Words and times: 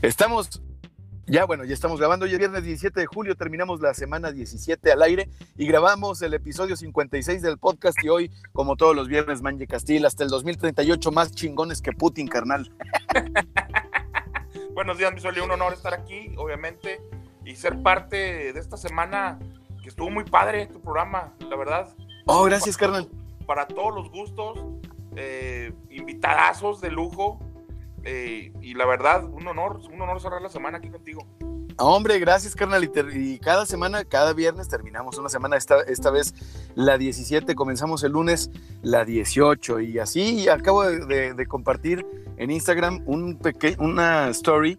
Estamos, 0.00 0.62
ya 1.26 1.44
bueno, 1.44 1.64
ya 1.64 1.74
estamos 1.74 1.98
grabando. 1.98 2.24
Hoy 2.24 2.32
es 2.32 2.38
viernes 2.38 2.64
17 2.64 3.00
de 3.00 3.06
julio, 3.06 3.36
terminamos 3.36 3.80
la 3.80 3.92
semana 3.92 4.32
17 4.32 4.92
al 4.92 5.02
aire 5.02 5.28
y 5.56 5.66
grabamos 5.66 6.22
el 6.22 6.32
episodio 6.34 6.76
56 6.76 7.42
del 7.42 7.58
podcast. 7.58 8.02
Y 8.02 8.08
hoy, 8.08 8.30
como 8.52 8.76
todos 8.76 8.96
los 8.96 9.08
viernes, 9.08 9.42
Manje 9.42 9.66
Castil, 9.66 10.06
hasta 10.06 10.24
el 10.24 10.30
2038, 10.30 11.12
más 11.12 11.32
chingones 11.32 11.82
que 11.82 11.92
Putin, 11.92 12.28
carnal. 12.28 12.72
Buenos 14.74 14.96
días, 14.96 15.12
mi 15.12 15.20
Soli. 15.20 15.40
Un 15.40 15.50
honor 15.50 15.74
estar 15.74 15.92
aquí, 15.92 16.34
obviamente, 16.38 17.02
y 17.44 17.56
ser 17.56 17.82
parte 17.82 18.52
de 18.52 18.60
esta 18.60 18.76
semana 18.76 19.38
que 19.82 19.90
estuvo 19.90 20.10
muy 20.10 20.24
padre 20.24 20.66
tu 20.66 20.80
programa, 20.80 21.34
la 21.50 21.56
verdad. 21.56 21.94
Oh, 22.24 22.44
gracias, 22.44 22.76
carnal. 22.76 23.08
Para 23.46 23.66
todos 23.66 23.94
los 23.94 24.10
gustos, 24.10 24.64
eh, 25.16 25.72
invitadazos 25.90 26.80
de 26.80 26.90
lujo. 26.90 27.40
Eh, 28.08 28.52
y 28.62 28.74
la 28.74 28.86
verdad, 28.86 29.24
un 29.24 29.46
honor, 29.48 29.80
un 29.92 30.00
honor 30.00 30.20
cerrar 30.20 30.40
la 30.40 30.48
semana 30.48 30.78
aquí 30.78 30.90
contigo. 30.90 31.26
Hombre, 31.78 32.18
gracias, 32.20 32.54
carnal. 32.54 32.88
Y, 33.12 33.38
cada 33.40 33.66
semana, 33.66 34.04
cada 34.04 34.32
viernes 34.32 34.68
terminamos 34.68 35.18
una 35.18 35.28
semana. 35.28 35.56
Esta, 35.56 35.82
esta 35.82 36.10
vez 36.10 36.32
la 36.74 36.96
17, 36.96 37.54
comenzamos 37.56 38.04
el 38.04 38.12
lunes 38.12 38.50
la 38.82 39.04
18. 39.04 39.80
Y 39.80 39.98
así 39.98 40.48
acabo 40.48 40.84
de, 40.84 41.46
compartir 41.48 42.06
en 42.36 42.50
Instagram 42.50 43.02
un 43.06 43.38
una 43.78 44.28
story 44.28 44.78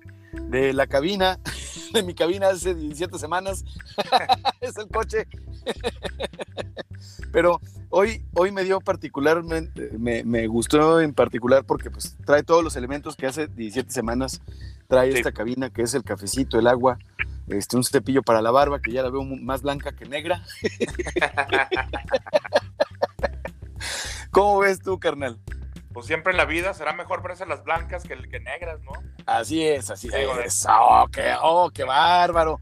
de 0.50 0.74
la 0.74 0.88
cabina, 0.88 1.38
de 1.94 2.04
mi 2.04 2.16
cabina 2.16 2.48
hace 2.48 2.74
17 2.74 3.20
semanas. 3.20 3.66
es 4.62 4.78
el 4.78 4.88
coche. 4.88 5.28
Pero 7.32 7.60
hoy, 7.90 8.26
hoy 8.34 8.52
me 8.52 8.64
dio 8.64 8.80
particularmente, 8.80 9.92
me, 9.98 10.48
gustó 10.48 11.02
en 11.02 11.14
particular 11.14 11.64
porque 11.66 11.90
pues 11.90 12.18
trae 12.26 12.44
todos 12.44 12.64
los 12.64 12.76
elementos 12.76 13.16
que 13.16 13.28
hace 13.28 13.48
17 13.48 13.92
semanas 13.92 14.42
trae 14.88 15.10
esta 15.10 15.32
cabina, 15.32 15.70
que 15.70 15.82
es 15.82 15.94
el 15.94 16.04
cafecito, 16.04 16.60
el 16.60 16.68
agua, 16.68 16.98
este, 17.48 17.78
un 17.78 17.84
cepillo 17.84 18.24
para 18.24 18.42
la 18.42 18.52
barba, 18.52 18.82
que 18.82 18.92
ya 18.92 19.04
la 19.04 19.10
veo 19.10 19.24
más 19.24 19.62
blanca 19.62 19.94
que 19.94 20.06
negra. 20.06 20.44
¿Cómo 24.32 24.60
ves 24.60 24.80
tú, 24.80 25.00
carnal? 25.00 25.40
Pues 25.94 26.06
siempre 26.06 26.32
en 26.32 26.38
la 26.38 26.46
vida 26.46 26.74
será 26.74 26.94
mejor 26.94 27.24
verse 27.24 27.46
las 27.46 27.64
blancas 27.64 28.04
que, 28.04 28.16
que 28.30 28.40
negras, 28.40 28.80
¿no? 28.84 28.92
Así 29.26 29.66
es, 29.66 29.90
así 29.90 30.10
es. 30.14 30.66
Oh, 30.70 31.08
qué, 31.12 31.34
oh, 31.42 31.72
qué 31.74 31.84
bárbaro. 31.84 32.60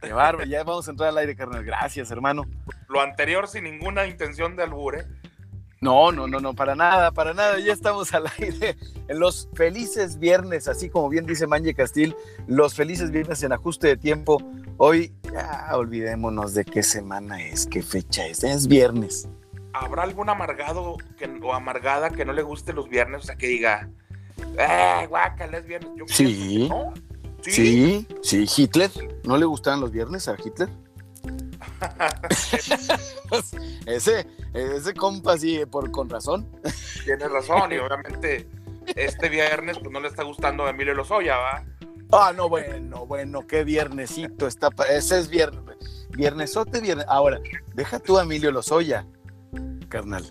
Qué 0.00 0.12
bárbaro. 0.12 0.46
Ya 0.46 0.64
vamos 0.64 0.88
a 0.88 0.90
entrar 0.90 1.10
al 1.10 1.18
aire, 1.18 1.36
carnal. 1.36 1.64
Gracias, 1.64 2.10
hermano. 2.10 2.44
Lo 2.88 3.00
anterior 3.00 3.48
sin 3.48 3.64
ninguna 3.64 4.06
intención 4.06 4.56
de 4.56 4.62
albur, 4.62 4.96
¿eh? 4.96 5.06
No, 5.80 6.10
no, 6.10 6.26
no, 6.26 6.40
no, 6.40 6.54
para 6.54 6.74
nada, 6.74 7.12
para 7.12 7.34
nada. 7.34 7.58
Ya 7.60 7.72
estamos 7.72 8.12
al 8.12 8.24
aire 8.38 8.76
en 9.06 9.18
los 9.18 9.48
felices 9.54 10.18
viernes, 10.18 10.66
así 10.66 10.90
como 10.90 11.08
bien 11.08 11.24
dice 11.24 11.46
Manje 11.46 11.74
Castil, 11.74 12.16
los 12.48 12.74
felices 12.74 13.10
viernes 13.12 13.42
en 13.42 13.52
ajuste 13.52 13.86
de 13.86 13.96
tiempo. 13.96 14.42
Hoy 14.76 15.14
ya 15.32 15.68
olvidémonos 15.74 16.54
de 16.54 16.64
qué 16.64 16.82
semana 16.82 17.40
es, 17.42 17.66
qué 17.66 17.82
fecha 17.82 18.26
es. 18.26 18.42
Es 18.42 18.66
viernes. 18.66 19.28
¿Habrá 19.72 20.02
algún 20.02 20.28
amargado 20.28 20.96
que, 21.16 21.26
o 21.42 21.54
amargada 21.54 22.10
que 22.10 22.24
no 22.24 22.32
le 22.32 22.42
guste 22.42 22.72
los 22.72 22.88
viernes? 22.88 23.22
O 23.22 23.24
sea, 23.24 23.36
que 23.36 23.46
diga, 23.46 23.88
eh, 24.58 25.06
guácala, 25.08 25.58
es 25.58 25.66
viernes. 25.66 25.92
sí, 26.08 26.68
sí, 27.42 28.06
sí, 28.22 28.46
Hitler. 28.56 28.90
¿No 29.24 29.36
le 29.36 29.46
gustaban 29.46 29.80
los 29.80 29.90
viernes 29.90 30.28
a 30.28 30.36
Hitler? 30.42 30.68
ese, 33.86 34.26
ese 34.54 34.94
compa 34.94 35.36
sí, 35.38 35.60
por, 35.70 35.90
con 35.90 36.08
razón. 36.08 36.48
Tienes 37.04 37.30
razón, 37.30 37.72
y 37.72 37.78
obviamente 37.78 38.48
este 38.96 39.28
viernes 39.28 39.78
pues 39.78 39.90
no 39.90 40.00
le 40.00 40.08
está 40.08 40.22
gustando 40.22 40.66
a 40.66 40.70
Emilio 40.70 40.94
Lozoya, 40.94 41.36
¿va? 41.36 41.64
Ah, 42.10 42.32
no, 42.34 42.48
bueno, 42.48 43.04
bueno, 43.06 43.46
qué 43.46 43.64
viernesito 43.64 44.46
está. 44.46 44.70
Ese 44.90 45.18
es 45.18 45.28
viernes. 45.28 45.76
Viernesote, 46.10 46.80
viernes. 46.80 47.04
Ahora, 47.08 47.38
deja 47.74 47.98
tú 47.98 48.18
a 48.18 48.22
Emilio 48.22 48.50
Lozoya, 48.50 49.06
carnal. 49.88 50.24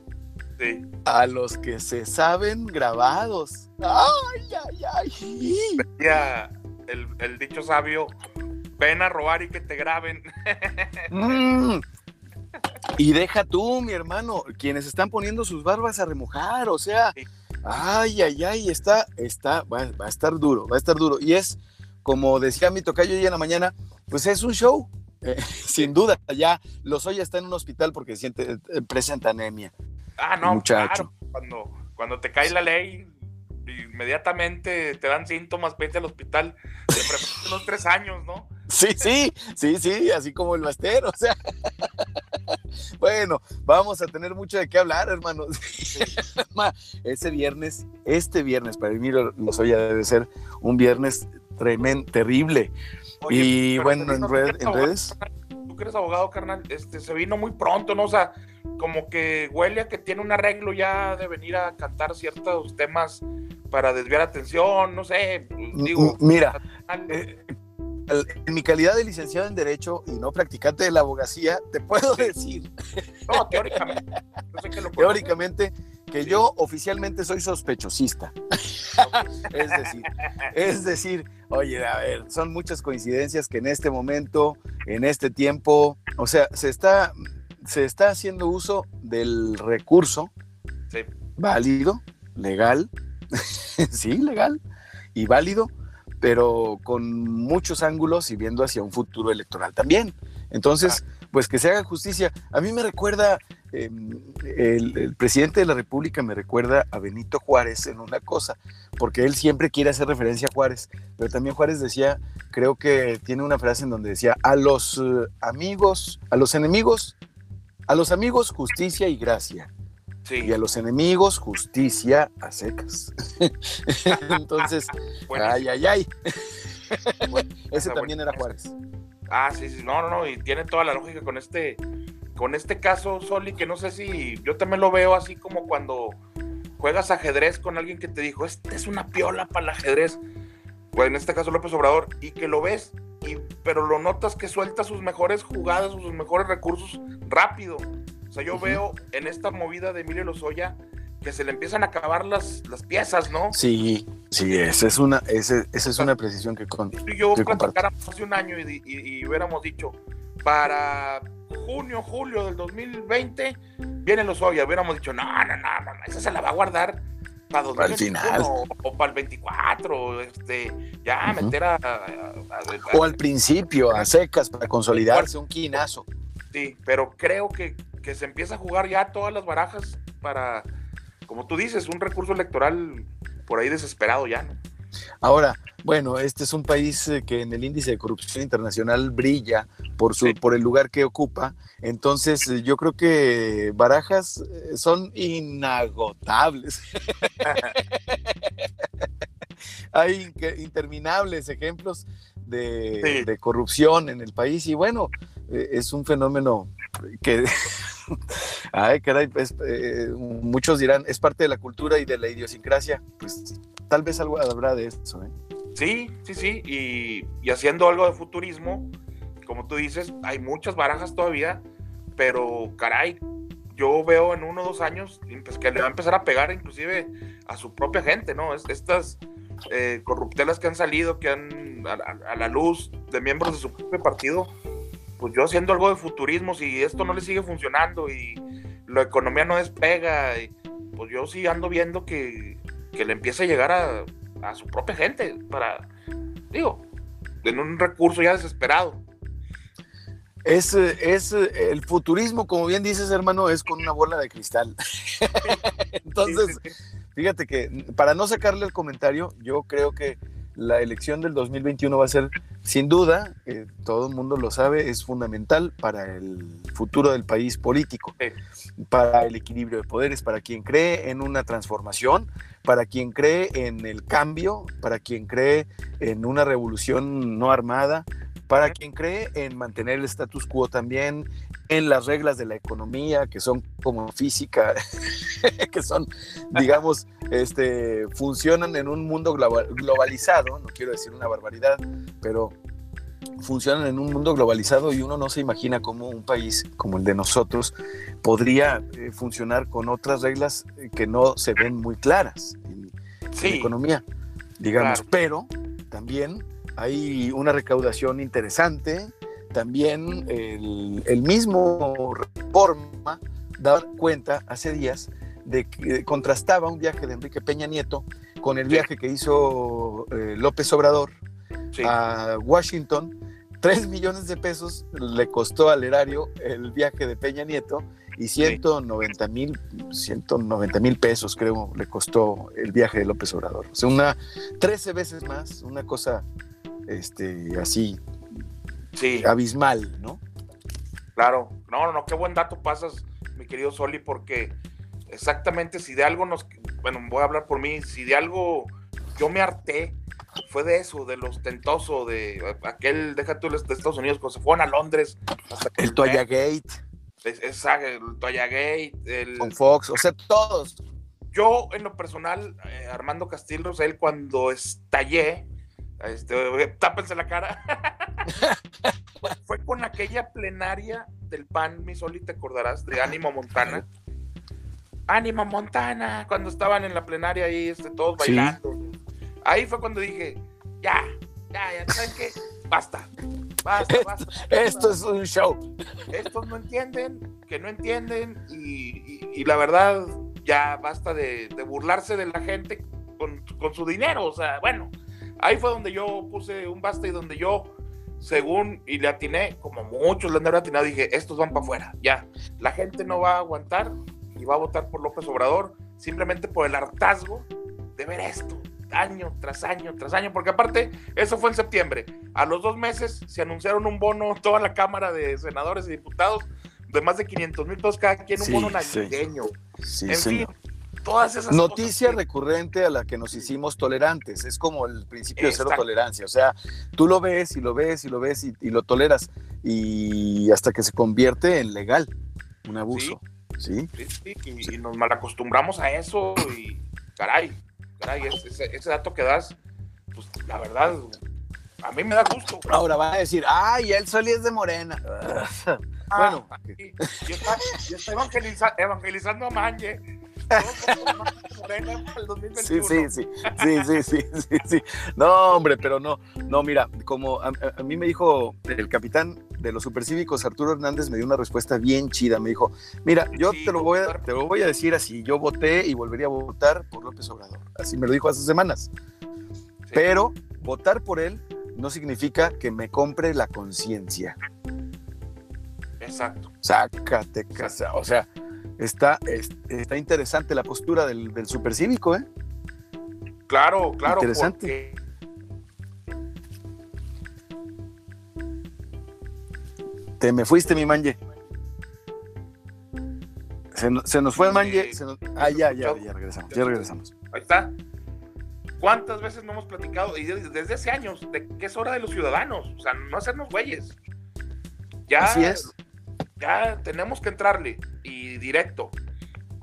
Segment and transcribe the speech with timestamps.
[0.60, 0.82] Sí.
[1.06, 3.70] A los que se saben grabados.
[3.80, 5.12] Ay, ay, ay.
[6.88, 8.08] El, el dicho sabio,
[8.78, 10.24] ven a robar y que te graben.
[11.10, 11.80] Mm.
[12.98, 17.14] Y deja tú, mi hermano, quienes están poniendo sus barbas a remojar, o sea,
[17.64, 21.18] ay, ay, ay, está, está, va, a estar duro, va a estar duro.
[21.20, 21.60] Y es,
[22.04, 23.74] como decía mi tocayo hoy en la mañana,
[24.10, 24.90] pues es un show,
[25.22, 29.72] eh, sin duda, ya los hoy está en un hospital porque siente, eh, presenta anemia.
[30.18, 31.14] Ah, no, muchacho.
[31.32, 33.08] Cuando, cuando te cae la ley,
[33.72, 36.56] inmediatamente te dan síntomas, vete al hospital,
[36.88, 38.48] de unos tres años, ¿no?
[38.70, 41.36] Sí, sí, sí, sí, así como el bastero, o sea.
[43.00, 45.60] Bueno, vamos a tener mucho de qué hablar, hermanos.
[47.04, 50.28] Ese viernes, este viernes para mí Lozoya debe ser
[50.62, 52.72] un viernes tremendo, terrible.
[53.30, 55.18] y bueno, en, redes.
[55.50, 58.04] Tú que eres abogado, carnal, este, se vino muy pronto, ¿no?
[58.04, 58.34] O sea,
[58.80, 63.22] como que huele a que tiene un arreglo ya de venir a cantar ciertos temas
[63.70, 65.48] para desviar atención, no sé.
[65.76, 66.62] Digo, mira,
[67.00, 72.16] en mi calidad de licenciado en Derecho y no practicante de la abogacía, te puedo
[72.16, 72.72] decir.
[73.28, 74.12] No, teóricamente.
[74.96, 75.74] teóricamente,
[76.06, 78.32] que yo oficialmente soy sospechosista.
[79.54, 80.04] es decir,
[80.56, 85.98] es decir, oye, a ver, son muchas coincidencias que en este momento, en este tiempo,
[86.16, 87.12] o sea, se está,
[87.66, 90.32] se está haciendo uso del recurso
[91.38, 92.02] válido,
[92.36, 92.90] legal,
[93.92, 94.62] sí, legal
[95.14, 95.68] y válido
[96.20, 100.14] pero con muchos ángulos y viendo hacia un futuro electoral también.
[100.50, 102.32] Entonces, pues que se haga justicia.
[102.52, 103.38] A mí me recuerda,
[103.72, 108.58] em, el, presidente de la República me recuerda a Benito Juárez en una cosa,
[108.98, 112.20] porque él siempre quiere hacer referencia a Juárez, pero también Juárez decía,
[112.52, 117.16] creo que tiene una frase en donde decía, a los eh, amigos, a los enemigos,
[117.88, 119.70] a los amigos justicia y gracia,
[120.32, 123.14] y a los enemigos, justicia a secas.
[124.30, 124.88] Entonces,
[125.40, 126.08] ay, ay, ay.
[127.72, 128.72] Ese también era Juárez.
[129.30, 131.76] Ah, sí, sí, no, no, no, y tiene toda la lógica con este,
[132.36, 136.10] con este caso, Soli, que no sé si yo también lo veo así como cuando
[136.78, 140.20] juegas ajedrez con alguien que te dijo, este es una piola para el ajedrez,
[140.92, 142.94] pues en este caso López Obrador, y que lo ves,
[143.28, 147.78] y, pero lo notas que suelta sus mejores jugadas, sus mejores recursos rápido
[148.38, 150.76] sea, yo veo en esta movida de Emilio Lozoya
[151.24, 153.50] que se le empiezan a acabar las, las piezas, ¿no?
[153.52, 156.92] Sí, sí, esa es una, esa, es una precisión que con.
[157.18, 159.92] Yo platicáramos hace un año y, hubiéramos dicho,
[160.44, 161.20] para
[161.66, 166.40] junio, julio del 2020, viene Lozoya, hubiéramos dicho, no, no, no, no, esa se la
[166.40, 167.02] va a guardar
[167.50, 168.42] para, el final.
[168.84, 170.72] O, para el 24, este,
[171.04, 171.80] ya meter a,
[172.94, 176.06] O al principio, a secas, para consolidarse un quinazo.
[176.52, 177.76] Sí, pero creo que,
[178.08, 180.64] que se empieza a jugar ya todas las barajas para,
[181.26, 183.04] como tú dices, un recurso electoral
[183.46, 184.56] por ahí desesperado ya, ¿no?
[185.20, 189.68] Ahora, bueno, este es un país eh, que en el índice de corrupción internacional brilla
[189.98, 191.54] por, su, por el lugar que ocupa.
[191.82, 196.82] Entonces, eh, yo creo que barajas eh, son inagotables.
[199.92, 202.08] Hay interminables ejemplos
[202.48, 205.10] de, corrupción en el país y bueno,
[205.50, 206.68] es un fenómeno
[207.22, 207.46] que,
[208.72, 209.30] ay, caray,
[210.16, 213.02] muchos dirán, es parte de la cultura y de la idiosincrasia.
[213.20, 215.24] Pues tal vez algo habrá de eso.
[215.24, 215.30] ¿eh?
[215.78, 218.90] Sí, sí, sí, y, haciendo algo de futurismo,
[219.46, 221.62] como tú dices, hay muchas barajas todavía,
[222.16, 223.20] pero caray,
[223.76, 226.52] yo veo en uno o dos años pues, que le va a empezar a pegar
[226.52, 227.08] inclusive
[227.48, 228.56] a su propia gente, ¿no?
[228.56, 229.20] Estas
[229.72, 234.02] eh, corruptelas que han salido, que han a, la luz de miembros de su propio
[234.02, 234.48] partido,
[235.18, 238.36] pues yo haciendo algo de futurismo, si esto no le sigue funcionando y
[238.88, 240.34] la economía no despega,
[240.96, 242.58] pues yo sí ando viendo que,
[242.92, 244.06] que le empiece a llegar a,
[244.42, 245.88] a su propia gente para,
[246.52, 246.82] digo,
[247.44, 249.02] en un recurso ya desesperado.
[250.44, 254.76] Es, es el futurismo, como bien dices, hermano, es con una bola de cristal.
[255.92, 256.60] Entonces,
[257.16, 260.18] fíjate que para no sacarle el comentario, yo creo que
[260.58, 262.30] la elección del 2021 va a ser,
[262.64, 267.58] sin duda, eh, todo el mundo lo sabe, es fundamental para el futuro del país
[267.58, 268.16] político,
[268.90, 272.28] para el equilibrio de poderes, para quien cree en una transformación,
[272.64, 275.68] para quien cree en el cambio, para quien cree
[276.00, 278.04] en una revolución no armada,
[278.48, 281.30] para quien cree en mantener el status quo también,
[281.70, 284.74] en las reglas de la economía, que son como física,
[285.72, 286.08] que son,
[286.52, 291.78] digamos, este, funcionan en un mundo globalizado, no quiero decir una barbaridad,
[292.22, 292.52] pero
[293.42, 297.04] funcionan en un mundo globalizado y uno no se imagina cómo un país como el
[297.04, 297.74] de nosotros
[298.22, 302.92] podría eh, funcionar con otras reglas eh, que no se ven muy claras en,
[303.42, 304.04] la economía,
[304.60, 305.04] digamos.
[305.10, 305.48] Pero
[305.90, 306.44] también
[306.76, 309.08] hay una recaudación interesante,
[309.58, 313.20] también el, mismo reforma
[313.58, 315.10] daba cuenta hace días
[315.46, 318.04] de que contrastaba un viaje de Enrique Peña Nieto
[318.40, 321.10] con el viaje que hizo eh, López Obrador
[321.84, 323.18] a Washington.
[323.60, 327.80] Tres millones de pesos le costó al erario el viaje de Peña Nieto
[328.16, 333.66] y 190 mil 190 mil pesos creo le costó el viaje de López Obrador.
[333.72, 334.18] O sea, una
[334.60, 336.24] 13 veces más, una cosa
[336.88, 338.00] este, así
[339.00, 339.24] sí.
[339.26, 340.20] abismal, ¿no?
[341.16, 343.04] Claro, no, no, no, qué buen dato pasas,
[343.38, 344.54] mi querido Soli, porque
[345.10, 346.46] exactamente si de algo nos,
[346.82, 348.66] bueno, voy a hablar por mí, si de algo
[349.18, 349.96] yo me harté
[350.50, 354.44] fue de eso, de los ostentoso, de aquel, deja tú de Estados Unidos, cuando se
[354.44, 355.18] fueron a Londres.
[355.78, 356.86] el Toya Gate.
[357.24, 358.94] Exacto, el Toya Gate.
[359.06, 359.38] El...
[359.38, 360.76] Con Fox, o sea, todos.
[361.32, 365.48] Yo, en lo personal, eh, Armando Castillo, él cuando estallé,
[366.04, 367.64] este, tápense la cara,
[369.46, 373.88] fue con aquella plenaria del PAN, mi Soli, te acordarás, de Ánimo Montana.
[375.08, 378.88] Ánimo Montana, cuando estaban en la plenaria ahí, este, todos bailando
[379.48, 380.38] ahí fue cuando dije,
[380.82, 381.04] ya,
[381.52, 382.30] ya, ya, ¿saben qué?
[382.68, 383.08] Basta.
[383.64, 385.76] Basta, basta, Esto es un show.
[386.12, 390.06] Estos no entienden, que no entienden, y, la verdad,
[390.44, 392.86] ya basta de, burlarse de la gente
[393.18, 394.26] con, su dinero.
[394.26, 394.92] O sea, bueno,
[395.40, 397.64] ahí fue donde yo puse un basta y donde yo,
[398.20, 402.28] según, y le atiné, como muchos le han atinado, dije, estos van para afuera, ya.
[402.60, 403.92] La gente no va a aguantar
[404.38, 407.44] y va a votar por López Obrador simplemente por el hartazgo
[407.96, 408.60] de ver esto
[408.92, 412.06] año tras año tras año, porque aparte, eso fue en septiembre.
[412.34, 416.44] A los dos meses se anunciaron un bono, toda la Cámara de Senadores y Diputados,
[416.90, 419.44] de más de 500 mil pesos cada quien, un bono navideño.
[419.84, 420.48] Sí, en fin,
[421.08, 425.54] todas esas Noticia recurrente a la que nos hicimos tolerantes, es como el principio de
[425.54, 426.54] cero tolerancia, o sea,
[426.98, 429.30] tú lo ves y lo ves y lo ves y, lo toleras,
[429.64, 432.10] y hasta que se convierte en legal,
[432.68, 433.22] un abuso.
[433.58, 436.78] Sí, sí, y, y nos malacostumbramos a eso y
[437.18, 437.58] caray,
[438.00, 439.56] caray, ese, dato que das,
[440.14, 440.94] pues la verdad,
[441.84, 442.60] a mí me da gusto.
[442.70, 445.02] Ahora van a decir, ay, él Soli es de Morena.
[446.10, 446.48] Ah, bueno.
[447.28, 450.00] yo, está, evangelizando a Manje.
[452.64, 453.28] Sí, sí, sí,
[453.60, 454.82] sí, sí, sí, sí.
[455.16, 457.52] No, hombre, pero no, no, mira, como a,
[457.84, 462.10] mí me dijo el capitán, de los supercívicos, Arturo Hernández, me dio una respuesta bien
[462.10, 462.40] chida.
[462.40, 462.72] Me dijo,
[463.04, 465.94] mira, yo te lo, voy a, te lo voy a decir así, yo voté y
[465.94, 467.60] volvería a votar por López Obrador.
[467.78, 468.92] Así me lo dijo hace semanas.
[469.92, 471.42] Pero votar por él
[471.76, 474.36] no significa que me compre la conciencia.
[476.00, 476.52] Exacto.
[476.62, 477.94] Sácate, casa.
[477.94, 478.28] O sea,
[478.78, 479.20] está,
[479.70, 482.26] está interesante la postura del, del supercívico, ¿eh?
[483.48, 484.22] Claro, claro.
[484.22, 484.94] Interesante.
[490.20, 491.18] Te me fuiste, mi manje.
[493.76, 494.90] Se, nos fue el manje.
[495.36, 496.52] Ah, ya, ya, ya regresamos.
[496.54, 497.16] Ya regresamos.
[497.32, 497.72] Ahí está.
[498.80, 500.18] ¿Cuántas veces no hemos platicado?
[500.18, 502.66] Y desde, hace años, de que es hora de los ciudadanos.
[502.78, 503.96] O sea, no hacernos güeyes.
[505.08, 505.74] Ya, Así es.
[506.38, 508.92] Ya tenemos que entrarle y directo,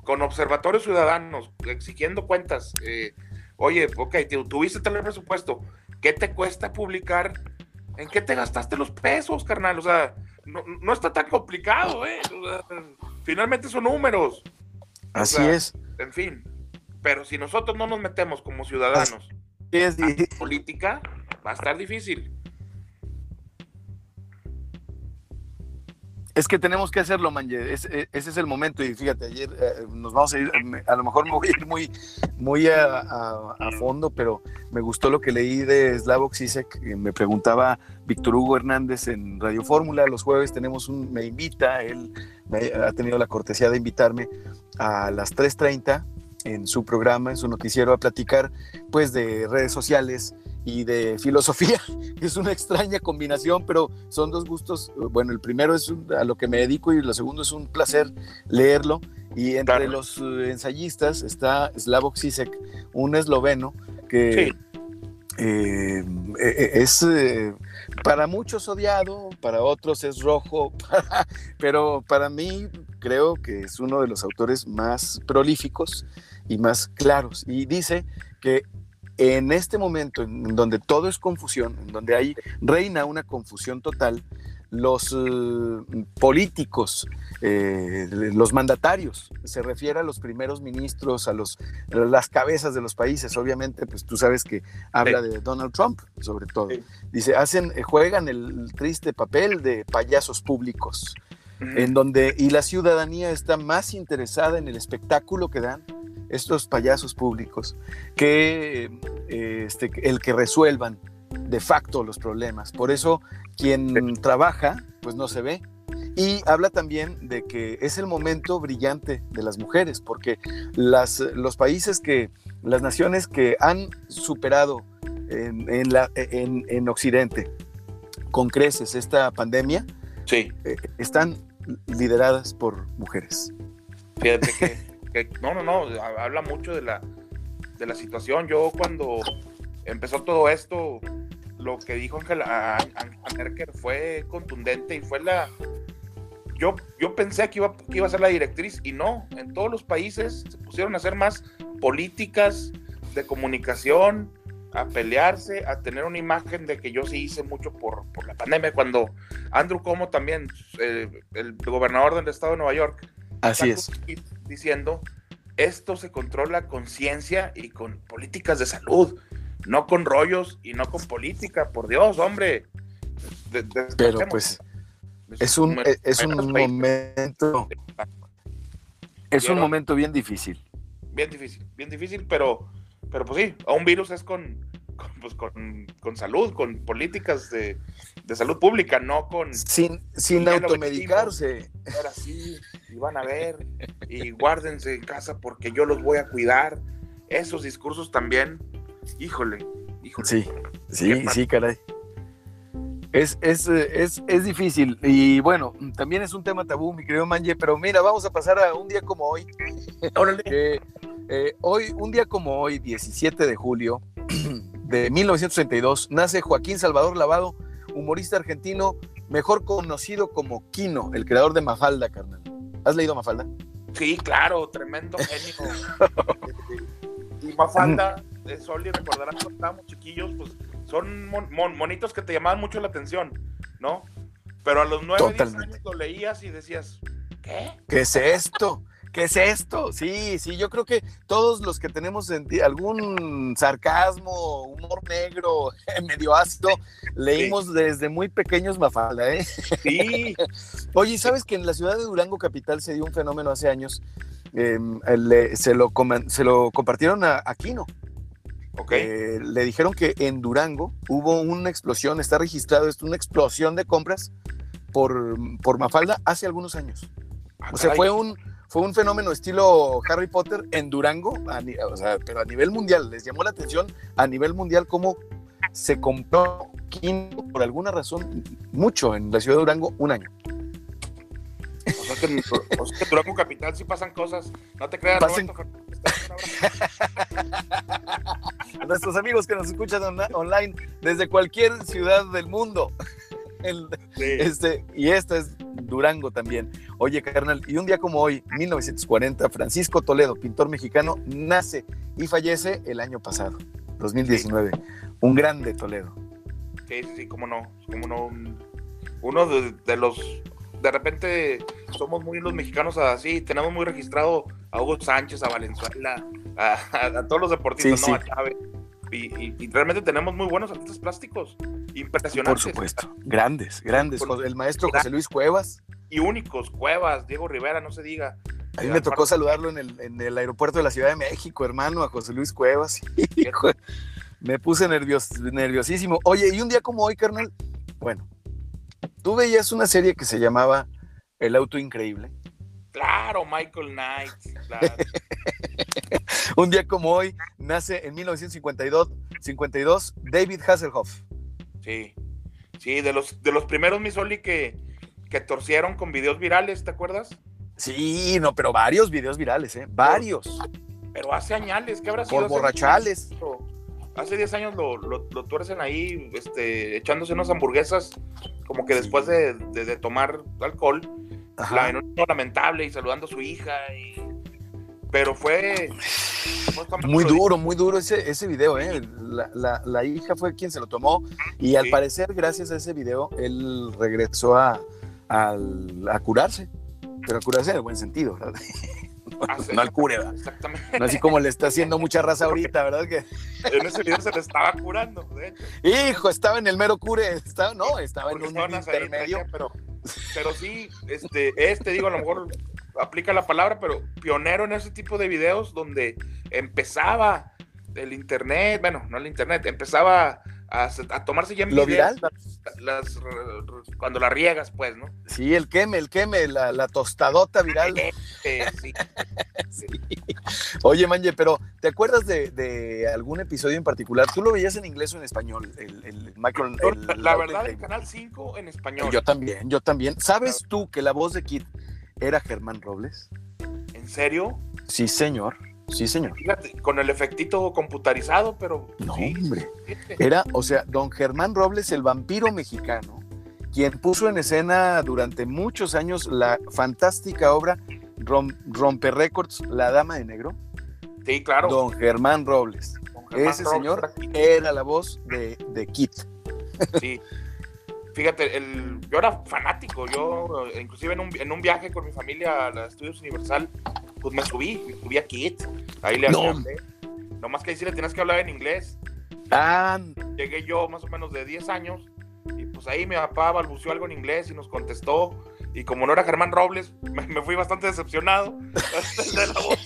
[0.03, 2.73] con observatorios ciudadanos, exigiendo cuentas.
[2.83, 3.13] Eh,
[3.55, 4.15] oye, ok,
[4.47, 5.61] tuviste tal presupuesto.
[6.01, 7.41] ¿Qué te cuesta publicar?
[7.97, 9.79] ¿En qué te gastaste los pesos, carnal?
[9.79, 10.15] O sea,
[10.45, 12.19] no, está tan complicado, ¿eh?
[13.23, 14.43] finalmente son números.
[15.13, 15.73] Así es.
[15.97, 16.43] En fin,
[17.01, 19.29] pero si nosotros no nos metemos como ciudadanos
[19.71, 21.01] es en política,
[21.45, 22.34] va a estar difícil.
[26.35, 27.73] Es que tenemos que hacerlo, Manje.
[27.73, 28.83] ese es el momento.
[28.83, 30.51] Y fíjate, ayer eh, nos vamos a ir,
[30.85, 31.89] a lo mejor me voy a ir muy,
[32.37, 36.81] muy a, fondo, pero me gustó lo que leí de Slavoj Zizek.
[36.81, 40.05] Me preguntaba Víctor Hugo Hernández en Radio Fórmula.
[40.07, 42.11] Los jueves tenemos un, me invita, él
[42.85, 44.27] ha tenido la cortesía de invitarme
[44.77, 46.03] a las 3.30
[46.43, 48.51] en su programa, en su noticiero, a platicar
[48.91, 51.79] pues de redes sociales y de filosofía.
[52.21, 54.91] Es una extraña combinación, pero son dos gustos.
[55.11, 58.11] Bueno, el primero es a lo que me dedico y lo segundo es un placer
[58.49, 58.99] leerlo.
[59.35, 62.49] Y entre los eh, ensayistas está Slavoj Zizek,
[62.93, 63.73] un esloveno
[64.09, 64.53] que
[65.37, 66.03] eh,
[66.39, 67.05] eh, es
[68.03, 70.71] para muchos odiado, para otros es rojo,
[71.59, 72.69] pero para mí
[72.99, 76.05] creo que es uno de los autores más prolíficos
[76.47, 77.43] y más claros.
[77.45, 78.05] Y dice
[78.41, 78.63] que
[79.17, 84.23] en este momento en donde todo es confusión, en donde hay reina una confusión total,
[84.71, 87.07] los eh, políticos,
[87.41, 91.57] eh, los mandatarios, se refiere a los primeros ministros, a, los,
[91.89, 96.45] las cabezas de los países, obviamente, pues tú sabes que habla de Donald Trump, sobre
[96.47, 96.69] todo.
[97.11, 101.15] Dice, hacen, eh, juegan el triste papel de payasos públicos,
[101.61, 105.83] en donde, y la ciudadanía está más interesada en el espectáculo que dan
[106.35, 107.75] estos payasos públicos,
[108.15, 108.91] que
[109.27, 110.99] este, el que resuelvan
[111.39, 112.71] de facto los problemas.
[112.71, 113.21] Por eso
[113.57, 115.61] quien trabaja, pues no se ve.
[116.15, 120.39] Y habla también de que es el momento brillante de las mujeres, porque
[120.73, 122.29] las, los países que,
[122.63, 124.83] las naciones que han superado
[125.29, 127.51] en, la, en, Occidente
[128.31, 129.85] con creces esta pandemia,
[130.25, 130.51] sí.
[130.63, 131.35] Eh, están
[131.87, 133.53] lideradas por mujeres.
[134.21, 134.77] Fíjate que
[135.41, 137.01] no, no, no, habla mucho de la,
[137.77, 138.47] de la situación.
[138.47, 139.21] Yo cuando
[139.85, 140.99] empezó todo esto,
[141.57, 142.77] lo que dijo Angela,
[143.37, 145.49] Merkel fue contundente y fue la...
[146.57, 149.69] Yo, yo pensé que iba, que iba a ser la directriz y no, en todos
[149.69, 151.43] los países se pusieron a hacer más
[151.81, 152.71] políticas
[153.13, 154.31] de comunicación,
[154.71, 158.35] a pelearse, a tener una imagen de que yo sí hice mucho por, por la
[158.35, 159.09] pandemia, cuando
[159.51, 160.47] Andrew Como también,
[160.79, 163.09] eh, el gobernador del estado de Nueva York,
[163.41, 163.91] Así es.
[164.47, 165.01] Diciendo,
[165.57, 169.19] esto se controla con ciencia y con políticas de salud,
[169.65, 172.65] no con rollos y no con política, por Dios, hombre.
[173.97, 174.59] Pero pues
[175.39, 177.67] es un, es un momento
[179.29, 180.63] es un momento bien difícil.
[181.13, 182.69] Bien difícil, bien difícil, pero
[183.11, 184.65] pero pues sí, a un virus es con,
[185.21, 187.77] pues, con, salud, con políticas de,
[188.33, 189.53] salud pública, no con...
[189.53, 191.69] Sin, sin automedicarse.
[191.95, 192.57] Ahora sí,
[192.95, 193.67] y van a ver,
[194.07, 196.79] y guárdense en casa porque yo los voy a cuidar.
[197.27, 198.59] Esos discursos también,
[199.19, 199.65] híjole,
[200.01, 200.27] híjole.
[200.27, 200.47] Sí,
[200.89, 201.77] sí, sí, caray.
[203.11, 207.55] Es, es, es, es, difícil y bueno, también es un tema tabú, mi querido Manje,
[207.55, 209.45] pero mira, vamos a pasar a un día como hoy.
[210.15, 210.81] Órale.
[211.27, 213.99] Eh, hoy, un día como hoy, 17 de julio
[214.83, 217.55] de 1962, nace Joaquín Salvador Lavado,
[217.95, 218.97] humorista argentino,
[219.27, 222.43] mejor conocido como Quino, el creador de Mafalda, carnal.
[222.85, 223.45] ¿Has leído Mafalda?
[223.93, 225.73] Sí, claro, tremendo genio.
[227.41, 231.29] y Mafalda, de Soli, recordarás cuando estábamos chiquillos, pues son
[231.77, 233.33] monitos que te llamaban mucho la atención,
[233.79, 234.03] ¿no?
[234.63, 236.99] Pero a los nueve años lo leías y decías,
[237.41, 237.71] ¿qué?
[237.87, 238.83] ¿Qué es esto?
[239.15, 239.93] ¿Qué es esto?
[239.93, 242.29] Sí, sí, yo creo que todos los que tenemos
[242.61, 245.69] algún sarcasmo, humor negro,
[246.05, 246.71] medio ácido,
[247.15, 249.45] leímos desde muy pequeños Mafalda, ¿eh?
[249.81, 250.35] Sí.
[250.93, 254.01] Oye, ¿sabes que en la ciudad de Durango Capital se dio un fenómeno hace años?
[254.51, 254.99] Em,
[255.53, 255.93] se, lo
[256.27, 257.85] se lo compartieron a Aquino.
[258.77, 259.01] Okay.
[259.01, 263.85] Eh, le dijeron que en Durango hubo una explosión, está registrado esto, una explosión de
[263.85, 264.33] compras
[264.91, 267.09] por, por Mafalda hace algunos años.
[267.61, 268.35] Ah, o sea, fue un,
[268.75, 271.37] fue un fenómeno estilo Harry Potter en Durango,
[271.89, 273.09] o sea, pero a nivel mundial.
[273.09, 275.15] Les llamó la atención a nivel mundial cómo
[275.71, 280.29] se compró Quino por alguna razón mucho en la ciudad de Durango un año.
[281.87, 282.43] O sea que, en
[283.09, 284.51] Durango Capital sí pasan cosas.
[284.77, 285.47] No te creas, Pasen...
[288.89, 290.03] Nuestros amigos que nos escuchan
[290.33, 292.91] online desde cualquier ciudad del mundo.
[294.17, 296.71] Este, y esta es Durango también.
[296.97, 301.85] Oye, carnal, y un día como hoy, 1940, Francisco Toledo, pintor mexicano, nace
[302.17, 303.57] y fallece el año pasado,
[303.99, 304.71] 2019.
[305.21, 306.13] Un grande Toledo.
[306.87, 308.29] Sí, sí, sí, cómo no, cómo no.
[309.21, 310.19] Uno de, los,
[310.81, 311.65] de repente
[311.97, 316.23] somos muy los mexicanos así, tenemos muy registrado a Hugo Sánchez, a Valenzuela,
[316.57, 318.15] a, todos los deportistas, ¿no?
[318.15, 318.55] A Chávez.
[319.15, 321.55] Y, realmente tenemos muy buenos artistas plásticos,
[321.93, 322.43] impresionantes.
[322.43, 324.21] Por supuesto, grandes, grandes.
[324.43, 325.81] El maestro José Luis Cuevas.
[326.09, 328.37] Y únicos, Cuevas, Diego Rivera, no se diga.
[328.77, 331.63] A mí me tocó saludarlo en el, en el aeropuerto de la Ciudad de México,
[331.63, 332.99] hermano, a José Luis Cuevas.
[334.41, 336.19] me puse nervios, nerviosísimo.
[336.23, 337.51] Oye, y un día como hoy, carnal,
[337.99, 338.27] bueno,
[339.21, 340.87] tú veías una serie que se llamaba
[341.39, 342.31] El Auto Increíble.
[342.91, 344.31] Claro, Michael Knight.
[344.67, 344.87] Claro.
[346.55, 349.11] Un día como hoy nace en 1952
[349.41, 351.21] 52, David Hasselhoff.
[351.83, 352.13] Sí,
[352.79, 354.75] sí, de los, de los primeros Misoli que,
[355.29, 357.37] que torcieron con videos virales, ¿te acuerdas?
[357.75, 359.85] Sí, no, pero varios videos virales, ¿eh?
[359.89, 360.59] Varios.
[361.13, 362.41] Pero, hace años, ¿qué habrá sido?
[362.41, 363.29] Por borrachales.
[364.15, 368.11] Hace 10 años lo, lo, lo, tuercen ahí, este, echándose unas hamburguesas,
[368.65, 371.01] como que después de, de tomar alcohol
[371.71, 373.73] la, en un lamentable y saludando a su hija.
[375.15, 375.89] Pero fue.
[377.07, 379.01] Muy duro, muy duro ese, ese video, ¿eh?
[379.21, 381.23] La, la, hija fue quien se lo tomó
[381.57, 384.81] y al parecer, gracias a ese video, él regresó a,
[385.29, 385.57] a,
[386.21, 386.67] curarse,
[387.25, 388.59] pero a curarse en el buen sentido, ¿verdad?
[389.47, 390.33] Ah, no, al cure, ¿verdad?
[390.33, 390.99] Exactamente.
[390.99, 393.07] No así como le está haciendo mucha raza ahorita, ¿verdad?
[393.07, 393.17] Que...
[393.75, 395.63] En ese video se le estaba curando, de hecho.
[395.83, 399.45] Hijo, estaba en el mero cure, estaba, no, estaba en un intermedio.
[399.51, 399.71] pero
[400.33, 402.47] pero sí, este, este, digo, a lo mejor
[402.99, 406.15] aplica la palabra, pero pionero en ese tipo de videos donde
[406.49, 407.53] empezaba
[407.95, 412.19] el internet, bueno, no el internet, empezaba a, tomarse ya en ¿Lo viral?
[412.79, 413.19] Las,
[413.97, 415.05] cuando la riegas, pues, ¿no?
[415.27, 417.93] Sí, el queme, el queme, la, la tostadota viral.
[418.43, 418.59] sí.
[419.69, 419.85] sí.
[420.83, 424.27] Oye, Manje, pero ¿te acuerdas de, algún episodio en particular?
[424.33, 425.71] ¿Tú lo veías en inglés o en español?
[425.77, 426.77] El, el Michael,
[427.17, 429.09] la verdad, en Canal 5 en español.
[429.11, 430.19] Yo también, yo también.
[430.19, 431.63] ¿Sabes tú que la voz de Kid
[432.19, 433.29] era Germán Robles?
[433.93, 434.57] ¿En serio?
[434.87, 435.57] Sí, señor.
[435.89, 436.35] Sí, señor.
[436.35, 438.87] Fíjate, con el efectito computarizado, pero.
[438.99, 439.69] No, hombre.
[440.17, 443.19] Era, o sea, don Germán Robles, el vampiro mexicano,
[443.71, 447.77] quien puso en escena durante muchos años la fantástica obra
[448.17, 450.53] Rompe Records, La Dama de Negro.
[451.25, 451.69] Sí, claro.
[451.69, 452.95] Don Germán Robles.
[453.35, 456.11] Ese señor era la voz de, de Kit.
[456.99, 457.19] Sí.
[458.15, 460.05] Fíjate, el, yo era fanático.
[460.07, 463.69] Yo, inclusive en un, en un viaje con mi familia a los Estudios Universal,
[464.21, 465.63] pues me subí, me subí a Kit.
[466.01, 466.53] Ahí le no.
[467.41, 468.97] Nomás que ahí sí le tienes que hablar en inglés.
[469.51, 469.99] Ah.
[470.37, 472.09] Llegué yo más o menos de 10 años
[472.57, 475.43] y pues ahí mi papá balbuceó algo en inglés y nos contestó.
[475.73, 478.51] Y como no era Germán Robles, me, fui bastante decepcionado
[479.35, 479.85] de la voz.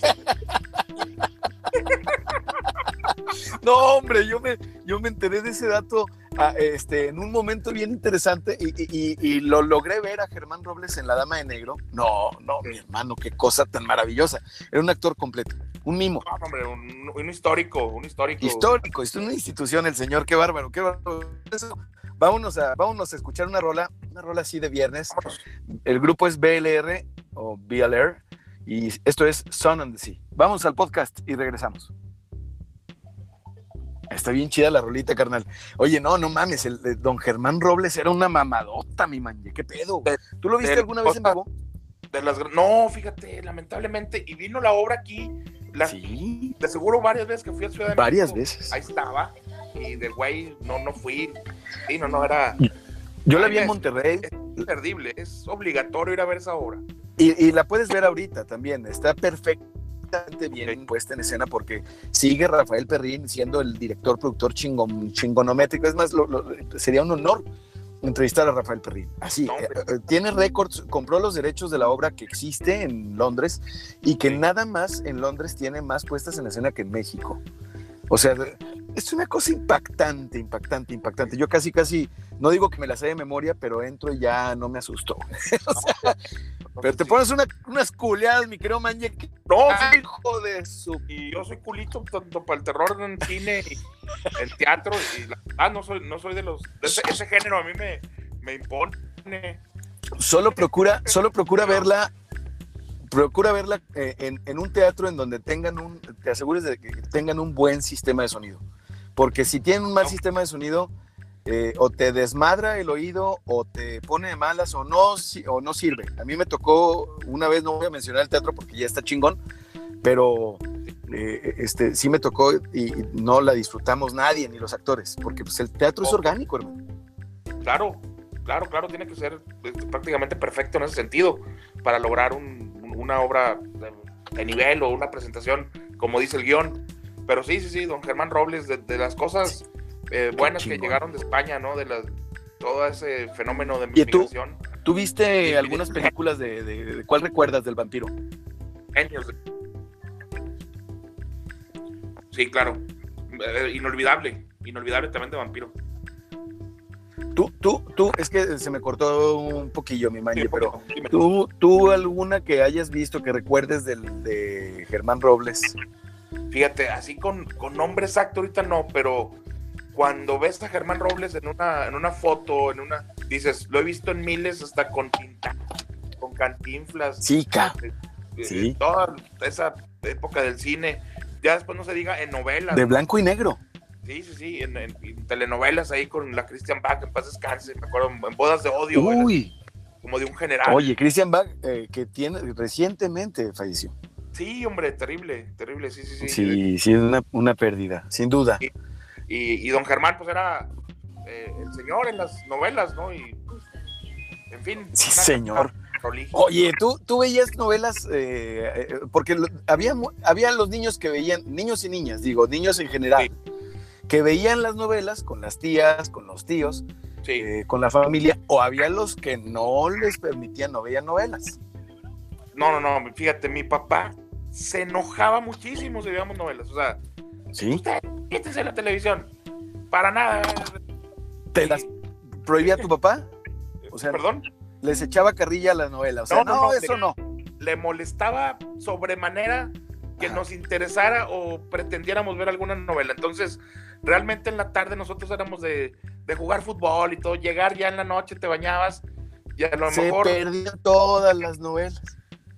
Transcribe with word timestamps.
No, 3.62 3.74
hombre, 3.96 4.26
yo 4.26 4.40
me, 4.40 4.58
yo 4.84 5.00
me 5.00 5.08
enteré 5.08 5.42
de 5.42 5.50
ese 5.50 5.66
dato 5.66 6.06
ah, 6.36 6.54
este, 6.58 7.08
en 7.08 7.18
un 7.18 7.30
momento 7.30 7.72
bien 7.72 7.90
interesante 7.90 8.56
y, 8.60 9.40
lo 9.40 9.62
logré 9.62 10.00
ver 10.00 10.20
a 10.20 10.26
Germán 10.28 10.62
Robles 10.62 10.96
en 10.98 11.06
La 11.06 11.14
Dama 11.14 11.38
de 11.38 11.44
Negro. 11.44 11.76
No, 11.92 12.30
no, 12.40 12.60
mi 12.62 12.78
hermano, 12.78 13.14
qué 13.16 13.30
cosa 13.30 13.64
tan 13.66 13.86
maravillosa. 13.86 14.40
Era 14.70 14.80
un 14.80 14.90
actor 14.90 15.16
completo, 15.16 15.56
un 15.84 15.98
mimo. 15.98 16.22
No, 16.24 16.44
hombre, 16.44 16.66
un, 16.66 17.30
histórico, 17.30 17.86
un 17.86 18.04
histórico. 18.04 18.44
Histórico, 18.44 19.02
es 19.02 19.14
una 19.14 19.32
institución 19.32 19.86
el 19.86 19.94
señor, 19.94 20.26
qué 20.26 20.34
bárbaro, 20.34 20.70
qué 20.70 20.80
bárbaro. 20.80 21.20
Vámonos 22.16 22.58
a, 22.58 22.74
vámonos 22.74 23.12
a 23.12 23.16
escuchar 23.16 23.46
una 23.46 23.60
rola, 23.60 23.90
una 24.10 24.20
rola 24.20 24.42
así 24.42 24.60
de 24.60 24.68
viernes. 24.68 25.10
El 25.84 26.00
grupo 26.00 26.26
es 26.26 26.38
BLR 26.38 27.06
o 27.34 27.56
BLR 27.56 28.22
y 28.66 28.88
esto 29.04 29.26
es 29.26 29.42
Sun 29.50 29.80
and 29.80 29.94
the 29.94 29.98
Sea. 29.98 30.16
Vamos 30.30 30.66
al 30.66 30.74
podcast 30.74 31.18
y 31.26 31.34
regresamos. 31.34 31.92
Está 34.10 34.32
bien 34.32 34.48
chida 34.48 34.70
la 34.70 34.80
rolita, 34.80 35.14
carnal. 35.14 35.46
Oye, 35.78 36.00
no, 36.00 36.18
no 36.18 36.28
mames, 36.28 36.66
el, 36.66 37.00
don 37.00 37.18
Germán 37.18 37.60
Robles 37.60 37.96
era 37.96 38.10
una 38.10 38.28
mamadota, 38.28 39.06
mi 39.06 39.20
man. 39.20 39.42
¿Qué 39.54 39.64
pedo? 39.64 40.02
¿Tú 40.40 40.48
lo 40.48 40.58
viste 40.58 40.74
alguna 40.74 41.02
vez 41.02 41.16
en 41.16 41.22
vivo? 41.22 41.46
De 42.10 42.20
las, 42.22 42.38
no, 42.52 42.88
fíjate, 42.88 43.40
lamentablemente, 43.42 44.24
y 44.26 44.34
vino 44.34 44.60
la 44.60 44.72
obra 44.72 44.96
aquí. 44.96 45.30
sí. 45.88 46.56
De 46.58 46.68
seguro 46.68 47.00
varias 47.00 47.28
veces 47.28 47.44
que 47.44 47.52
fui 47.52 47.64
a 47.64 47.70
Ciudad 47.70 47.90
de 47.90 47.94
Varias 47.94 48.34
veces. 48.34 48.72
Ahí 48.72 48.80
estaba. 48.80 49.32
Y 49.74 49.94
de 49.94 50.08
güey, 50.08 50.56
no, 50.60 50.80
no 50.80 50.92
fui. 50.92 51.32
Sí, 51.86 51.98
no, 51.98 52.08
no, 52.08 52.24
era. 52.24 52.56
Yo 53.24 53.38
la 53.38 53.46
vi 53.46 53.58
en 53.58 53.68
Monterrey. 53.68 54.20
Es 54.22 54.32
imperdible, 54.56 55.12
es 55.16 55.46
obligatorio 55.46 56.14
ir 56.14 56.20
a 56.20 56.24
ver 56.24 56.38
esa 56.38 56.54
obra. 56.54 56.80
Y, 57.16 57.52
la 57.52 57.64
puedes 57.64 57.88
ver 57.88 58.04
ahorita 58.04 58.46
también, 58.46 58.86
está 58.86 59.12
perfectamente 60.10 60.48
bien 60.48 60.86
puesta 60.86 61.14
en 61.14 61.20
escena 61.20 61.46
porque 61.46 61.82
sigue 62.10 62.46
Rafael 62.46 62.86
Perrín 62.86 63.28
siendo 63.28 63.60
el 63.60 63.78
director, 63.78 64.18
productor 64.18 64.54
chingón, 64.54 65.12
chingonométrico. 65.12 65.86
Es 65.86 65.94
más, 65.94 66.10
sería 66.76 67.02
un 67.02 67.12
honor 67.12 67.44
entrevistar 68.02 68.48
a 68.48 68.52
Rafael 68.52 68.80
Perrín. 68.80 69.08
Así, 69.20 69.46
eh, 69.46 69.68
eh, 69.74 69.98
tiene 70.06 70.30
récords, 70.30 70.84
compró 70.88 71.20
los 71.20 71.34
derechos 71.34 71.70
de 71.70 71.78
la 71.78 71.88
obra 71.88 72.10
que 72.10 72.24
existe 72.24 72.82
en 72.82 73.16
Londres 73.16 73.60
y 74.02 74.16
que 74.16 74.30
nada 74.30 74.64
más 74.64 75.02
en 75.04 75.20
Londres 75.20 75.56
tiene 75.56 75.82
más 75.82 76.04
puestas 76.04 76.38
en 76.38 76.46
escena 76.46 76.72
que 76.72 76.82
en 76.82 76.90
México. 76.90 77.40
O 78.12 78.18
sea, 78.18 78.34
es 78.96 79.12
una 79.12 79.24
cosa 79.28 79.52
impactante, 79.52 80.36
impactante, 80.36 80.92
impactante. 80.92 81.36
Yo 81.36 81.48
casi, 81.48 81.70
casi, 81.70 82.10
no 82.40 82.50
digo 82.50 82.68
que 82.68 82.80
me 82.80 82.88
la 82.88 82.96
sé 82.96 83.06
de 83.06 83.14
memoria, 83.14 83.54
pero 83.54 83.84
entro 83.84 84.12
y 84.12 84.18
ya 84.18 84.56
no 84.56 84.68
me 84.68 84.80
asustó. 84.80 85.16
pero 86.82 86.96
te 86.96 87.04
pones 87.04 87.30
unas 87.30 87.92
culeadas, 87.92 88.48
mi 88.48 88.58
querido 88.58 88.80
Manje. 88.80 89.12
No, 89.48 89.68
hijo 89.96 90.40
de 90.40 90.66
su. 90.66 91.00
Y 91.06 91.32
yo 91.32 91.44
soy 91.44 91.58
culito 91.58 92.02
tanto 92.10 92.44
para 92.44 92.58
el 92.58 92.64
terror 92.64 93.00
en 93.00 93.16
cine 93.20 93.62
y 93.70 93.78
en 94.42 94.50
teatro. 94.58 94.92
Y 95.16 95.32
ah, 95.56 95.68
no 95.68 95.84
soy, 95.84 96.00
no 96.00 96.18
soy 96.18 96.34
de 96.34 96.42
los. 96.42 96.60
ese, 96.82 97.26
género 97.28 97.58
a 97.58 97.62
mí 97.62 97.74
me, 97.78 98.00
me 98.42 98.54
impone. 98.54 99.60
Solo 100.18 100.50
procura, 100.50 101.00
solo 101.06 101.30
procura 101.30 101.64
verla 101.64 102.12
procura 103.10 103.52
verla 103.52 103.82
eh, 103.94 104.14
en, 104.18 104.58
un 104.58 104.72
teatro 104.72 105.08
en 105.08 105.16
donde 105.16 105.40
tengan 105.40 105.78
un, 105.78 105.98
te 105.98 106.30
asegures 106.30 106.62
de 106.62 106.78
que 106.78 106.90
tengan 107.10 107.38
un 107.38 107.54
buen 107.54 107.82
sistema 107.82 108.22
de 108.22 108.28
sonido. 108.28 108.60
Porque 109.14 109.44
si 109.44 109.60
tienen 109.60 109.84
un 109.84 109.92
mal 109.92 110.06
sistema 110.06 110.40
de 110.40 110.46
sonido, 110.46 110.90
eh, 111.44 111.74
o 111.78 111.90
te 111.90 112.12
desmadra 112.12 112.78
el 112.78 112.88
oído, 112.88 113.38
o 113.44 113.64
te 113.64 114.00
pone 114.02 114.28
de 114.28 114.36
malas, 114.36 114.74
o 114.74 114.84
no, 114.84 115.14
o 115.48 115.60
no 115.60 115.74
sirve. 115.74 116.04
A 116.18 116.24
mí 116.24 116.36
me 116.36 116.46
tocó 116.46 117.18
una 117.26 117.48
vez, 117.48 117.62
no 117.62 117.72
voy 117.72 117.86
a 117.86 117.90
mencionar 117.90 118.22
el 118.22 118.28
teatro 118.28 118.52
porque 118.52 118.76
ya 118.76 118.86
está 118.86 119.02
chingón, 119.02 119.38
pero 120.02 120.58
eh, 121.12 121.54
este, 121.58 121.96
sí 121.96 122.08
me 122.08 122.20
tocó 122.20 122.52
y, 122.72 122.92
no 123.14 123.40
la 123.40 123.52
disfrutamos 123.52 124.14
nadie, 124.14 124.48
ni 124.48 124.58
los 124.58 124.72
actores, 124.72 125.16
porque 125.20 125.42
pues, 125.42 125.58
el 125.60 125.70
teatro 125.70 126.04
es 126.04 126.12
orgánico, 126.12 126.56
hermano. 126.56 126.84
Claro, 127.62 128.00
claro, 128.44 128.66
claro, 128.66 128.86
tiene 128.86 129.06
que 129.06 129.16
ser 129.16 129.40
este, 129.64 129.86
prácticamente 129.86 130.36
perfecto 130.36 130.78
en 130.78 130.84
ese 130.84 130.94
sentido 130.94 131.40
para 131.82 131.98
lograr 131.98 132.32
un, 132.32 132.70
una 132.96 133.20
obra 133.20 133.58
de, 134.32 134.44
nivel 134.44 134.82
o 134.82 134.88
una 134.88 135.10
presentación, 135.10 135.68
como 135.96 136.20
dice 136.20 136.36
el 136.36 136.44
guion. 136.44 136.86
Pero 137.26 137.42
sí, 137.42 137.60
sí, 137.60 137.68
sí, 137.68 137.84
don 137.84 138.02
Germán 138.02 138.30
Robles, 138.30 138.66
de, 138.66 138.98
las 138.98 139.14
cosas 139.14 139.70
eh, 140.10 140.32
buenas 140.36 140.64
que 140.64 140.78
llegaron 140.78 141.12
de 141.12 141.18
España, 141.18 141.58
¿no? 141.58 141.76
De 141.76 141.86
las, 141.86 142.04
todo 142.58 142.86
ese 142.86 143.28
fenómeno 143.34 143.78
de 143.78 143.86
migración. 143.86 144.56
¿Tú, 144.58 144.70
¿tú 144.84 144.94
viste 144.94 145.56
algunas 145.56 145.90
películas 145.90 146.38
de, 146.38 146.62
de, 146.62 147.04
cuál 147.04 147.22
recuerdas 147.22 147.64
del 147.64 147.74
vampiro? 147.74 148.06
Genios. 148.92 149.26
Sí, 152.30 152.50
claro. 152.50 152.76
Eh, 153.46 153.72
inolvidable, 153.74 154.46
inolvidable 154.64 155.08
también 155.08 155.30
de 155.30 155.36
vampiro. 155.36 155.72
Tú, 157.34 157.50
tú, 157.60 157.84
tú, 157.96 158.12
es 158.18 158.28
que 158.28 158.58
se 158.58 158.70
me 158.70 158.80
cortó 158.80 159.38
un 159.38 159.70
poquillo 159.70 160.10
mi 160.10 160.20
maña, 160.20 160.44
pero 160.50 160.82
tú, 161.10 161.48
tú 161.58 161.90
alguna 161.90 162.40
que 162.40 162.62
hayas 162.62 162.90
visto 162.90 163.22
que 163.22 163.32
recuerdes 163.32 163.84
del, 163.84 164.22
de 164.22 164.86
Germán 164.88 165.20
Robles. 165.20 165.74
Fíjate, 166.50 166.88
así 166.88 167.16
con, 167.16 167.44
con 167.44 167.74
nombre 167.74 168.06
exacto 168.06 168.40
ahorita 168.40 168.62
no, 168.62 168.86
pero 168.92 169.32
cuando 169.94 170.38
ves 170.38 170.62
a 170.62 170.68
Germán 170.68 170.98
Robles 170.98 171.34
en 171.34 171.46
una, 171.46 171.86
en 171.86 171.94
una 171.94 172.10
foto, 172.10 172.72
en 172.72 172.80
una, 172.80 173.06
dices, 173.28 173.68
lo 173.70 173.80
he 173.80 173.84
visto 173.84 174.10
en 174.10 174.22
miles 174.22 174.62
hasta 174.62 174.88
con 174.88 175.10
tinta, 175.10 175.54
con 176.18 176.32
cantinflas. 176.32 177.24
Sí, 177.24 177.46
sí. 178.42 178.74
Toda 178.78 179.14
esa 179.44 179.74
época 180.02 180.42
del 180.42 180.58
cine. 180.58 181.00
Ya 181.42 181.54
después 181.54 181.76
no 181.76 181.84
se 181.84 181.94
diga 181.94 182.20
en 182.20 182.30
novelas. 182.30 182.76
De 182.76 182.84
blanco 182.84 183.18
y 183.18 183.22
negro. 183.22 183.58
Sí, 184.10 184.24
sí, 184.24 184.34
sí, 184.34 184.58
en, 184.60 185.26
telenovelas 185.28 185.92
ahí 185.92 186.08
con 186.08 186.34
la 186.34 186.44
Christian 186.44 186.82
Bach, 186.82 187.00
en 187.00 187.12
paz 187.12 187.26
descanse, 187.26 187.76
me 187.76 187.86
acuerdo, 187.86 188.10
en 188.10 188.36
Bodas 188.36 188.64
de 188.64 188.68
Odio. 188.68 189.02
Uy. 189.02 189.54
como 190.02 190.18
de 190.18 190.24
un 190.24 190.34
general. 190.34 190.74
Oye, 190.74 190.96
Christian 190.96 191.30
Bach, 191.30 191.46
eh, 191.62 191.86
que 191.92 192.06
tiene, 192.06 192.40
recientemente 192.56 193.52
falleció. 193.52 193.94
Sí, 194.32 194.66
hombre, 194.66 194.90
terrible, 194.90 195.52
terrible, 195.56 195.92
sí, 195.92 196.02
sí, 196.02 196.16
sí. 196.16 196.28
Sí, 196.28 196.78
sí, 196.78 196.94
una, 196.94 197.22
una 197.30 197.54
pérdida, 197.54 198.04
sin 198.08 198.28
duda. 198.28 198.58
Y, 199.28 199.68
don 199.68 199.84
Germán, 199.84 200.16
pues 200.18 200.28
era 200.28 200.68
eh, 201.28 201.52
el 201.64 201.72
señor 201.72 202.08
en 202.08 202.16
las 202.16 202.44
novelas, 202.48 202.92
¿no? 202.96 203.12
Y, 203.12 203.36
en 204.50 204.64
fin. 204.64 204.88
Sí, 204.92 205.12
señor. 205.12 205.72
Oye, 206.32 206.72
¿tú, 206.80 206.98
tú 207.06 207.20
veías 207.20 207.54
novelas, 207.56 208.08
eh, 208.10 208.88
porque 209.12 209.36
había, 209.68 209.94
había 210.24 210.50
los 210.50 210.68
niños 210.68 210.98
que 210.98 211.10
veían, 211.10 211.42
niños 211.46 211.84
y 211.84 211.90
niñas, 211.90 212.22
digo, 212.22 212.48
niños 212.48 212.80
en 212.80 212.88
general, 212.88 213.30
que 214.10 214.22
veían 214.22 214.60
las 214.60 214.74
novelas 214.74 215.22
con 215.22 215.40
las 215.40 215.60
tías, 215.60 216.10
con 216.10 216.26
los 216.26 216.44
tíos, 216.44 216.84
eh, 217.28 217.62
con 217.68 217.80
la 217.80 217.90
familia, 217.90 218.36
o 218.48 218.60
había 218.60 218.88
los 218.88 219.14
que 219.14 219.36
no 219.36 219.88
les 219.88 220.18
permitían, 220.18 220.72
no 220.72 220.82
veían 220.82 221.06
novelas. 221.06 221.60
No, 222.56 222.72
no, 222.72 222.80
no, 222.80 223.14
fíjate, 223.14 223.48
mi 223.48 223.62
papá 223.62 224.12
se 224.50 224.82
enojaba 224.82 225.40
muchísimo 225.40 226.02
si 226.02 226.10
veíamos 226.10 226.36
novelas, 226.36 226.68
o 226.70 226.74
sea, 226.74 226.98
¿Sí? 227.52 227.70
usted, 227.70 228.00
quítese 228.28 228.64
la 228.64 228.74
televisión, 228.74 229.28
para 229.90 230.10
nada. 230.10 230.42
¿Te 231.52 231.68
las 231.68 231.86
prohibía 232.44 232.76
tu 232.76 232.88
papá? 232.88 233.24
O 233.92 233.98
sea, 233.98 234.10
¿Perdón? 234.10 234.42
Les 234.82 235.00
echaba 235.02 235.34
carrilla 235.34 235.70
a 235.70 235.76
la 235.76 235.88
novela, 235.88 236.24
o 236.24 236.26
sea, 236.26 236.42
no, 236.42 236.56
no, 236.56 236.72
eso 236.72 236.96
no. 236.96 237.14
Le 237.60 237.76
molestaba 237.76 238.58
sobremanera 238.80 239.70
que 240.18 240.28
nos 240.30 240.50
interesara 240.50 241.28
o 241.28 241.60
pretendiéramos 241.70 242.36
ver 242.36 242.48
alguna 242.48 242.74
novela. 242.74 243.14
Entonces, 243.14 243.60
realmente 244.02 244.50
en 244.50 244.56
la 244.56 244.72
tarde 244.72 244.96
nosotros 244.96 245.30
éramos 245.30 245.60
de, 245.60 245.94
jugar 246.36 246.62
fútbol 246.62 247.12
y 247.12 247.16
todo, 247.16 247.34
llegar 247.34 247.76
ya 247.76 247.88
en 247.88 247.96
la 247.96 248.04
noche, 248.04 248.36
te 248.36 248.46
bañabas 248.46 249.02
y 249.56 249.64
a 249.64 249.74
lo 249.76 249.90
Se 249.90 250.02
mejor... 250.02 250.26
perdían 250.26 250.78
todas 250.82 251.36
las 251.36 251.58
novelas. 251.58 252.00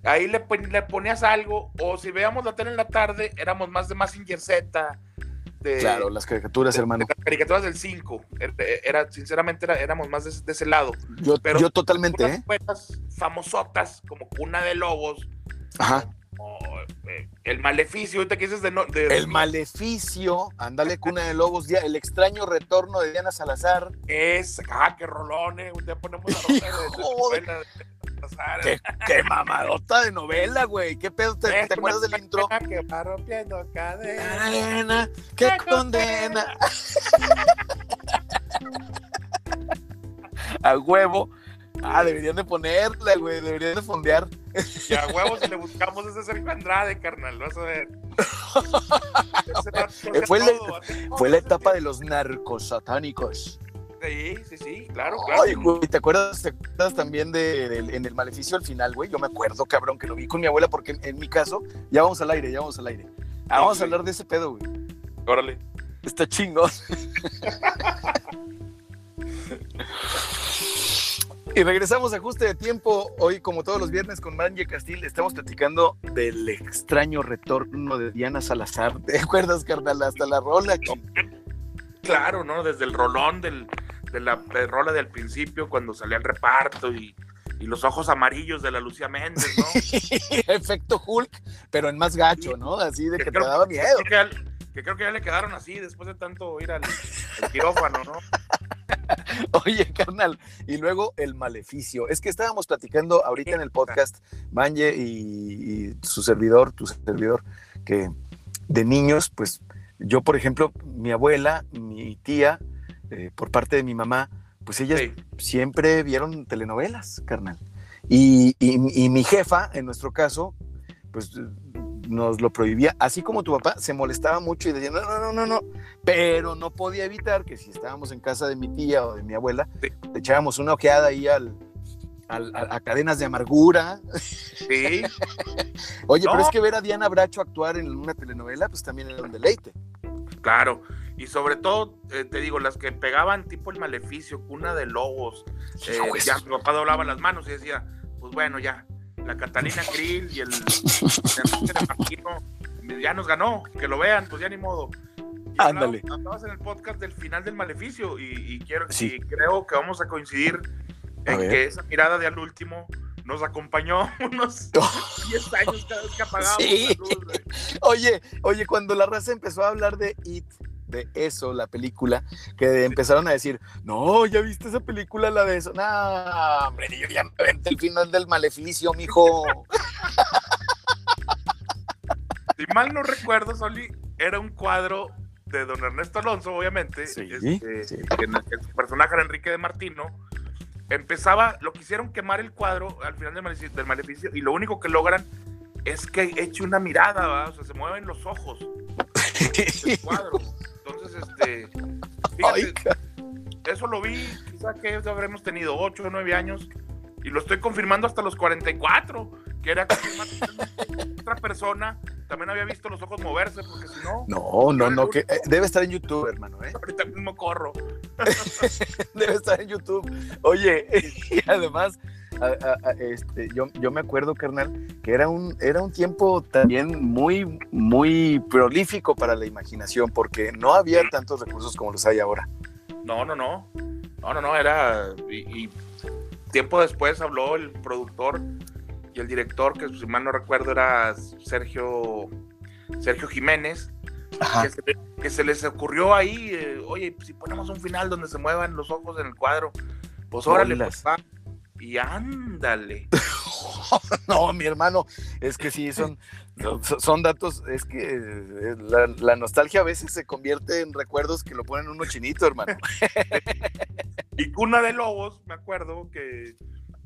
Ahí 0.03 0.27
le, 0.27 0.45
le, 0.69 0.81
ponías 0.83 1.23
algo, 1.23 1.71
o 1.79 1.97
si 1.97 2.11
veíamos 2.11 2.43
la 2.43 2.55
tele 2.55 2.71
en 2.71 2.77
la 2.77 2.87
tarde, 2.87 3.31
éramos 3.37 3.69
más 3.69 3.87
de 3.87 3.95
Massinger 3.95 4.39
Z. 4.39 4.99
De, 5.61 5.77
claro, 5.79 6.09
las 6.09 6.25
caricaturas, 6.25 6.77
hermano. 6.77 7.05
las 7.07 7.23
caricaturas 7.23 7.63
del 7.63 7.75
5. 7.75 8.21
Era, 8.83 9.09
sinceramente, 9.09 9.65
éramos 9.81 10.09
más 10.09 10.45
de, 10.45 10.51
ese 10.51 10.65
lado. 10.65 10.91
Yo, 11.21 11.37
Pero 11.41 11.57
yo 11.57 11.69
totalmente, 11.69 12.25
¿eh? 12.25 12.43
famosotas, 13.17 14.01
como 14.09 14.27
Cuna 14.27 14.61
de 14.61 14.75
Lobos. 14.75 15.25
Ajá 15.79 16.09
eh, 17.07 17.27
el 17.43 17.59
maleficio, 17.59 18.19
ahorita 18.19 18.37
que 18.37 18.47
dices 18.47 18.61
de, 18.61 19.07
El 19.15 19.27
maleficio, 19.27 20.49
ándale, 20.57 20.97
cuna 20.97 21.23
de 21.23 21.33
lobos, 21.33 21.69
el 21.69 21.95
extraño 21.95 22.45
retorno 22.45 22.99
de 23.01 23.11
Diana 23.11 23.31
Salazar. 23.31 23.91
Es, 24.07 24.61
ah, 24.69 24.95
qué 24.97 25.05
rolone, 25.05 25.69
eh, 25.69 25.73
ya 25.85 25.95
ponemos 25.95 26.31
la 26.31 26.39
¿Qué, 28.61 28.79
qué, 29.05 29.23
mamadota 29.23 30.03
de 30.03 30.11
novela, 30.11 30.63
güey. 30.63 30.95
¿Qué 30.95 31.11
pedo 31.11 31.37
te, 31.37 31.49
¿te 31.67 31.73
acuerdas 31.73 32.01
del 32.01 32.17
intro? 32.21 32.47
Que 32.47 32.81
va 32.81 33.03
rompiendo 33.03 33.67
cadena. 33.73 35.09
Qué 35.35 35.51
condena. 35.69 36.45
A 40.63 40.77
huevo. 40.77 41.29
Ah, 41.81 42.03
deberían 42.03 42.35
de 42.35 42.43
ponerla, 42.43 43.15
güey. 43.15 43.41
Deberían 43.41 43.75
de 43.75 43.81
fondear. 43.81 44.27
Y 44.89 44.93
a 44.93 45.07
huevos 45.07 45.49
le 45.49 45.55
buscamos 45.55 46.05
ese 46.05 46.21
Sergio 46.23 46.51
Andrade, 46.51 46.99
carnal. 46.99 47.39
Vas 47.39 47.57
a 47.57 47.61
ver. 47.61 47.87
fue, 50.27 50.39
la, 50.39 50.51
fue 51.17 51.29
la 51.29 51.37
etapa 51.37 51.73
de 51.73 51.81
los 51.81 52.01
narcos 52.01 52.67
satánicos. 52.67 53.59
Sí, 54.01 54.35
sí, 54.49 54.57
sí, 54.57 54.87
claro, 54.91 55.15
claro. 55.25 55.43
Ay, 55.43 55.53
güey, 55.53 55.79
¿te 55.79 55.95
acuerdas, 55.95 56.41
¿te 56.41 56.49
acuerdas 56.49 56.93
también 56.93 57.31
de, 57.31 57.77
en 57.77 58.05
el 58.05 58.13
maleficio 58.13 58.57
al 58.57 58.65
final, 58.65 58.93
güey? 58.93 59.09
Yo 59.09 59.17
me 59.17 59.27
acuerdo, 59.27 59.65
cabrón, 59.65 59.97
que 59.97 60.07
lo 60.07 60.15
vi 60.15 60.27
con 60.27 60.41
mi 60.41 60.47
abuela, 60.47 60.67
porque 60.67 60.99
en, 61.01 61.17
mi 61.17 61.29
caso, 61.29 61.63
ya 61.89 62.03
vamos 62.03 62.19
al 62.19 62.29
aire, 62.31 62.51
ya 62.51 62.59
vamos 62.59 62.77
al 62.79 62.87
aire. 62.87 63.07
Ah, 63.47 63.61
vamos 63.61 63.79
a 63.79 63.85
hablar 63.85 64.03
de 64.03 64.11
ese 64.11 64.25
pedo, 64.25 64.57
güey. 64.57 64.69
Órale. 65.25 65.57
Está 66.01 66.27
chingón. 66.27 66.69
Y 71.55 71.61
regresamos 71.61 72.13
a 72.13 72.17
ajuste 72.17 72.45
de 72.45 72.55
tiempo. 72.55 73.13
Hoy, 73.19 73.39
como 73.39 73.63
todos 73.63 73.79
los 73.79 73.91
viernes, 73.91 74.19
con 74.19 74.35
Manje 74.35 74.65
Castil, 74.65 75.03
estamos 75.03 75.35
platicando 75.35 75.97
del 76.01 76.49
extraño 76.49 77.21
retorno 77.21 77.99
de 77.99 78.11
Diana 78.11 78.41
Salazar. 78.41 78.99
¿Te 79.05 79.19
acuerdas, 79.19 79.63
carnal? 79.63 80.01
Hasta 80.01 80.25
la 80.25 80.39
rola. 80.39 80.79
Claro, 82.01 82.43
¿no? 82.43 82.63
Desde 82.63 82.85
el 82.85 82.93
rolón 82.93 83.39
del, 83.41 83.67
de 84.11 84.19
la 84.19 84.41
rola 84.67 84.91
del 84.91 85.09
principio, 85.09 85.69
cuando 85.69 85.93
salía 85.93 86.17
el 86.17 86.23
reparto 86.23 86.91
y, 86.91 87.15
los 87.59 87.85
ojos 87.85 88.09
amarillos 88.09 88.61
de 88.61 88.71
la 88.71 88.81
Lucía 88.81 89.07
Méndez, 89.07 89.47
¿no? 89.57 89.63
Efecto 90.53 91.01
Hulk, 91.05 91.31
pero 91.71 91.87
en 91.87 91.97
más 91.97 92.17
gacho, 92.17 92.57
¿no? 92.57 92.75
Así 92.75 93.05
de 93.05 93.17
que, 93.17 93.31
te 93.31 93.39
daba 93.39 93.65
miedo. 93.65 93.99
Que, 93.99 94.83
creo 94.83 94.97
que 94.97 95.03
ya 95.05 95.11
le 95.11 95.21
quedaron 95.21 95.53
así 95.53 95.79
después 95.79 96.07
de 96.07 96.15
tanto 96.15 96.59
ir 96.59 96.73
al 96.73 96.81
quirófano, 97.53 98.03
¿no? 98.03 98.19
Oye, 99.65 99.91
carnal, 99.93 100.39
y 100.67 100.77
luego 100.77 101.13
el 101.17 101.35
maleficio. 101.35 102.07
Es 102.07 102.21
que 102.21 102.29
estábamos 102.29 102.67
platicando 102.67 103.25
ahorita 103.25 103.51
en 103.51 103.61
el 103.61 103.71
podcast, 103.71 104.17
Manje 104.51 104.95
y, 104.95 105.89
y 105.91 105.95
su 106.01 106.21
servidor, 106.23 106.71
tu 106.71 106.85
servidor, 106.87 107.43
que 107.85 108.09
de 108.67 108.85
niños, 108.85 109.29
pues 109.33 109.61
yo, 109.99 110.21
por 110.21 110.35
ejemplo, 110.35 110.71
mi 110.85 111.11
abuela, 111.11 111.65
mi 111.71 112.15
tía, 112.17 112.59
eh, 113.09 113.31
por 113.35 113.51
parte 113.51 113.75
de 113.75 113.83
mi 113.83 113.93
mamá, 113.95 114.29
pues 114.65 114.79
ellas 114.81 114.99
Sí. 114.99 115.13
siempre 115.37 116.03
vieron 116.03 116.45
telenovelas, 116.45 117.21
carnal. 117.25 117.57
Y, 118.09 118.55
y- 118.59 119.05
y 119.05 119.09
mi 119.09 119.23
jefa, 119.23 119.69
en 119.73 119.85
nuestro 119.85 120.11
caso, 120.11 120.53
pues 121.11 121.31
nos 122.09 122.41
lo 122.41 122.49
prohibía, 122.51 122.95
así 122.99 123.21
como 123.21 123.43
tu 123.43 123.53
papá 123.53 123.75
se 123.79 123.93
molestaba 123.93 124.39
mucho 124.39 124.69
y 124.69 124.71
decía, 124.73 124.91
no, 124.91 125.01
no, 125.01 125.19
no, 125.19 125.33
no, 125.33 125.45
no, 125.45 125.61
pero 126.03 126.55
no 126.55 126.69
podía 126.71 127.05
evitar 127.05 127.45
que 127.45 127.57
si 127.57 127.71
estábamos 127.71 128.11
en 128.11 128.19
casa 128.19 128.47
de 128.47 128.55
mi 128.55 128.67
tía 128.69 129.05
o 129.05 129.15
de 129.15 129.23
mi 129.23 129.33
abuela, 129.33 129.67
Sí. 129.81 129.89
le 130.11 130.19
echábamos 130.19 130.59
una 130.59 130.73
ojeada 130.73 131.07
ahí 131.07 131.27
al, 131.27 131.55
al- 132.27 132.55
a, 132.55 132.75
a 132.75 132.79
cadenas 132.81 133.19
de 133.19 133.25
amargura. 133.25 133.99
Sí, 134.15 135.03
Oye, 136.07 136.25
pero 136.29 136.39
es 136.41 136.49
que 136.49 136.59
ver 136.59 136.75
a 136.75 136.81
Diana 136.81 137.07
Bracho 137.09 137.41
actuar 137.41 137.77
en 137.77 137.89
una 137.95 138.13
telenovela, 138.13 138.69
pues 138.69 138.83
también 138.83 139.09
era 139.09 139.21
un 139.23 139.31
deleite. 139.31 139.71
claro. 140.41 140.81
Y 141.15 141.27
sobre 141.27 141.55
todo, 141.57 141.93
eh, 142.11 142.25
te 142.25 142.39
digo, 142.41 142.59
las 142.59 142.75
que 142.75 142.91
pegaban 142.91 143.43
tipo 143.47 143.69
el 143.71 143.79
maleficio, 143.79 144.41
cuna 144.47 144.73
de 144.73 144.87
lobos. 144.87 145.45
eh, 145.87 145.99
ya 146.25 146.39
mi 146.39 146.49
papá 146.57 146.71
doblaba 146.73 147.03
las 147.05 147.19
manos 147.19 147.47
y 147.47 147.51
decía, 147.51 147.85
pues 148.19 148.33
bueno, 148.33 148.57
ya, 148.57 148.83
la 149.25 149.37
Catalina 149.37 149.81
Krill 149.91 150.29
y 150.31 150.39
el 150.41 150.49
Enrique 150.53 151.73
de 151.79 151.85
Martino, 151.87 152.99
ya 153.01 153.13
nos 153.13 153.27
ganó, 153.27 153.63
que 153.79 153.87
lo 153.87 153.97
vean, 153.97 154.27
pues 154.29 154.41
ya 154.41 154.49
ni 154.49 154.57
modo. 154.57 154.89
Ándale. 155.57 156.01
hablabas- 156.09 156.43
en 156.45 156.49
el 156.51 156.57
podcast 156.57 156.99
del 156.99 157.11
final 157.11 157.43
del 157.43 157.53
maleficio 157.53 158.17
y, 158.17 158.33
y 158.55 158.59
quiero, 158.59 158.87
Sí. 158.89 159.15
y 159.15 159.19
creo 159.19 159.67
que 159.67 159.75
vamos 159.75 160.01
a 160.01 160.07
coincidir 160.07 160.59
A 161.27 161.31
en 161.33 161.37
ver. 161.37 161.49
que 161.49 161.63
esa 161.65 161.83
mirada 161.83 162.17
de 162.17 162.25
al 162.25 162.39
último 162.39 162.87
nos 163.23 163.43
acompañó 163.43 164.09
unos 164.19 164.71
10 165.29 165.53
años 165.53 165.85
cada 165.87 166.01
vez 166.01 166.11
que 166.15 166.23
apagábamos 166.23 166.63
Sí. 166.63 166.87
la 166.87 166.95
luz. 166.95 167.41
Oye, 167.81 168.21
oye, 168.41 168.65
cuando 168.65 168.95
la 168.95 169.05
raza 169.05 169.31
empezó 169.31 169.63
a 169.63 169.69
hablar 169.69 169.97
de 169.97 170.15
It, 170.25 170.45
de 170.93 171.09
eso, 171.13 171.51
la 171.51 171.67
película, 171.67 172.23
que 172.57 172.85
empezaron 172.85 173.27
a 173.27 173.31
decir, 173.31 173.59
no, 173.83 174.25
¿ya 174.25 174.39
viste 174.39 174.69
esa 174.69 174.79
película, 174.79 175.29
la 175.29 175.43
de 175.43 175.57
eso? 175.57 175.73
No, 175.73 176.67
hombre, 176.67 176.87
yo 176.97 177.07
ya 177.09 177.25
me 177.25 177.31
aventé 177.39 177.71
el 177.71 177.79
final 177.79 178.09
del 178.11 178.27
maleficio, 178.27 178.93
mijo. 178.93 179.43
Si 182.55 182.65
mal 182.73 182.93
no 182.93 183.03
recuerdo, 183.03 183.55
Soli, 183.55 183.91
era 184.17 184.39
un 184.39 184.49
cuadro 184.49 185.07
de 185.45 185.65
don 185.65 185.83
Ernesto 185.83 186.19
Alonso, 186.19 186.53
obviamente, 186.55 187.07
Sí, 187.07 187.27
este, 187.29 187.83
sí. 187.83 187.95
que 188.17 188.25
en 188.25 188.35
el 188.35 188.43
que 188.43 188.63
su 188.63 188.69
personaje 188.75 189.13
era 189.15 189.23
Enrique 189.23 189.49
de 189.49 189.57
Martino. 189.57 190.05
Empezaba, 190.89 191.57
lo 191.61 191.73
quisieron 191.73 192.13
quemar 192.13 192.39
el 192.39 192.51
cuadro 192.51 192.97
al 193.03 193.15
final 193.15 193.33
del 193.33 193.43
maleficio, 193.43 193.75
del 193.75 193.85
maleficio 193.85 194.29
y 194.33 194.41
lo 194.41 194.51
único 194.53 194.79
que 194.79 194.89
logran 194.89 195.25
es 195.85 196.05
que 196.07 196.33
eche 196.37 196.63
una 196.63 196.79
mirada, 196.79 197.27
¿va? 197.27 197.49
o 197.49 197.53
sea, 197.53 197.63
se 197.63 197.73
mueven 197.73 198.05
los 198.05 198.25
ojos 198.25 198.59
cuadro. 200.03 200.39
Entonces, 201.13 201.29
este, 201.29 201.69
fíjate, 202.37 203.71
eso 203.71 203.87
lo 203.87 204.01
vi, 204.01 204.27
quizá 204.51 204.73
que 204.73 204.95
habremos 205.09 205.43
tenido 205.43 205.77
8 205.77 206.03
o 206.03 206.09
9 206.09 206.33
años, 206.33 206.67
y 207.23 207.29
lo 207.29 207.39
estoy 207.39 207.59
confirmando 207.59 208.07
hasta 208.07 208.21
los 208.21 208.35
44, 208.35 209.31
que 209.61 209.71
era 209.71 209.87
otra 211.19 211.35
persona 211.35 211.97
también 212.33 212.49
había 212.49 212.65
visto 212.65 212.89
los 212.89 212.99
ojos 213.03 213.21
moverse, 213.21 213.61
porque 213.63 213.87
si 213.87 214.03
no, 214.03 214.25
no, 214.27 214.73
no, 214.73 214.89
no, 214.89 215.07
que 215.07 215.19
eh, 215.19 215.39
debe 215.45 215.67
estar 215.67 215.83
en 215.83 215.91
YouTube, 215.91 216.27
hermano, 216.27 216.63
¿eh? 216.63 216.71
ahorita 216.73 217.05
mismo 217.05 217.35
corro. 217.35 217.71
Debe 219.13 219.33
estar 219.33 219.61
en 219.61 219.67
YouTube. 219.67 220.11
Oye, 220.41 220.87
y 221.29 221.47
además, 221.47 221.99
a- 222.41 222.45
a- 222.67 222.89
a- 222.89 222.91
este, 222.99 223.49
yo, 223.53 223.67
yo 223.79 223.91
me 223.91 224.01
acuerdo, 224.01 224.35
carnal, 224.35 224.87
que 225.03 225.11
era 225.13 225.27
un, 225.29 225.55
era 225.61 225.81
un 225.81 225.91
tiempo 225.91 226.41
también 226.41 227.03
muy, 227.03 227.59
muy 227.71 228.39
prolífico 228.49 229.15
para 229.15 229.35
la 229.35 229.45
imaginación, 229.45 230.09
porque 230.09 230.51
no 230.51 230.73
había 230.73 231.01
tantos 231.09 231.39
recursos 231.41 231.75
como 231.75 231.91
los 231.91 232.05
hay 232.05 232.19
ahora. 232.19 232.47
No, 233.03 233.25
no, 233.25 233.35
no. 233.35 233.67
No, 234.21 234.33
no, 234.33 234.41
no, 234.41 234.55
era. 234.55 235.09
Y, 235.29 235.63
y 235.65 235.69
tiempo 236.51 236.79
después 236.79 237.19
habló 237.21 237.55
el 237.55 237.71
productor 237.71 238.39
y 239.13 239.19
el 239.19 239.27
director, 239.27 239.73
que 239.73 239.89
si 239.89 240.05
mal 240.05 240.23
no 240.23 240.31
recuerdo 240.31 240.71
era 240.71 241.13
Sergio, 241.43 242.29
Sergio 242.99 243.27
Jiménez, 243.27 243.91
que 244.63 244.69
se, 244.69 244.81
le- 244.85 244.97
que 245.21 245.29
se 245.29 245.43
les 245.43 245.63
ocurrió 245.63 246.13
ahí, 246.15 246.49
eh, 246.53 246.81
oye, 246.87 247.15
si 247.23 247.33
ponemos 247.33 247.69
un 247.69 247.79
final 247.79 248.09
donde 248.09 248.27
se 248.27 248.37
muevan 248.37 248.75
los 248.75 248.89
ojos 248.91 249.19
en 249.19 249.27
el 249.27 249.35
cuadro, 249.35 249.71
pues 250.29 250.47
órale, 250.47 250.75
pues 250.85 251.03
va. 251.05 251.17
Y 251.83 251.97
ándale. 251.97 253.09
No, 254.27 254.51
mi 254.53 254.65
hermano, 254.65 255.05
es 255.39 255.57
que 255.57 255.69
sí, 255.69 255.91
son, 255.91 256.17
son- 256.97 257.21
datos, 257.21 257.61
es 257.67 257.83
que 257.85 258.15
eh, 258.15 258.75
la, 258.79 259.05
la 259.05 259.35
nostalgia 259.35 259.81
a 259.81 259.83
veces 259.83 260.11
se 260.11 260.25
convierte 260.25 260.81
en 260.81 260.93
recuerdos 260.93 261.43
que 261.43 261.53
lo 261.53 261.63
ponen 261.63 261.89
uno 261.89 262.03
chinito, 262.05 262.47
hermano. 262.47 262.75
Y 264.37 264.51
Cuna 264.51 264.81
de 264.81 264.93
Lobos, 264.93 265.41
me 265.45 265.53
acuerdo 265.53 266.09
que, 266.09 266.55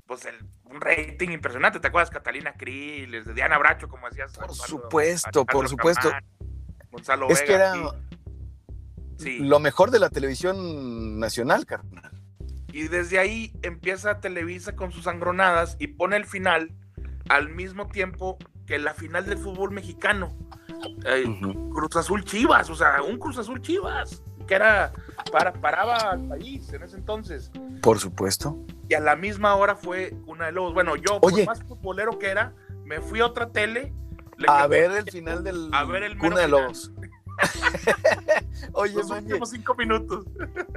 pues, 0.06 0.26
el, 0.26 0.36
un 0.63 0.80
rating 0.80 1.30
impresionante. 1.30 1.82
¿Te 1.82 1.88
acuerdas? 1.88 2.10
Catalina 2.10 2.54
Krill, 2.54 3.12
de 3.12 3.34
Diana 3.34 3.58
Bracho, 3.58 3.90
como 3.90 4.08
decías. 4.08 4.32
Por 4.38 4.54
supuesto, 4.54 5.46
por 5.46 5.68
supuesto. 5.68 6.10
Camán, 6.10 6.24
Gonzalo 6.92 7.28
Es 7.30 7.42
que 7.42 7.54
era. 7.54 7.74
Sí. 9.18 9.40
lo 9.40 9.60
mejor 9.60 9.92
de 9.92 10.00
la 10.00 10.10
televisión 10.10 11.20
nacional, 11.20 11.66
carnal. 11.66 12.12
Y 12.72 12.88
desde 12.88 13.20
ahí 13.20 13.54
empieza 13.62 14.20
Televisa 14.20 14.76
con 14.76 14.92
sus 14.92 15.04
sangronadas 15.04 15.78
y 15.80 15.88
pone 15.88 16.18
el 16.18 16.26
final 16.26 16.72
al 17.30 17.50
mismo 17.50 17.88
tiempo 17.88 18.38
que 18.66 18.78
la 18.78 18.94
final 18.94 19.26
del 19.26 19.38
fútbol 19.38 19.72
mexicano. 19.72 20.36
Eh. 21.06 21.26
Cruz 21.74 21.96
Azul 21.96 22.24
Chivas, 22.24 22.70
o 22.70 22.76
sea, 22.76 23.02
un 23.02 23.18
Cruz 23.18 23.38
Azul 23.38 23.62
Chivas, 23.62 24.22
que 24.46 24.56
era 24.56 24.92
para, 25.32 25.54
paraba 25.54 25.96
al 26.12 26.28
país 26.28 26.72
en 26.74 26.84
ese 26.84 26.98
entonces. 26.98 27.52
Por 27.82 28.00
supuesto. 28.00 28.58
Y 28.90 28.94
a 28.94 29.00
la 29.00 29.16
misma 29.16 29.56
hora 29.56 29.76
fue 29.76 30.16
una 30.26 30.48
de 30.48 30.52
los. 30.52 30.74
Bueno, 30.74 30.96
yo, 30.96 31.20
Oye. 31.22 31.46
por 31.46 31.56
más 31.56 31.64
futbolero 31.64 32.20
que 32.20 32.28
era, 32.28 32.54
me 32.84 33.02
fui 33.02 33.22
a 33.22 33.26
otra 33.26 33.52
tele. 33.52 33.94
le 34.38 34.46
A 34.48 34.68
ver 34.68 34.92
el 34.92 35.10
final 35.10 35.44
del 35.44 35.70
A 35.74 35.84
ver 35.86 36.04
el 36.04 36.18
Cuna 36.18 36.42
de. 36.42 36.48
Lobos. 36.48 36.92
Oye, 38.73 38.93
los 38.93 39.10
últimos 39.10 39.50
cinco 39.50 39.76
minutos. 39.76 40.26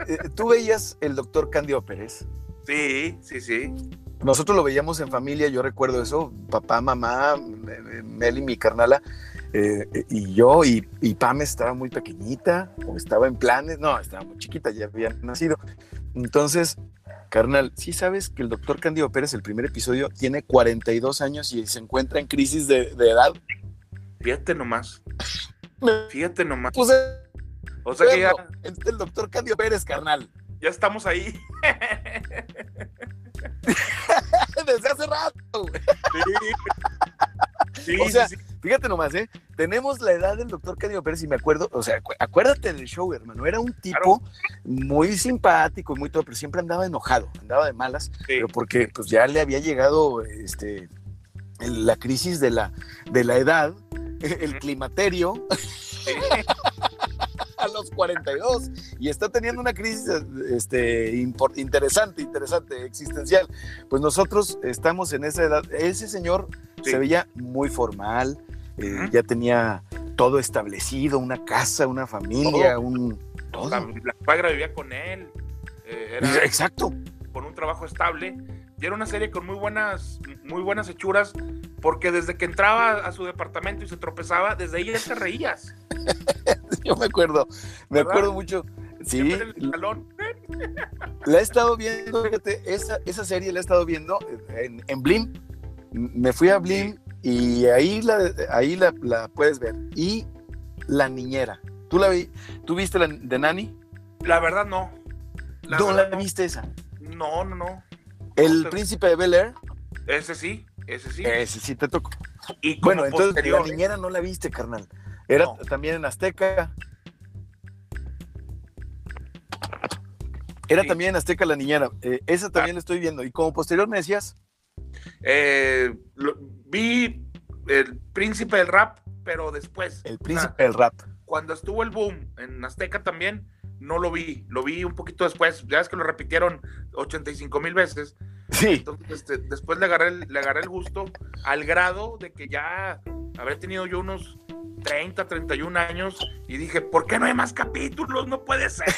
eh, 0.06 0.18
tú 0.34 0.48
veías 0.48 0.96
el 1.00 1.14
doctor 1.14 1.50
Candio 1.50 1.84
Pérez. 1.84 2.26
Sí, 2.66 3.18
sí, 3.20 3.40
sí. 3.40 3.74
Nosotros 4.22 4.54
lo 4.56 4.62
veíamos 4.62 5.00
en 5.00 5.08
familia, 5.08 5.48
yo 5.48 5.62
recuerdo 5.62 6.02
eso, 6.02 6.32
papá, 6.50 6.82
mamá, 6.82 7.36
Meli, 8.04 8.42
mi 8.42 8.58
carnala, 8.58 9.02
eh, 9.54 9.86
y 10.10 10.34
yo, 10.34 10.62
y, 10.62 10.86
y 11.00 11.14
Pam 11.14 11.40
estaba 11.40 11.72
muy 11.72 11.88
pequeñita, 11.88 12.74
o 12.86 12.98
estaba 12.98 13.26
en 13.28 13.36
planes, 13.36 13.78
no, 13.78 13.98
estaba 13.98 14.22
muy 14.24 14.36
chiquita, 14.36 14.70
ya 14.72 14.86
había 14.86 15.08
nacido. 15.22 15.58
Entonces, 16.14 16.76
carnal, 17.30 17.72
sí 17.76 17.94
sabes 17.94 18.28
que 18.28 18.42
el 18.42 18.50
doctor 18.50 18.78
Cándido 18.78 19.10
Pérez, 19.10 19.32
el 19.32 19.42
primer 19.42 19.64
episodio, 19.64 20.10
tiene 20.10 20.42
42 20.42 21.22
años 21.22 21.52
y 21.54 21.66
se 21.66 21.78
encuentra 21.78 22.20
en 22.20 22.26
crisis 22.26 22.68
de, 22.68 22.94
de 22.94 23.10
edad. 23.10 23.32
Fíjate 24.20 24.54
nomás. 24.54 25.02
Fíjate 26.10 26.44
nomás. 26.44 26.72
puse 26.72 26.92
O 27.84 27.94
sea 27.94 28.06
que 28.10 28.20
ya, 28.20 28.32
el 28.62 28.98
doctor 28.98 29.30
Cándido 29.30 29.56
Pérez, 29.56 29.84
carnal. 29.84 30.28
ya 30.60 30.68
estamos 30.68 31.06
ahí. 31.06 31.38
Desde 34.66 34.88
hace 34.88 35.06
rato. 35.06 35.62
güey. 35.66 35.80
Sí, 37.82 37.96
O 38.00 38.04
sí, 38.06 38.12
sea, 38.12 38.28
sí. 38.28 38.36
Fíjate 38.60 38.88
nomás, 38.88 39.14
¿eh? 39.14 39.30
Tenemos 39.56 40.00
la 40.00 40.12
edad 40.12 40.36
del 40.36 40.48
doctor 40.48 40.76
Cándido 40.76 41.02
Pérez 41.02 41.22
y 41.22 41.28
me 41.28 41.36
acuerdo, 41.36 41.68
o 41.72 41.82
sea, 41.82 41.98
acu- 42.02 42.14
acuérdate 42.18 42.72
del 42.74 42.84
show, 42.86 43.12
hermano. 43.14 43.46
Era 43.46 43.58
un 43.58 43.72
tipo 43.72 44.22
muy 44.64 45.16
simpático 45.16 45.96
y 45.96 45.98
muy 45.98 46.10
todo, 46.10 46.22
pero 46.24 46.36
siempre 46.36 46.60
andaba 46.60 46.84
enojado, 46.84 47.30
andaba 47.40 47.64
de 47.66 47.72
malas, 47.72 48.10
Sí. 48.18 48.24
pero 48.26 48.48
porque 48.48 48.88
pues 48.94 49.08
ya 49.08 49.26
le 49.26 49.40
había 49.40 49.60
llegado 49.60 50.22
este, 50.22 50.90
la 51.60 51.96
crisis 51.96 52.38
de 52.40 52.50
la, 52.50 52.72
de 53.10 53.24
la 53.24 53.36
edad, 53.38 53.72
el 54.40 54.58
climaterio 54.58 55.46
a 57.56 57.68
los 57.68 57.90
42 57.90 58.70
y 58.98 59.08
está 59.08 59.28
teniendo 59.28 59.60
una 59.60 59.74
crisis 59.74 60.08
este, 60.50 61.12
interesante, 61.56 62.22
interesante, 62.22 62.84
existencial. 62.84 63.46
Pues 63.88 64.00
nosotros 64.00 64.58
estamos 64.62 65.12
en 65.12 65.24
esa 65.24 65.44
edad. 65.44 65.62
Ese 65.72 66.08
señor 66.08 66.48
Sí. 66.82 66.92
se 66.92 66.98
veía 66.98 67.28
muy 67.34 67.68
formal, 67.68 68.38
eh, 68.78 69.10
ya 69.12 69.22
tenía 69.22 69.82
todo 70.16 70.38
establecido, 70.38 71.18
una 71.18 71.44
casa, 71.44 71.86
una 71.86 72.06
familia, 72.06 72.78
un... 72.78 73.18
Todo. 73.50 73.68
La, 73.68 74.34
la 74.36 74.48
vivía 74.48 74.72
con 74.72 74.90
él. 74.90 75.28
eh, 75.84 76.20
era 76.22 76.42
Exacto. 76.42 76.90
con 77.34 77.44
un 77.44 77.54
trabajo 77.54 77.84
estable. 77.84 78.38
Y 78.80 78.86
era 78.86 78.94
una 78.94 79.06
serie 79.06 79.30
con 79.30 79.44
muy 79.44 79.56
buenas, 79.56 80.20
muy 80.44 80.62
buenas 80.62 80.88
hechuras, 80.88 81.32
porque 81.82 82.10
desde 82.10 82.36
que 82.36 82.46
entraba 82.46 82.92
a 82.92 83.12
su 83.12 83.24
departamento 83.24 83.84
y 83.84 83.88
se 83.88 83.98
tropezaba, 83.98 84.54
desde 84.54 84.78
ahí 84.78 84.86
ya 84.86 84.98
te 84.98 85.14
reías. 85.14 85.74
Yo 86.84 86.96
me 86.96 87.06
acuerdo, 87.06 87.46
me 87.90 87.98
¿Verdad? 87.98 88.12
acuerdo 88.12 88.32
mucho. 88.32 88.64
Sí, 89.04 89.32
el 89.32 89.70
salón. 89.70 90.08
La 91.26 91.38
he 91.38 91.42
estado 91.42 91.76
viendo, 91.76 92.24
fíjate, 92.24 92.62
esa, 92.66 92.98
esa 93.04 93.24
serie 93.24 93.52
la 93.52 93.60
he 93.60 93.62
estado 93.62 93.84
viendo 93.84 94.18
en, 94.48 94.82
en 94.86 95.02
Blim. 95.02 95.32
Me 95.92 96.32
fui 96.32 96.48
a 96.48 96.58
Blim 96.58 96.98
y 97.22 97.66
ahí 97.66 98.00
la, 98.02 98.30
ahí 98.50 98.76
la, 98.76 98.94
la 99.02 99.28
puedes 99.28 99.58
ver. 99.58 99.74
Y 99.94 100.26
La 100.86 101.08
Niñera. 101.08 101.60
¿Tú 101.88 101.98
la 101.98 102.08
vi, 102.08 102.30
tú 102.64 102.76
viste 102.76 102.98
la 102.98 103.08
de 103.08 103.38
Nani? 103.38 103.76
La 104.24 104.38
verdad 104.38 104.64
no. 104.64 104.90
La 105.62 105.78
no 105.78 105.88
verdad 105.88 106.10
la 106.10 106.16
viste 106.16 106.44
esa. 106.44 106.66
No, 107.00 107.44
no, 107.44 107.56
no. 107.56 107.82
El 108.44 108.68
príncipe 108.68 109.06
de 109.08 109.16
Bel 109.16 109.34
Air, 109.34 109.54
Ese 110.06 110.34
sí, 110.34 110.66
ese 110.86 111.10
sí. 111.12 111.24
ese 111.24 111.60
sí 111.60 111.74
te 111.76 111.88
tocó. 111.88 112.10
y 112.60 112.80
como 112.80 112.86
Bueno, 112.94 113.04
entonces 113.04 113.28
posterior, 113.28 113.60
la 113.62 113.66
niñera 113.72 113.96
no 113.96 114.10
la 114.10 114.20
viste, 114.20 114.50
carnal. 114.50 114.88
Era 115.28 115.44
No. 115.44 115.56
también 115.68 115.94
en 115.96 116.04
Azteca. 116.04 116.74
Era 120.68 120.82
Sí. 120.82 120.88
también 120.88 121.10
en 121.10 121.16
Azteca 121.16 121.44
la 121.46 121.56
niñera. 121.56 121.90
Eh, 122.02 122.20
esa 122.26 122.50
también 122.50 122.76
la 122.76 122.80
estoy 122.80 123.00
viendo. 123.00 123.24
Y 123.24 123.30
como 123.32 123.52
posterior 123.52 123.88
me 123.88 123.96
decías, 123.98 124.36
eh, 125.22 125.94
lo- 126.14 126.36
vi 126.66 127.24
el 127.68 127.98
príncipe 128.12 128.56
del 128.56 128.68
rap, 128.68 128.98
pero 129.24 129.50
después. 129.50 130.00
el 130.04 130.18
príncipe 130.18 130.62
del 130.62 130.74
rap. 130.74 130.94
cuando 131.24 131.54
estuvo 131.54 131.84
el 131.84 131.90
boom 131.90 132.32
en 132.38 132.64
Azteca 132.64 133.04
también, 133.04 133.46
no 133.80 133.98
lo 133.98 134.10
vi. 134.10 134.44
Lo 134.48 134.62
vi 134.62 134.84
un 134.84 134.94
poquito 134.94 135.24
después. 135.24 135.64
Ya 135.66 135.80
es 135.80 135.88
que 135.88 135.96
lo 135.96 136.04
repitieron 136.04 136.60
85 136.94 137.60
mil 137.60 137.74
veces. 137.74 138.16
Sí. 138.50 138.68
Entonces, 138.68 139.10
este, 139.10 139.38
después 139.38 139.78
le 139.78 139.86
agarré, 139.86 140.08
el, 140.08 140.20
le 140.28 140.38
agarré 140.38 140.60
el 140.60 140.68
gusto 140.68 141.06
al 141.44 141.64
grado 141.64 142.18
de 142.20 142.32
que 142.32 142.48
ya 142.48 143.00
habré 143.38 143.56
tenido 143.56 143.86
yo 143.86 144.00
unos 144.00 144.38
30, 144.82 145.28
31 145.28 145.78
años 145.78 146.18
y 146.48 146.56
dije, 146.56 146.80
¿por 146.80 147.06
qué 147.06 147.18
no 147.18 147.26
hay 147.26 147.34
más 147.34 147.52
capítulos? 147.52 148.26
No 148.28 148.44
puede 148.44 148.68
ser. 148.70 148.88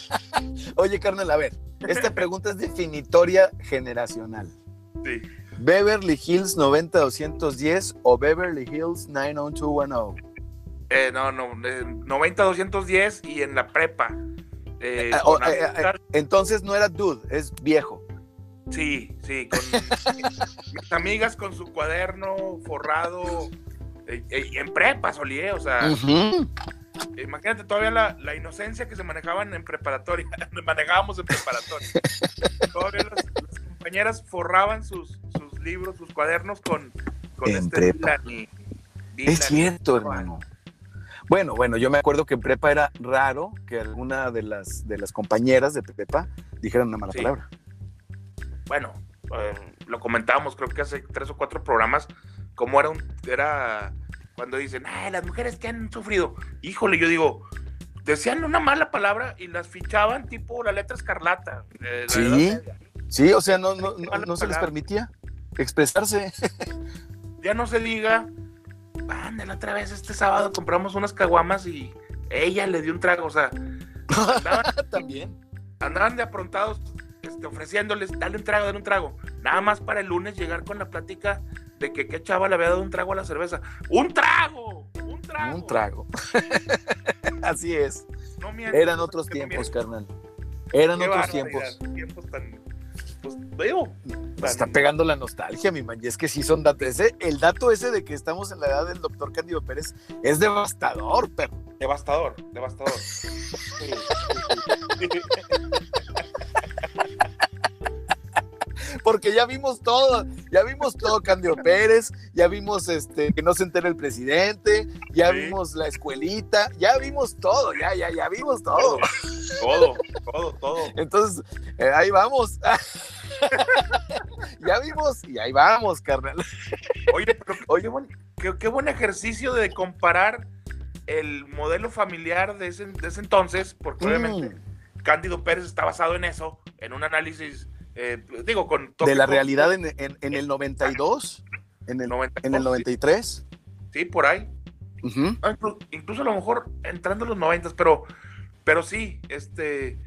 Oye, 0.76 0.98
carnal, 0.98 1.30
a 1.30 1.36
ver. 1.36 1.56
Esta 1.86 2.14
pregunta 2.14 2.50
es 2.50 2.58
definitoria 2.58 3.50
generacional. 3.60 4.48
Sí. 5.04 5.22
¿Beverly 5.58 6.18
Hills 6.26 6.56
90210 6.56 7.96
o 8.02 8.18
Beverly 8.18 8.64
Hills 8.70 9.08
90210? 9.08 10.25
Eh, 10.88 11.10
no, 11.12 11.32
no, 11.32 11.44
eh, 11.66 11.84
90-210 11.84 13.26
y 13.28 13.42
en 13.42 13.54
la 13.54 13.66
prepa. 13.66 14.08
eh, 14.80 15.10
con 15.24 15.42
oh, 15.42 15.46
eh, 15.46 15.58
eh, 15.76 15.92
Entonces 16.12 16.62
no 16.62 16.74
era 16.76 16.88
dude, 16.88 17.20
es 17.36 17.52
viejo. 17.62 18.02
Sí, 18.70 19.16
sí, 19.22 19.48
con 19.48 19.60
mis 20.74 20.92
amigas 20.92 21.36
con 21.36 21.54
su 21.54 21.64
cuaderno 21.72 22.58
forrado 22.66 23.48
eh, 24.08 24.24
eh, 24.30 24.50
en 24.54 24.72
prepa, 24.74 25.12
Solié, 25.12 25.52
o 25.52 25.60
sea, 25.60 25.88
imagínate 27.16 27.64
todavía 27.64 27.90
la, 27.90 28.16
la 28.20 28.34
inocencia 28.34 28.88
que 28.88 28.96
se 28.96 29.02
manejaban 29.04 29.54
en 29.54 29.64
preparatoria, 29.64 30.26
manejábamos 30.64 31.18
en 31.18 31.26
preparatoria. 31.26 31.88
todavía 32.72 33.02
las, 33.04 33.24
las 33.24 33.60
compañeras 33.60 34.24
forraban 34.26 34.82
sus, 34.84 35.18
sus 35.38 35.58
libros, 35.60 35.96
sus 35.96 36.12
cuadernos 36.12 36.60
con, 36.60 36.92
con 37.36 37.48
En 37.50 37.56
este 37.56 37.92
prepa. 37.92 38.18
Dylan 38.24 38.48
y- 39.16 39.28
Es 39.30 39.40
cierto, 39.46 39.96
hermano. 39.96 40.38
Bueno, 41.28 41.54
bueno, 41.54 41.76
yo 41.76 41.90
me 41.90 41.98
acuerdo 41.98 42.24
que 42.24 42.34
en 42.34 42.40
prepa 42.40 42.70
era 42.70 42.92
raro 43.00 43.52
que 43.66 43.80
alguna 43.80 44.30
de 44.30 44.42
las, 44.42 44.86
de 44.86 44.98
las 44.98 45.12
compañeras 45.12 45.74
de 45.74 45.82
prepa 45.82 46.28
dijeran 46.60 46.88
una 46.88 46.98
mala 46.98 47.12
Sí. 47.12 47.18
palabra. 47.18 47.48
Bueno, 48.66 48.92
eh, 49.36 49.54
lo 49.86 49.98
comentábamos 50.00 50.54
creo 50.56 50.68
que 50.68 50.82
hace 50.82 51.00
tres 51.00 51.30
o 51.30 51.36
cuatro 51.36 51.62
programas, 51.64 52.06
cómo 52.54 52.78
era 52.80 52.90
un, 52.90 53.02
era 53.26 53.92
cuando 54.36 54.56
dicen, 54.56 54.84
ay, 54.86 55.10
las 55.10 55.24
mujeres 55.26 55.56
que 55.56 55.68
han 55.68 55.90
sufrido. 55.90 56.34
Híjole, 56.62 56.98
yo 56.98 57.08
digo, 57.08 57.42
decían 58.04 58.44
una 58.44 58.60
mala 58.60 58.90
palabra 58.90 59.34
y 59.38 59.48
las 59.48 59.66
fichaban 59.66 60.26
tipo 60.28 60.62
la 60.62 60.72
letra 60.72 60.94
escarlata. 60.96 61.64
eh, 61.80 62.06
Sí. 62.08 62.58
Sí, 63.08 63.32
o 63.32 63.40
sea, 63.40 63.56
no, 63.56 63.74
no, 63.76 63.94
no, 63.98 64.36
se 64.36 64.46
les 64.48 64.58
permitía 64.58 65.10
expresarse. 65.58 66.32
Ya 67.40 67.54
no 67.54 67.68
se 67.68 67.78
diga, 67.78 68.26
ande 69.08 69.46
la 69.46 69.54
otra 69.54 69.74
vez 69.74 69.90
este 69.92 70.14
sábado 70.14 70.52
compramos 70.52 70.94
unas 70.94 71.12
caguamas 71.12 71.66
y 71.66 71.92
ella 72.30 72.66
le 72.66 72.82
dio 72.82 72.92
un 72.92 73.00
trago, 73.00 73.26
o 73.26 73.30
sea, 73.30 73.50
andaban, 74.08 74.64
También. 74.90 75.36
andaban 75.80 76.16
de 76.16 76.22
aprontados 76.22 76.80
este, 77.22 77.46
ofreciéndoles, 77.46 78.10
dale 78.18 78.36
un 78.36 78.44
trago, 78.44 78.66
dale 78.66 78.78
un 78.78 78.84
trago. 78.84 79.16
Nada 79.42 79.60
más 79.60 79.80
para 79.80 80.00
el 80.00 80.06
lunes 80.06 80.36
llegar 80.36 80.64
con 80.64 80.78
la 80.78 80.88
plática 80.90 81.42
de 81.78 81.92
que 81.92 82.08
qué 82.08 82.22
chava 82.22 82.48
le 82.48 82.54
había 82.54 82.70
dado 82.70 82.82
un 82.82 82.90
trago 82.90 83.12
a 83.12 83.16
la 83.16 83.24
cerveza. 83.24 83.60
¡Un 83.90 84.12
trago! 84.12 84.88
¡Un 85.04 85.20
trago! 85.22 85.56
Un 85.56 85.66
trago. 85.66 86.06
Así 87.42 87.74
es. 87.74 88.06
No 88.40 88.50
Eran 88.50 89.00
otros 89.00 89.26
tiempos, 89.28 89.70
carnal. 89.70 90.06
Eran 90.72 90.98
Qué 90.98 91.08
otros 91.08 91.30
barbaridad, 91.30 91.30
tiempos. 91.30 91.78
Tiempos 91.94 92.26
tan. 92.26 92.65
Pues. 93.56 93.72
Nos 94.40 94.50
está 94.50 94.66
pegando 94.66 95.02
la 95.04 95.16
nostalgia, 95.16 95.72
mi 95.72 95.82
man. 95.82 95.98
Y 96.02 96.06
es 96.06 96.16
que 96.18 96.28
sí 96.28 96.42
son 96.42 96.62
datos. 96.62 96.86
Ese- 96.88 97.14
el 97.20 97.38
dato 97.40 97.70
ese 97.72 97.90
de 97.90 98.04
que 98.04 98.14
estamos 98.14 98.52
en 98.52 98.60
la 98.60 98.66
edad 98.66 98.86
del 98.86 99.00
doctor 99.00 99.32
Cándido 99.32 99.62
Pérez 99.62 99.94
es 100.22 100.38
devastador, 100.38 101.30
perro. 101.30 101.56
Devastador, 101.80 102.34
devastador. 102.52 102.92
Sí, 104.98 105.08
sí, 105.10 105.20
sí. 105.20 105.20
Porque 109.06 109.32
ya 109.32 109.46
vimos 109.46 109.80
todo, 109.82 110.26
ya 110.50 110.64
vimos 110.64 110.96
todo 110.96 111.22
Cándido 111.22 111.54
Pérez, 111.54 112.10
ya 112.34 112.48
vimos 112.48 112.88
este 112.88 113.32
que 113.32 113.40
no 113.40 113.54
se 113.54 113.62
entera 113.62 113.88
el 113.88 113.94
presidente, 113.94 114.88
ya 115.12 115.30
Sí. 115.30 115.42
vimos 115.42 115.76
la 115.76 115.86
escuelita, 115.86 116.72
ya 116.76 116.98
vimos 116.98 117.36
todo, 117.36 117.72
ya, 117.80 117.94
ya, 117.94 118.10
ya 118.10 118.28
vimos 118.28 118.64
todo. 118.64 118.98
Todo, 119.60 119.94
todo, 120.24 120.52
todo. 120.54 120.78
Entonces, 120.96 121.44
eh, 121.78 121.88
ahí 121.94 122.10
vamos. 122.10 122.58
ya 124.66 124.80
vimos 124.80 125.22
y 125.28 125.38
ahí 125.38 125.52
vamos, 125.52 126.00
carnal. 126.00 126.36
Oye, 127.14 127.26
pero 127.34 127.58
qué 127.80 127.88
buen, 127.88 128.08
qué- 128.36 128.58
qué 128.58 128.68
buen 128.68 128.88
ejercicio 128.88 129.52
de 129.52 129.70
comparar 129.70 130.46
el 131.06 131.46
modelo 131.46 131.90
familiar 131.90 132.58
de 132.58 132.66
ese, 132.66 132.86
de 132.86 133.08
ese 133.08 133.20
entonces, 133.20 133.74
porque 133.74 134.04
obviamente 134.04 134.56
Mm, 134.56 135.02
Cándido 135.04 135.44
Pérez 135.44 135.64
está 135.64 135.84
basado 135.84 136.16
en 136.16 136.24
eso, 136.24 136.58
en 136.78 136.92
un 136.92 137.04
análisis, 137.04 137.68
eh, 137.96 138.24
digo, 138.44 138.66
con... 138.68 138.94
de 139.04 139.14
la 139.14 139.26
realidad 139.26 139.72
en, 139.72 139.86
en- 139.98 140.18
en 140.20 140.34
el 140.34 140.46
92, 140.46 141.44
en 141.88 142.00
el, 142.00 142.08
92, 142.08 142.44
en 142.44 142.54
el 142.54 142.62
93. 142.64 143.46
Sí, 143.92 144.04
por 144.04 144.26
ahí. 144.26 144.48
Ah, 145.42 145.52
inclu- 145.52 145.78
Incluso 145.90 146.22
a 146.22 146.24
lo 146.24 146.34
mejor 146.34 146.68
entrando 146.84 147.24
en 147.24 147.30
los 147.30 147.38
90, 147.38 147.70
pero, 147.76 148.04
pero 148.64 148.82
sí, 148.82 149.20
este, 149.28 149.98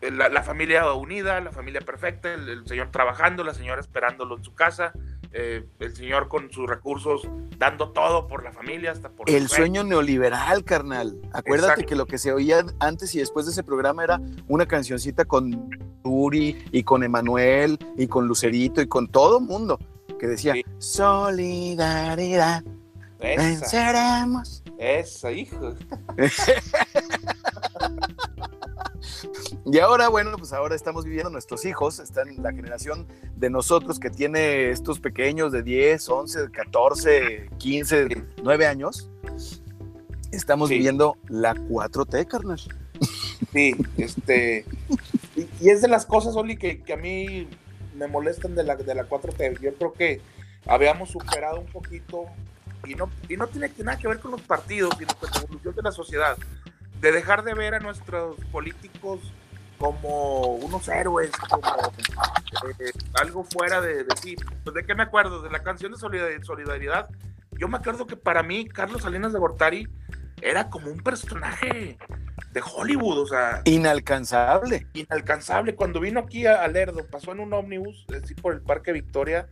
la, 0.00 0.28
la 0.28 0.42
familia 0.42 0.92
unida, 0.92 1.40
la 1.40 1.52
familia 1.52 1.80
perfecta, 1.80 2.32
el, 2.34 2.48
el 2.48 2.66
señor 2.66 2.90
trabajando, 2.90 3.44
la 3.44 3.54
señora 3.54 3.80
esperándolo 3.80 4.36
en 4.36 4.44
su 4.44 4.54
casa, 4.54 4.92
eh, 5.32 5.64
el 5.78 5.94
señor 5.94 6.26
con 6.28 6.50
sus 6.50 6.68
recursos 6.68 7.22
dando 7.56 7.92
todo 7.92 8.26
por 8.26 8.42
la 8.42 8.52
familia, 8.52 8.90
hasta 8.92 9.10
por 9.10 9.30
El 9.30 9.48
sueño 9.48 9.84
neoliberal, 9.84 10.64
carnal. 10.64 11.16
Acuérdate 11.32 11.72
Exacto. 11.74 11.88
que 11.88 11.94
lo 11.96 12.06
que 12.06 12.18
se 12.18 12.32
oía 12.32 12.64
antes 12.80 13.14
y 13.14 13.18
después 13.20 13.46
de 13.46 13.52
ese 13.52 13.62
programa 13.62 14.02
era 14.04 14.20
una 14.48 14.66
cancioncita 14.66 15.24
con 15.24 15.70
Turi 16.02 16.64
y 16.72 16.82
con 16.82 17.04
Emanuel 17.04 17.78
y 17.96 18.06
con 18.08 18.26
Lucerito 18.26 18.80
y 18.82 18.88
con 18.88 19.06
todo 19.08 19.40
mundo 19.40 19.78
que 20.18 20.26
decía 20.26 20.54
Sí. 20.54 20.64
solidaridad, 20.78 22.64
Esa, 23.20 23.42
venceremos. 23.42 24.62
esa, 24.78 25.30
hijo. 25.30 25.74
Y 29.66 29.78
ahora, 29.78 30.08
bueno, 30.08 30.36
pues 30.36 30.52
ahora 30.52 30.74
estamos 30.74 31.04
viviendo 31.04 31.30
nuestros 31.30 31.64
hijos, 31.64 31.98
están 31.98 32.42
la 32.42 32.52
generación 32.52 33.06
de 33.36 33.50
nosotros 33.50 33.98
que 34.00 34.10
tiene 34.10 34.70
estos 34.70 35.00
pequeños 35.00 35.52
de 35.52 35.62
10, 35.62 36.08
11, 36.08 36.50
14, 36.50 37.50
15, 37.58 38.24
9 38.42 38.66
años. 38.66 39.10
Estamos 40.32 40.68
Sí. 40.68 40.76
viviendo 40.76 41.16
la 41.28 41.54
4T, 41.54 42.26
carnal. 42.26 42.60
Sí, 43.52 43.74
este. 43.96 44.64
Y, 45.36 45.48
y 45.60 45.70
es 45.70 45.82
de 45.82 45.88
las 45.88 46.06
cosas, 46.06 46.36
Oli, 46.36 46.56
que, 46.56 46.82
que 46.82 46.92
a 46.92 46.96
mí 46.96 47.48
me 47.96 48.06
molestan 48.06 48.54
de 48.54 48.62
la, 48.64 48.76
de 48.76 48.94
la 48.94 49.08
4T. 49.08 49.58
Yo 49.60 49.74
creo 49.74 49.92
que 49.92 50.20
habíamos 50.66 51.10
superado 51.10 51.58
un 51.60 51.66
poquito, 51.66 52.26
y 52.86 52.94
no, 52.94 53.10
y 53.28 53.36
no 53.36 53.46
tiene 53.48 53.70
que- 53.72 53.82
nada 53.82 53.98
que 53.98 54.06
ver 54.08 54.20
con 54.20 54.30
los 54.32 54.42
partidos, 54.42 54.94
sino 54.98 55.12
con 55.18 55.30
la 55.30 55.40
evolución 55.40 55.74
de 55.74 55.82
la 55.82 55.92
sociedad, 55.92 56.36
de 57.00 57.12
dejar 57.12 57.42
de 57.44 57.54
ver 57.54 57.74
a 57.74 57.80
nuestros 57.80 58.36
políticos 58.52 59.20
como 59.78 60.56
unos 60.56 60.86
héroes, 60.88 61.30
como 61.48 61.62
eh, 62.78 62.92
algo 63.14 63.44
fuera 63.44 63.80
de, 63.80 64.04
de 64.04 64.16
sí. 64.20 64.36
Pues, 64.64 64.74
¿De 64.74 64.84
qué 64.84 64.94
me 64.94 65.02
acuerdo? 65.04 65.40
De 65.42 65.50
la 65.50 65.62
canción 65.62 65.92
de 65.92 65.98
solidar- 65.98 66.44
solidaridad. 66.44 67.08
Yo 67.52 67.66
me 67.68 67.78
acuerdo 67.78 68.06
que 68.06 68.16
para 68.16 68.42
mí, 68.42 68.68
Carlos 68.68 69.02
Salinas 69.02 69.32
de 69.32 69.38
Gortari 69.38 69.88
era 70.42 70.68
como 70.68 70.90
un 70.90 70.98
personaje 71.00 71.98
de 72.52 72.62
Hollywood, 72.62 73.18
o 73.20 73.26
sea, 73.26 73.62
Inalcanzable. 73.64 74.86
inalcanzable. 74.94 75.74
Cuando 75.74 76.00
vino 76.00 76.20
aquí 76.20 76.46
a, 76.46 76.62
a 76.62 76.68
Lerdo, 76.68 77.06
pasó 77.10 77.32
en 77.32 77.40
un 77.40 77.52
ómnibus, 77.52 78.06
así 78.22 78.34
por 78.34 78.52
el 78.54 78.60
Parque 78.60 78.92
Victoria, 78.92 79.46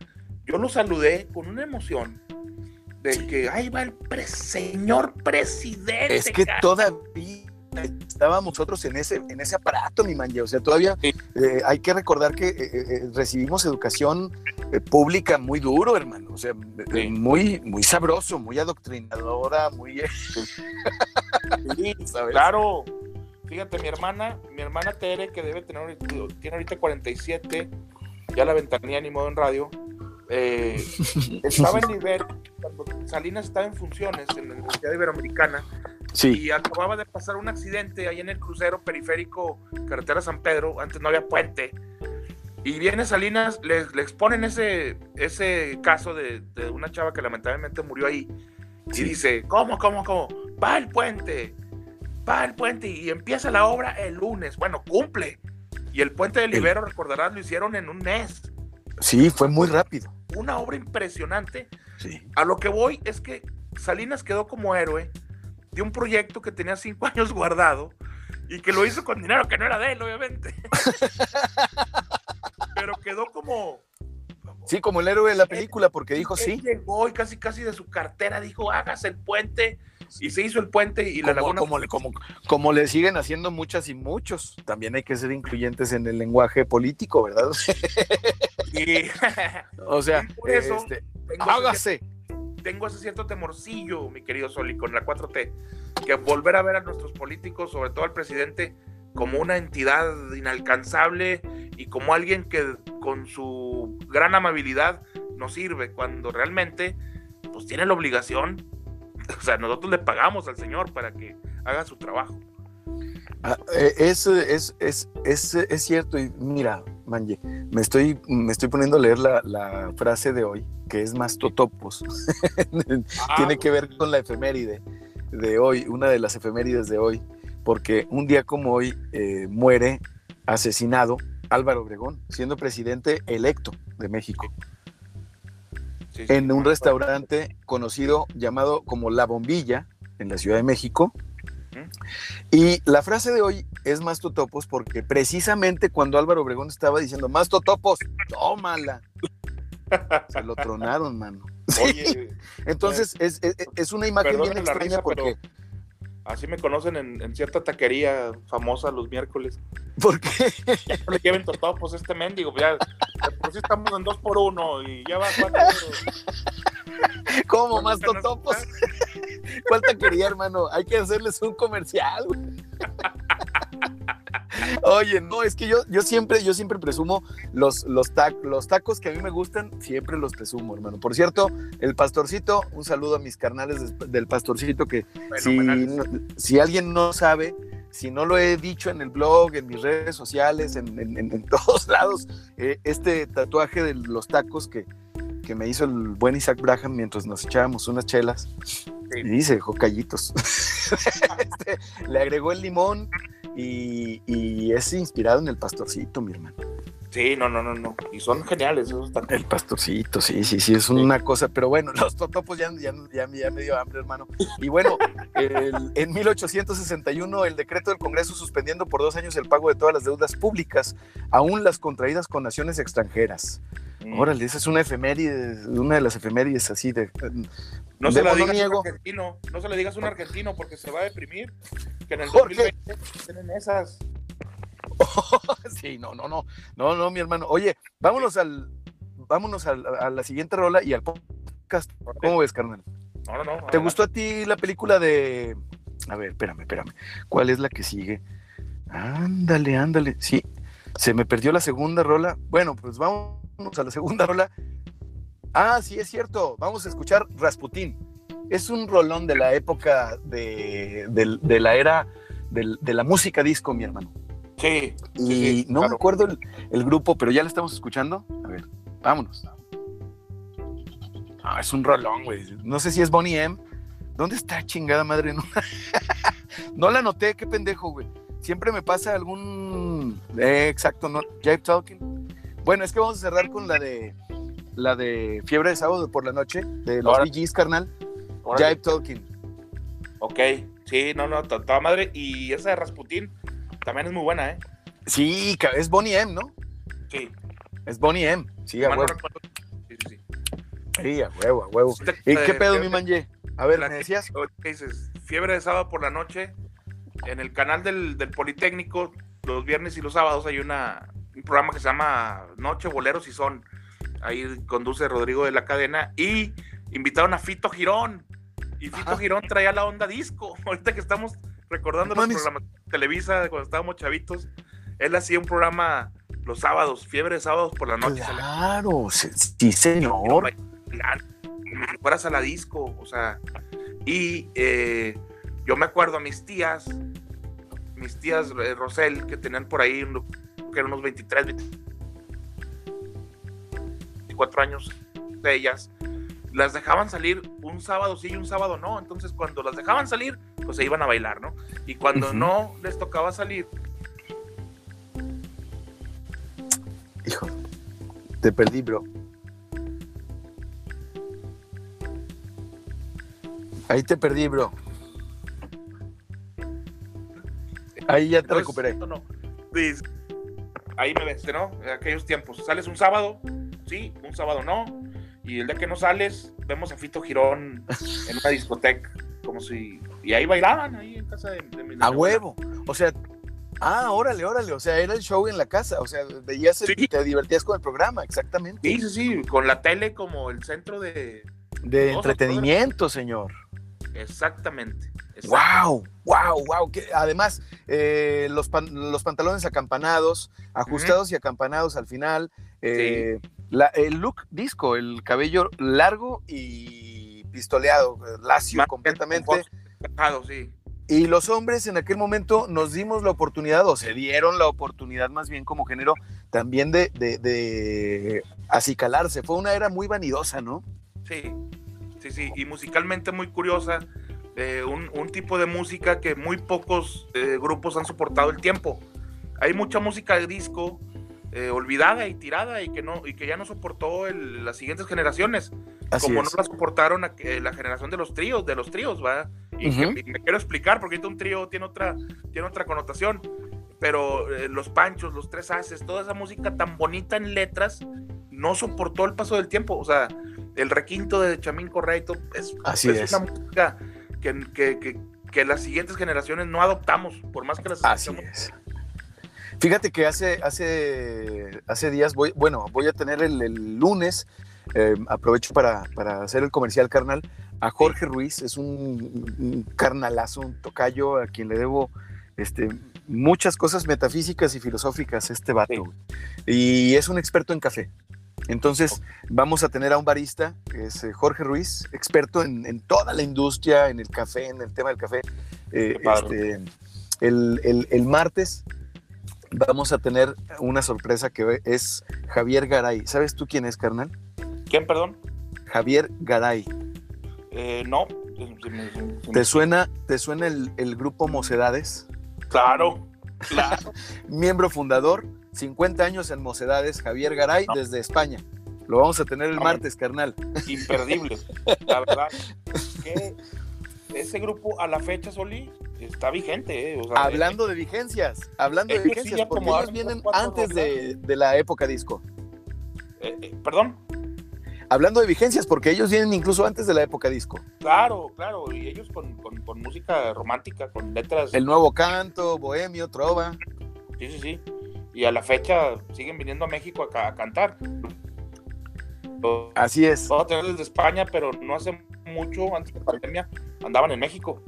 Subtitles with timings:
[0.45, 2.21] yo lo saludé con una emoción
[3.01, 6.15] de que ahí va el pre- señor presidente.
[6.15, 6.59] Es que cara".
[6.61, 7.45] todavía
[8.07, 10.41] estábamos nosotros en ese, en ese aparato, mi manje.
[10.41, 11.13] O sea, todavía eh,
[11.65, 14.31] hay que recordar que eh, recibimos educación
[14.89, 16.31] pública muy duro, hermano.
[16.33, 16.53] O sea,
[17.09, 20.01] muy, muy sabroso, muy adoctrinadora, muy.
[22.31, 22.83] claro.
[23.47, 25.97] Fíjate, mi hermana, mi hermana Tere, que debe tener,
[26.39, 27.67] tiene ahorita 47,
[28.35, 29.71] ya la ventanilla ni modo en radio,
[30.29, 30.85] eh,
[31.43, 32.23] estaba en nivel,
[32.61, 35.63] cuando Salinas estaba en funciones en la Universidad Iberoamericana,
[36.13, 36.39] sí.
[36.39, 41.01] y acababa de pasar un accidente ahí en el crucero periférico Carretera San Pedro, antes
[41.01, 41.71] no había puente,
[42.63, 48.27] y viene Salinas, le, exponen ese, ese caso de, una chava que lamentablemente murió ahí,
[48.85, 50.27] y dice, ¿cómo, cómo, cómo?
[50.61, 51.55] Va el puente,
[52.27, 55.39] va el puente, y empieza la obra el lunes, bueno, cumple,
[55.91, 58.43] y el puente de Libero, recordarás, lo hicieron en un mes.
[58.99, 61.67] Sí, fue muy rápido una obra impresionante.
[62.35, 63.43] A lo que voy es que
[63.77, 65.11] Salinas quedó como héroe
[65.71, 67.91] de un proyecto que tenía cinco años guardado
[68.47, 70.55] y que lo hizo con dinero que no era de él, obviamente.
[72.75, 73.79] Pero quedó como.
[74.65, 76.61] Sí, como el héroe de la película, porque dijo sí.
[76.61, 79.79] Llegó y casi, casi de su cartera dijo: hagas el puente
[80.19, 81.87] y se hizo el puente y la como, laguna.
[81.87, 82.11] Como,
[82.47, 84.55] como, le siguen haciendo muchas y muchos.
[84.65, 87.51] También hay que ser incluyentes en el lenguaje político, ¿verdad?
[89.87, 91.03] o sea, por eso este,
[91.39, 92.01] hágase.
[92.63, 95.51] tengo ese cierto temorcillo, mi querido Soli, con la 4T,
[96.05, 98.75] que volver a ver a nuestros políticos, sobre todo al presidente,
[99.15, 101.41] como una entidad inalcanzable
[101.77, 105.01] y como alguien que con su gran amabilidad
[105.35, 106.95] nos sirve cuando realmente
[107.51, 108.69] pues tiene la obligación
[109.37, 112.39] o sea, nosotros le pagamos al Señor para que haga su trabajo.
[113.43, 117.39] Ah, eh, es, es, es, es, cierto, y mira, Manje,
[117.71, 121.37] me estoy, me estoy poniendo a leer la, la frase de hoy, que es más
[121.37, 122.03] totopos.
[123.29, 124.81] Ah, Tiene que ver con la efeméride
[125.31, 127.21] de hoy, una de las efemérides de hoy,
[127.63, 129.99] porque un día como hoy eh, muere
[130.45, 131.17] asesinado
[131.49, 134.51] Álvaro Obregón, siendo presidente electo de México
[136.27, 139.87] en un restaurante conocido llamado como La Bombilla,
[140.17, 141.13] en la Ciudad de México.
[142.51, 147.29] Y la frase de hoy es más totopos porque precisamente cuando Álvaro Obregón estaba diciendo
[147.29, 149.01] más totopos, tómala.
[150.29, 151.45] Se lo tronaron, mano.
[152.65, 153.39] Entonces es,
[153.75, 155.37] es, una imagen bien extraña porque
[156.29, 159.59] Así me conocen en, cierta taquería famosa los miércoles.
[159.99, 160.53] ¿Por qué?
[160.85, 162.53] Ya no le lleven totopos este mendigo.
[162.55, 162.77] Ya,
[163.41, 165.59] por si estamos en dos por uno y ya va cuatro
[167.47, 168.55] ¿Cómo más totopos?
[169.67, 170.67] ¿Cuál taquería, hermano?
[170.71, 172.25] Hay que hacerles un comercial.
[174.83, 177.23] Oye, no, es que yo, yo siempre, yo siempre presumo
[177.53, 178.11] los, los,
[178.43, 180.99] los tacos que a mí me gustan, siempre los presumo, hermano.
[180.99, 185.05] Por cierto, el pastorcito, un saludo a mis carnales del pastorcito que
[186.37, 187.55] si, alguien no sabe,
[187.89, 192.27] si no lo he dicho en el blog, en mis redes sociales, en, todos lados,
[192.57, 194.85] eh, este tatuaje de los tacos que,
[195.49, 198.49] que me hizo el buen Isaac Braham mientras nos echábamos unas chelas.
[199.15, 200.31] Y dice, dejó callitos.
[201.39, 201.77] Este,
[202.07, 203.09] le agregó el limón,
[203.55, 206.55] y, es inspirado en el pastorcito, mi hermano.
[207.11, 207.95] Sí, no, no, no, no.
[208.13, 211.47] Y son geniales esos El pastorcito, sí, sí, sí, es una cosa.
[211.47, 214.27] Pero bueno, los totopos ya, ya, ya, me dio hambre, hermano.
[214.59, 214.97] Y bueno,
[215.35, 220.03] en 1861 el decreto del Congreso suspendiendo por dos años el pago de todas las
[220.03, 220.95] deudas públicas,
[221.31, 223.61] aún las contraídas con naciones extranjeras.
[224.05, 224.19] Mm.
[224.19, 227.09] Órale, esa es una efeméride, una de las efemérides así de...
[227.99, 230.77] No se, lo digas a un argentino, no se le digas a un argentino porque
[230.77, 231.51] se va a deprimir,
[232.07, 232.95] que en el 2020
[233.25, 233.97] tienen esas...
[235.81, 236.45] sí, no, no, no,
[236.75, 237.47] no, no, mi hermano.
[237.47, 238.69] Oye, vámonos al,
[239.27, 241.91] vámonos a la siguiente rola y al podcast.
[242.21, 242.83] ¿Cómo ves, carnal?
[243.27, 243.67] No, no, no.
[243.67, 245.55] ¿Te gustó a ti la película de...
[246.09, 246.93] A ver, espérame, espérame.
[247.27, 248.21] ¿Cuál es la que sigue?
[248.89, 250.15] Ándale, ándale.
[250.19, 250.43] Sí,
[250.95, 252.37] se me perdió la segunda rola.
[252.49, 253.39] Bueno, pues vamos
[253.77, 254.51] a la segunda rola.
[255.53, 256.55] Ah, sí, es cierto.
[256.57, 257.97] Vamos a escuchar Rasputín.
[258.49, 261.07] Es un rolón de la época de,
[261.43, 262.07] la era
[262.49, 264.11] de, la música disco, mi hermano.
[264.59, 264.93] Sí.
[265.15, 266.27] Y no me acuerdo
[266.71, 268.25] el, grupo, pero ya la estamos escuchando.
[268.43, 268.65] A ver,
[269.01, 269.45] vámonos.
[271.43, 272.45] Ah, es un rolón, güey.
[272.63, 273.57] No sé si es Bonnie M.
[274.15, 275.33] ¿Dónde está chingada madre?
[276.73, 278.07] No, no la noté, qué pendejo, güey.
[278.41, 280.19] Siempre me pasa algún.
[280.37, 281.21] Eh, exacto, no.
[281.41, 282.27] Jive Talking.
[282.65, 284.15] Bueno, es que vamos a cerrar con la de
[284.75, 287.89] la de Fiebre de Sábado por la Noche, de los BGs, carnal.
[288.57, 289.21] Jive Talking.
[290.19, 290.39] Ok,
[290.85, 292.11] sí, no, no, toda madre.
[292.13, 293.31] Y esa de Rasputin
[293.89, 294.59] también es muy buena, ¿eh?
[295.07, 296.53] Sí, es Bonnie M, ¿no?
[297.09, 297.31] Sí.
[297.87, 299.05] Es Bonnie M, sí, a huevo.
[299.87, 300.21] Sí, sí,
[301.01, 301.21] sí.
[301.23, 301.95] a huevo, a huevo.
[302.23, 303.27] ¿Y qué pedo, mi manje?
[303.57, 304.31] A ver, ¿me decías?
[304.61, 305.11] ¿Qué dices?
[305.25, 306.53] Fiebre de Sábado por la Noche
[307.25, 309.11] en el canal del, del, Politécnico,
[309.43, 313.31] los viernes y los sábados hay una, un programa que se llama Noche Boleros y
[313.31, 313.65] Son.
[314.21, 316.53] Ahí conduce Rodrigo de la Cadena y
[316.91, 318.23] invitaron a Fito Girón.
[318.79, 320.55] Y Fito Girón traía la onda disco.
[320.67, 324.47] Ahorita que estamos recordando los programas de Televisa cuando estábamos chavitos,
[324.97, 326.11] él hacía un programa
[326.43, 328.23] los sábados, fiebre de sábados por la noche.
[328.27, 330.53] Claro, sí, señor.
[332.01, 333.39] Fueras a la disco, o sea,
[334.05, 335.17] y eh,
[335.65, 336.89] yo me acuerdo a mis tías,
[337.95, 340.03] mis tías eh, Rosel, que tenían por ahí,
[340.73, 341.55] que eran unos 23,
[344.27, 344.91] 24 años
[345.41, 345.91] de ellas,
[346.53, 348.99] las dejaban salir un sábado sí y un sábado no.
[348.99, 351.53] Entonces, cuando las dejaban salir, pues se iban a bailar, ¿no?
[351.85, 353.67] Y cuando no les tocaba salir.
[357.25, 357.47] Hijo,
[358.41, 359.03] te perdí, bro.
[363.87, 364.71] Ahí te perdí, bro.
[368.07, 368.95] Ahí ya te recuperé.
[368.95, 369.23] No,
[370.97, 371.71] ahí me ves, ¿no?
[371.83, 372.63] En aquellos tiempos.
[372.65, 373.39] Sales un sábado,
[373.87, 374.85] sí, un sábado no.
[375.49, 377.83] Y el día que no sales, vemos a Fito Girón
[378.29, 379.11] en una discoteca,
[379.43, 379.99] como si.
[380.21, 382.55] Y ahí bailaban, ahí en casa de, mi A huevo.
[382.85, 383.11] O sea,
[383.81, 384.73] ah, órale, órale.
[384.73, 385.99] O sea, era el show en la casa.
[386.01, 388.87] O sea, veías, y te divertías con el programa, exactamente.
[388.87, 389.41] Sí, sí, sí.
[389.47, 391.41] Con la tele como el centro de.
[391.81, 393.51] De entretenimiento, señor.
[394.13, 395.11] Exactamente.
[395.47, 396.03] ¡Wow!
[396.25, 396.63] ¡Wow!
[396.67, 396.91] ¡Wow!
[396.91, 402.51] Que, además, eh, los, los, pantalones acampanados, ajustados y acampanados al final.
[402.83, 403.39] Eh,
[403.93, 409.63] el look disco, el cabello largo y pistoleado, lacio completamente.
[410.47, 410.71] sí.
[411.07, 415.31] Y los hombres en aquel momento nos dimos la oportunidad, o se dieron la oportunidad
[415.31, 416.13] más bien como género,
[416.51, 419.41] también de, de, de acicalarse.
[419.41, 420.83] Fue una era muy vanidosa, ¿no?
[421.27, 421.51] Sí,
[422.19, 424.01] sí, sí, y musicalmente muy curiosa,
[424.55, 428.99] eh, un, tipo de música que muy pocos eh, grupos han soportado el tiempo.
[429.61, 430.99] Hay mucha música de disco
[431.51, 435.71] eh, olvidada y tirada y que, no, y que ya no soportó las siguientes generaciones,
[436.21, 439.49] como no la soportaron la generación de los tríos, de los tríos, ¿va?
[439.79, 442.15] Y, me quiero explicar, porque un trío tiene otra,
[442.51, 443.41] tiene otra connotación,
[443.99, 448.05] pero los panchos, los tres haces, toda esa música tan bonita en letras,
[448.51, 450.27] no soportó el paso del tiempo, o sea,
[450.75, 453.97] el requinto de Chamín Correcto es, Así es, una música
[454.41, 455.19] que, que,
[455.51, 458.71] que, las siguientes generaciones no adoptamos, por más que las Así es.
[459.79, 464.45] Fíjate que hace, hace, hace días, voy, bueno, voy a tener el, lunes,
[464.93, 467.41] eh, aprovecho para, para, hacer el comercial carnal,
[467.79, 472.09] a Jorge Ruiz, es un, carnalazo, un tocayo a quien le debo
[472.57, 472.89] este,
[473.27, 476.03] muchas cosas metafísicas y filosóficas, este vato.
[476.65, 478.09] Y es un experto en café.
[478.67, 483.33] Entonces, vamos a tener a un barista, que es eh, Jorge Ruiz, experto en, toda
[483.33, 485.41] la industria, en el café, en el tema del café.
[485.93, 486.81] Eh, este,
[487.39, 488.83] el, martes
[489.71, 493.25] vamos a tener una sorpresa que es Javier Garay.
[493.25, 494.31] ¿Sabes tú quién es, carnal?
[494.89, 495.37] ¿Quién, perdón?
[495.85, 496.85] Javier Garay.
[497.71, 498.27] Eh, no.
[499.53, 502.27] ¿Te suena, te suena el, el grupo Mocedades?
[502.67, 503.27] Claro,
[503.59, 504.11] claro.
[504.49, 508.59] Miembro fundador 50 años en Mocedades, Javier Garay, desde España.
[509.07, 510.53] Lo vamos a tener el martes, carnal.
[510.87, 511.57] Imperdible.
[512.05, 512.47] La verdad
[513.23, 513.55] que
[514.33, 517.13] ese grupo a la fecha, Soli, está vigente.
[517.13, 517.21] ¿eh?
[517.35, 522.41] hablando de vigencias, hablando de vigencias, porque ellos vienen antes de, la época disco.
[523.41, 524.17] Eh, eh, ¿Perdón?
[525.09, 527.79] Hablando de vigencias, porque ellos vienen incluso antes de la época disco.
[527.99, 531.73] Claro, claro, y ellos con, con música romántica, con letras.
[531.73, 533.71] El nuevo canto, bohemio, trova.
[534.37, 534.79] Sí, sí, sí
[535.33, 537.97] y a la fecha siguen viniendo a México a, cantar.
[539.95, 540.47] Así es.
[540.47, 543.69] Todos desde España, pero no hace mucho, antes de la pandemia,
[544.03, 544.83] andaban en México.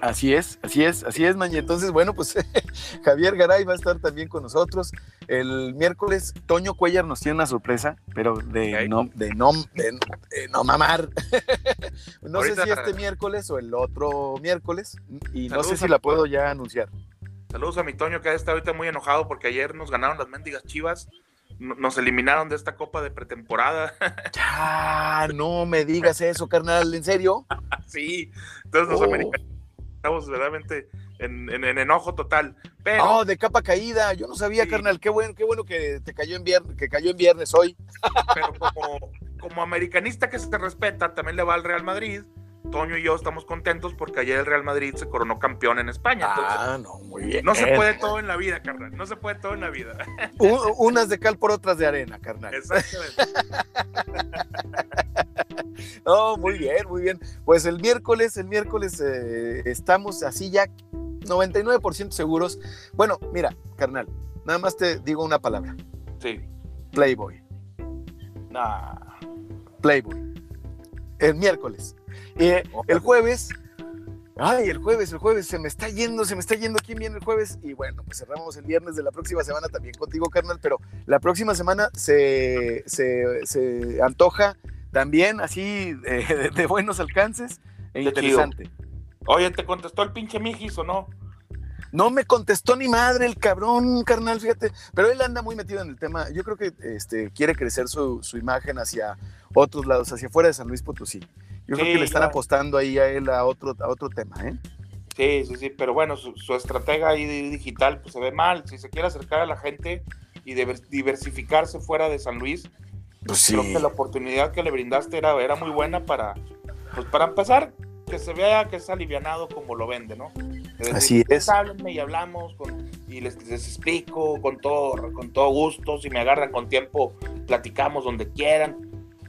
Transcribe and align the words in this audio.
Así 0.00 0.34
es, 0.34 0.58
así 0.62 0.84
es, 0.84 1.02
así 1.04 1.24
es, 1.24 1.34
Maña. 1.36 1.58
Entonces, 1.58 1.90
bueno, 1.90 2.14
pues 2.14 2.34
Javier 3.04 3.36
Garay 3.36 3.64
va 3.64 3.72
a 3.72 3.76
estar 3.76 3.98
también 3.98 4.28
con 4.28 4.42
nosotros. 4.42 4.92
El 5.28 5.74
miércoles, 5.74 6.34
Toño 6.46 6.74
Cuellar 6.74 7.04
nos 7.04 7.20
tiene 7.20 7.36
una 7.36 7.46
sorpresa, 7.46 7.96
pero 8.14 8.36
de 8.36 8.86
no, 8.88 9.08
de 9.14 9.30
no, 9.34 9.52
de, 9.72 9.98
no 10.50 10.64
mamar. 10.64 11.08
no 12.22 12.42
sé 12.42 12.54
si 12.54 12.70
este 12.70 12.92
miércoles 12.94 13.50
o 13.50 13.58
el 13.58 13.72
otro 13.72 14.34
miércoles, 14.42 14.96
y 15.32 15.48
no 15.48 15.62
sé 15.62 15.76
si 15.76 15.88
la 15.88 15.98
puedo 15.98 16.26
ya 16.26 16.50
anunciar. 16.50 16.90
Saludos 17.50 17.78
a 17.78 17.84
mi 17.84 17.94
Toño, 17.94 18.20
que 18.20 18.34
está 18.34 18.52
ahorita 18.52 18.72
muy 18.72 18.88
enojado 18.88 19.28
porque 19.28 19.46
ayer 19.46 19.74
nos 19.74 19.90
ganaron 19.90 20.18
las 20.18 20.28
mendigas 20.28 20.64
chivas. 20.64 21.08
Nos 21.58 21.96
eliminaron 21.98 22.48
de 22.48 22.56
esta 22.56 22.76
copa 22.76 23.02
de 23.02 23.10
pretemporada. 23.10 23.94
Ya, 24.32 25.28
no 25.34 25.66
me 25.66 25.84
digas 25.84 26.20
eso, 26.20 26.48
carnal, 26.48 26.92
¿en 26.94 27.04
serio? 27.04 27.46
sí, 27.86 28.30
entonces 28.64 28.90
los 28.90 29.00
oh. 29.00 29.04
americanos 29.04 29.46
estamos 29.96 30.28
verdaderamente 30.28 30.88
en, 31.18 31.78
enojo 31.78 32.14
total. 32.14 32.56
Pero, 32.82 33.04
oh, 33.04 33.24
de 33.24 33.38
capa 33.38 33.62
caída, 33.62 34.12
yo 34.14 34.26
no 34.26 34.34
sabía, 34.34 34.66
carnal, 34.66 35.00
qué 35.00 35.08
bueno, 35.08 35.34
qué 35.34 35.44
bueno 35.44 35.64
que 35.64 36.00
te 36.00 36.12
cayó 36.12 36.36
en 36.36 36.44
viernes, 36.44 36.76
que 36.76 36.88
cayó 36.88 37.10
en 37.10 37.16
viernes 37.16 37.54
hoy. 37.54 37.76
pero 38.34 38.52
como, 38.58 39.12
como 39.40 39.62
americanista 39.62 40.28
que 40.28 40.38
se 40.38 40.58
respeta, 40.58 41.14
también 41.14 41.36
le 41.36 41.44
va 41.44 41.54
al 41.54 41.64
Real 41.64 41.84
Madrid 41.84 42.22
Toño 42.70 42.96
y 42.96 43.02
yo 43.02 43.14
estamos 43.14 43.44
contentos 43.44 43.94
porque 43.94 44.20
ayer 44.20 44.38
el 44.38 44.46
Real 44.46 44.64
Madrid 44.64 44.94
se 44.96 45.08
coronó 45.08 45.38
campeón 45.38 45.78
en 45.78 45.88
España. 45.88 46.28
ah, 46.30 46.78
no, 46.82 46.98
muy 47.00 47.24
bien. 47.24 47.44
No 47.44 47.54
se 47.54 47.66
puede 47.68 47.94
todo 47.94 48.18
en 48.18 48.26
la 48.26 48.36
vida, 48.36 48.62
carnal. 48.62 48.96
No 48.96 49.06
se 49.06 49.16
puede 49.16 49.36
todo 49.36 49.54
en 49.54 49.60
la 49.60 49.70
vida. 49.70 49.96
unas 50.78 51.08
de 51.08 51.18
cal 51.18 51.38
por 51.38 51.50
otras 51.50 51.78
de 51.78 51.86
arena, 51.86 52.18
carnal. 52.18 52.54
Exactamente. 52.54 53.22
no, 56.06 56.36
muy 56.36 56.58
bien, 56.58 56.88
muy 56.88 57.02
bien. 57.02 57.20
Pues 57.44 57.66
el 57.66 57.80
miércoles, 57.80 58.36
el 58.36 58.46
miércoles 58.46 59.00
eh, 59.00 59.62
estamos 59.66 60.22
así 60.22 60.50
ya 60.50 60.66
99% 60.94 62.10
seguros. 62.12 62.58
Bueno, 62.94 63.18
mira, 63.32 63.54
carnal, 63.76 64.08
nada 64.44 64.58
más 64.58 64.76
te 64.76 64.98
digo 65.00 65.24
una 65.24 65.38
palabra. 65.38 65.76
Sí. 66.18 66.40
Playboy. 66.92 67.42
Nah. 68.50 68.96
Playboy. 69.80 70.34
El 71.18 71.34
miércoles. 71.34 71.96
Y 72.38 72.48
el 72.88 72.98
jueves, 72.98 73.50
ay, 74.36 74.68
el 74.68 74.78
jueves, 74.78 75.12
el 75.12 75.18
jueves, 75.18 75.46
se 75.46 75.58
me 75.58 75.68
está 75.68 75.88
yendo, 75.88 76.24
se 76.24 76.34
me 76.34 76.40
está 76.40 76.54
yendo. 76.54 76.78
¿Quién 76.84 76.98
viene 76.98 77.16
el 77.16 77.24
jueves? 77.24 77.58
Y 77.62 77.72
bueno, 77.72 78.02
pues 78.04 78.18
cerramos 78.18 78.56
el 78.56 78.64
viernes 78.64 78.96
de 78.96 79.02
la 79.02 79.10
próxima 79.10 79.42
semana 79.44 79.68
también 79.68 79.94
contigo, 79.94 80.28
carnal, 80.30 80.58
pero 80.60 80.78
la 81.06 81.20
próxima 81.20 81.54
semana 81.54 81.90
se, 81.94 82.82
se, 82.86 83.44
se 83.44 84.02
antoja 84.02 84.56
también 84.92 85.40
así 85.40 85.92
de, 85.94 86.50
de 86.54 86.66
buenos 86.66 87.00
alcances 87.00 87.60
e 87.94 88.02
Qué 88.02 88.08
interesante. 88.08 88.70
Oye, 89.26 89.50
¿te 89.50 89.64
contestó 89.64 90.02
el 90.02 90.12
pinche 90.12 90.38
Mijis 90.38 90.76
o 90.78 90.84
no? 90.84 91.08
No 91.92 92.10
me 92.10 92.24
contestó 92.24 92.74
ni 92.74 92.88
madre 92.88 93.24
el 93.24 93.36
cabrón, 93.36 94.02
carnal, 94.02 94.40
fíjate. 94.40 94.72
Pero 94.94 95.12
él 95.12 95.20
anda 95.22 95.42
muy 95.42 95.54
metido 95.54 95.80
en 95.80 95.90
el 95.90 95.96
tema. 95.96 96.28
Yo 96.30 96.42
creo 96.42 96.56
que 96.56 96.72
este, 96.82 97.30
quiere 97.30 97.54
crecer 97.54 97.86
su, 97.88 98.20
su 98.22 98.36
imagen 98.36 98.78
hacia 98.78 99.16
otros 99.54 99.86
lados, 99.86 100.12
hacia 100.12 100.28
fuera 100.28 100.48
de 100.48 100.54
San 100.54 100.66
Luis 100.66 100.82
Potosí. 100.82 101.20
Yo 101.66 101.76
creo 101.76 101.86
Sí, 101.86 101.92
que 101.92 101.98
le 101.98 102.04
están 102.04 102.20
claro. 102.20 102.30
apostando 102.30 102.78
ahí 102.78 102.98
a 102.98 103.08
él 103.08 103.28
a 103.30 103.44
otro, 103.44 103.74
a 103.80 103.88
otro 103.88 104.08
tema, 104.10 104.36
¿eh? 104.46 104.54
Sí, 105.16 105.44
sí, 105.46 105.56
sí, 105.56 105.70
pero 105.70 105.94
bueno, 105.94 106.16
su, 106.16 106.34
su 106.36 106.54
estratega 106.54 107.08
ahí 107.10 107.24
digital 107.50 108.00
pues 108.00 108.12
se 108.12 108.20
ve 108.20 108.32
mal. 108.32 108.64
Si 108.66 108.78
se 108.78 108.90
quiere 108.90 109.06
acercar 109.08 109.40
a 109.40 109.46
la 109.46 109.56
gente 109.56 110.02
y 110.44 110.54
diver- 110.54 110.86
diversificarse 110.88 111.78
fuera 111.80 112.08
de 112.08 112.18
San 112.18 112.38
Luis, 112.38 112.68
Pues 113.26 113.46
creo 113.48 113.62
que 113.62 113.78
la 113.78 113.86
oportunidad 113.88 114.52
que 114.52 114.62
le 114.62 114.70
brindaste 114.70 115.16
era, 115.16 115.40
era 115.42 115.54
muy 115.56 115.70
buena 115.70 116.04
para, 116.04 116.34
pues 116.94 117.06
para 117.06 117.26
empezar, 117.26 117.72
que 118.10 118.18
se 118.18 118.34
vea 118.34 118.68
que 118.68 118.76
es 118.76 118.90
alivianado 118.90 119.48
como 119.48 119.74
lo 119.76 119.86
vende, 119.86 120.14
¿no? 120.16 120.30
Es 120.78 120.78
decir, 120.78 120.94
Así 120.96 121.18
es. 121.20 121.24
"Pues, 121.26 121.48
háblenme 121.48 121.92
y 121.92 121.98
hablamos 122.00 122.54
con- 122.56 122.90
y 123.08 123.20
les, 123.22 123.36
les 123.48 123.66
explico 123.66 124.38
con 124.42 124.58
todo, 124.58 125.12
con 125.14 125.32
todo 125.32 125.48
gusto, 125.50 125.98
si 125.98 126.10
me 126.10 126.18
agarran 126.20 126.50
con 126.52 126.68
tiempo, 126.68 127.14
platicamos 127.46 128.04
donde 128.04 128.28
quieran. 128.30 128.76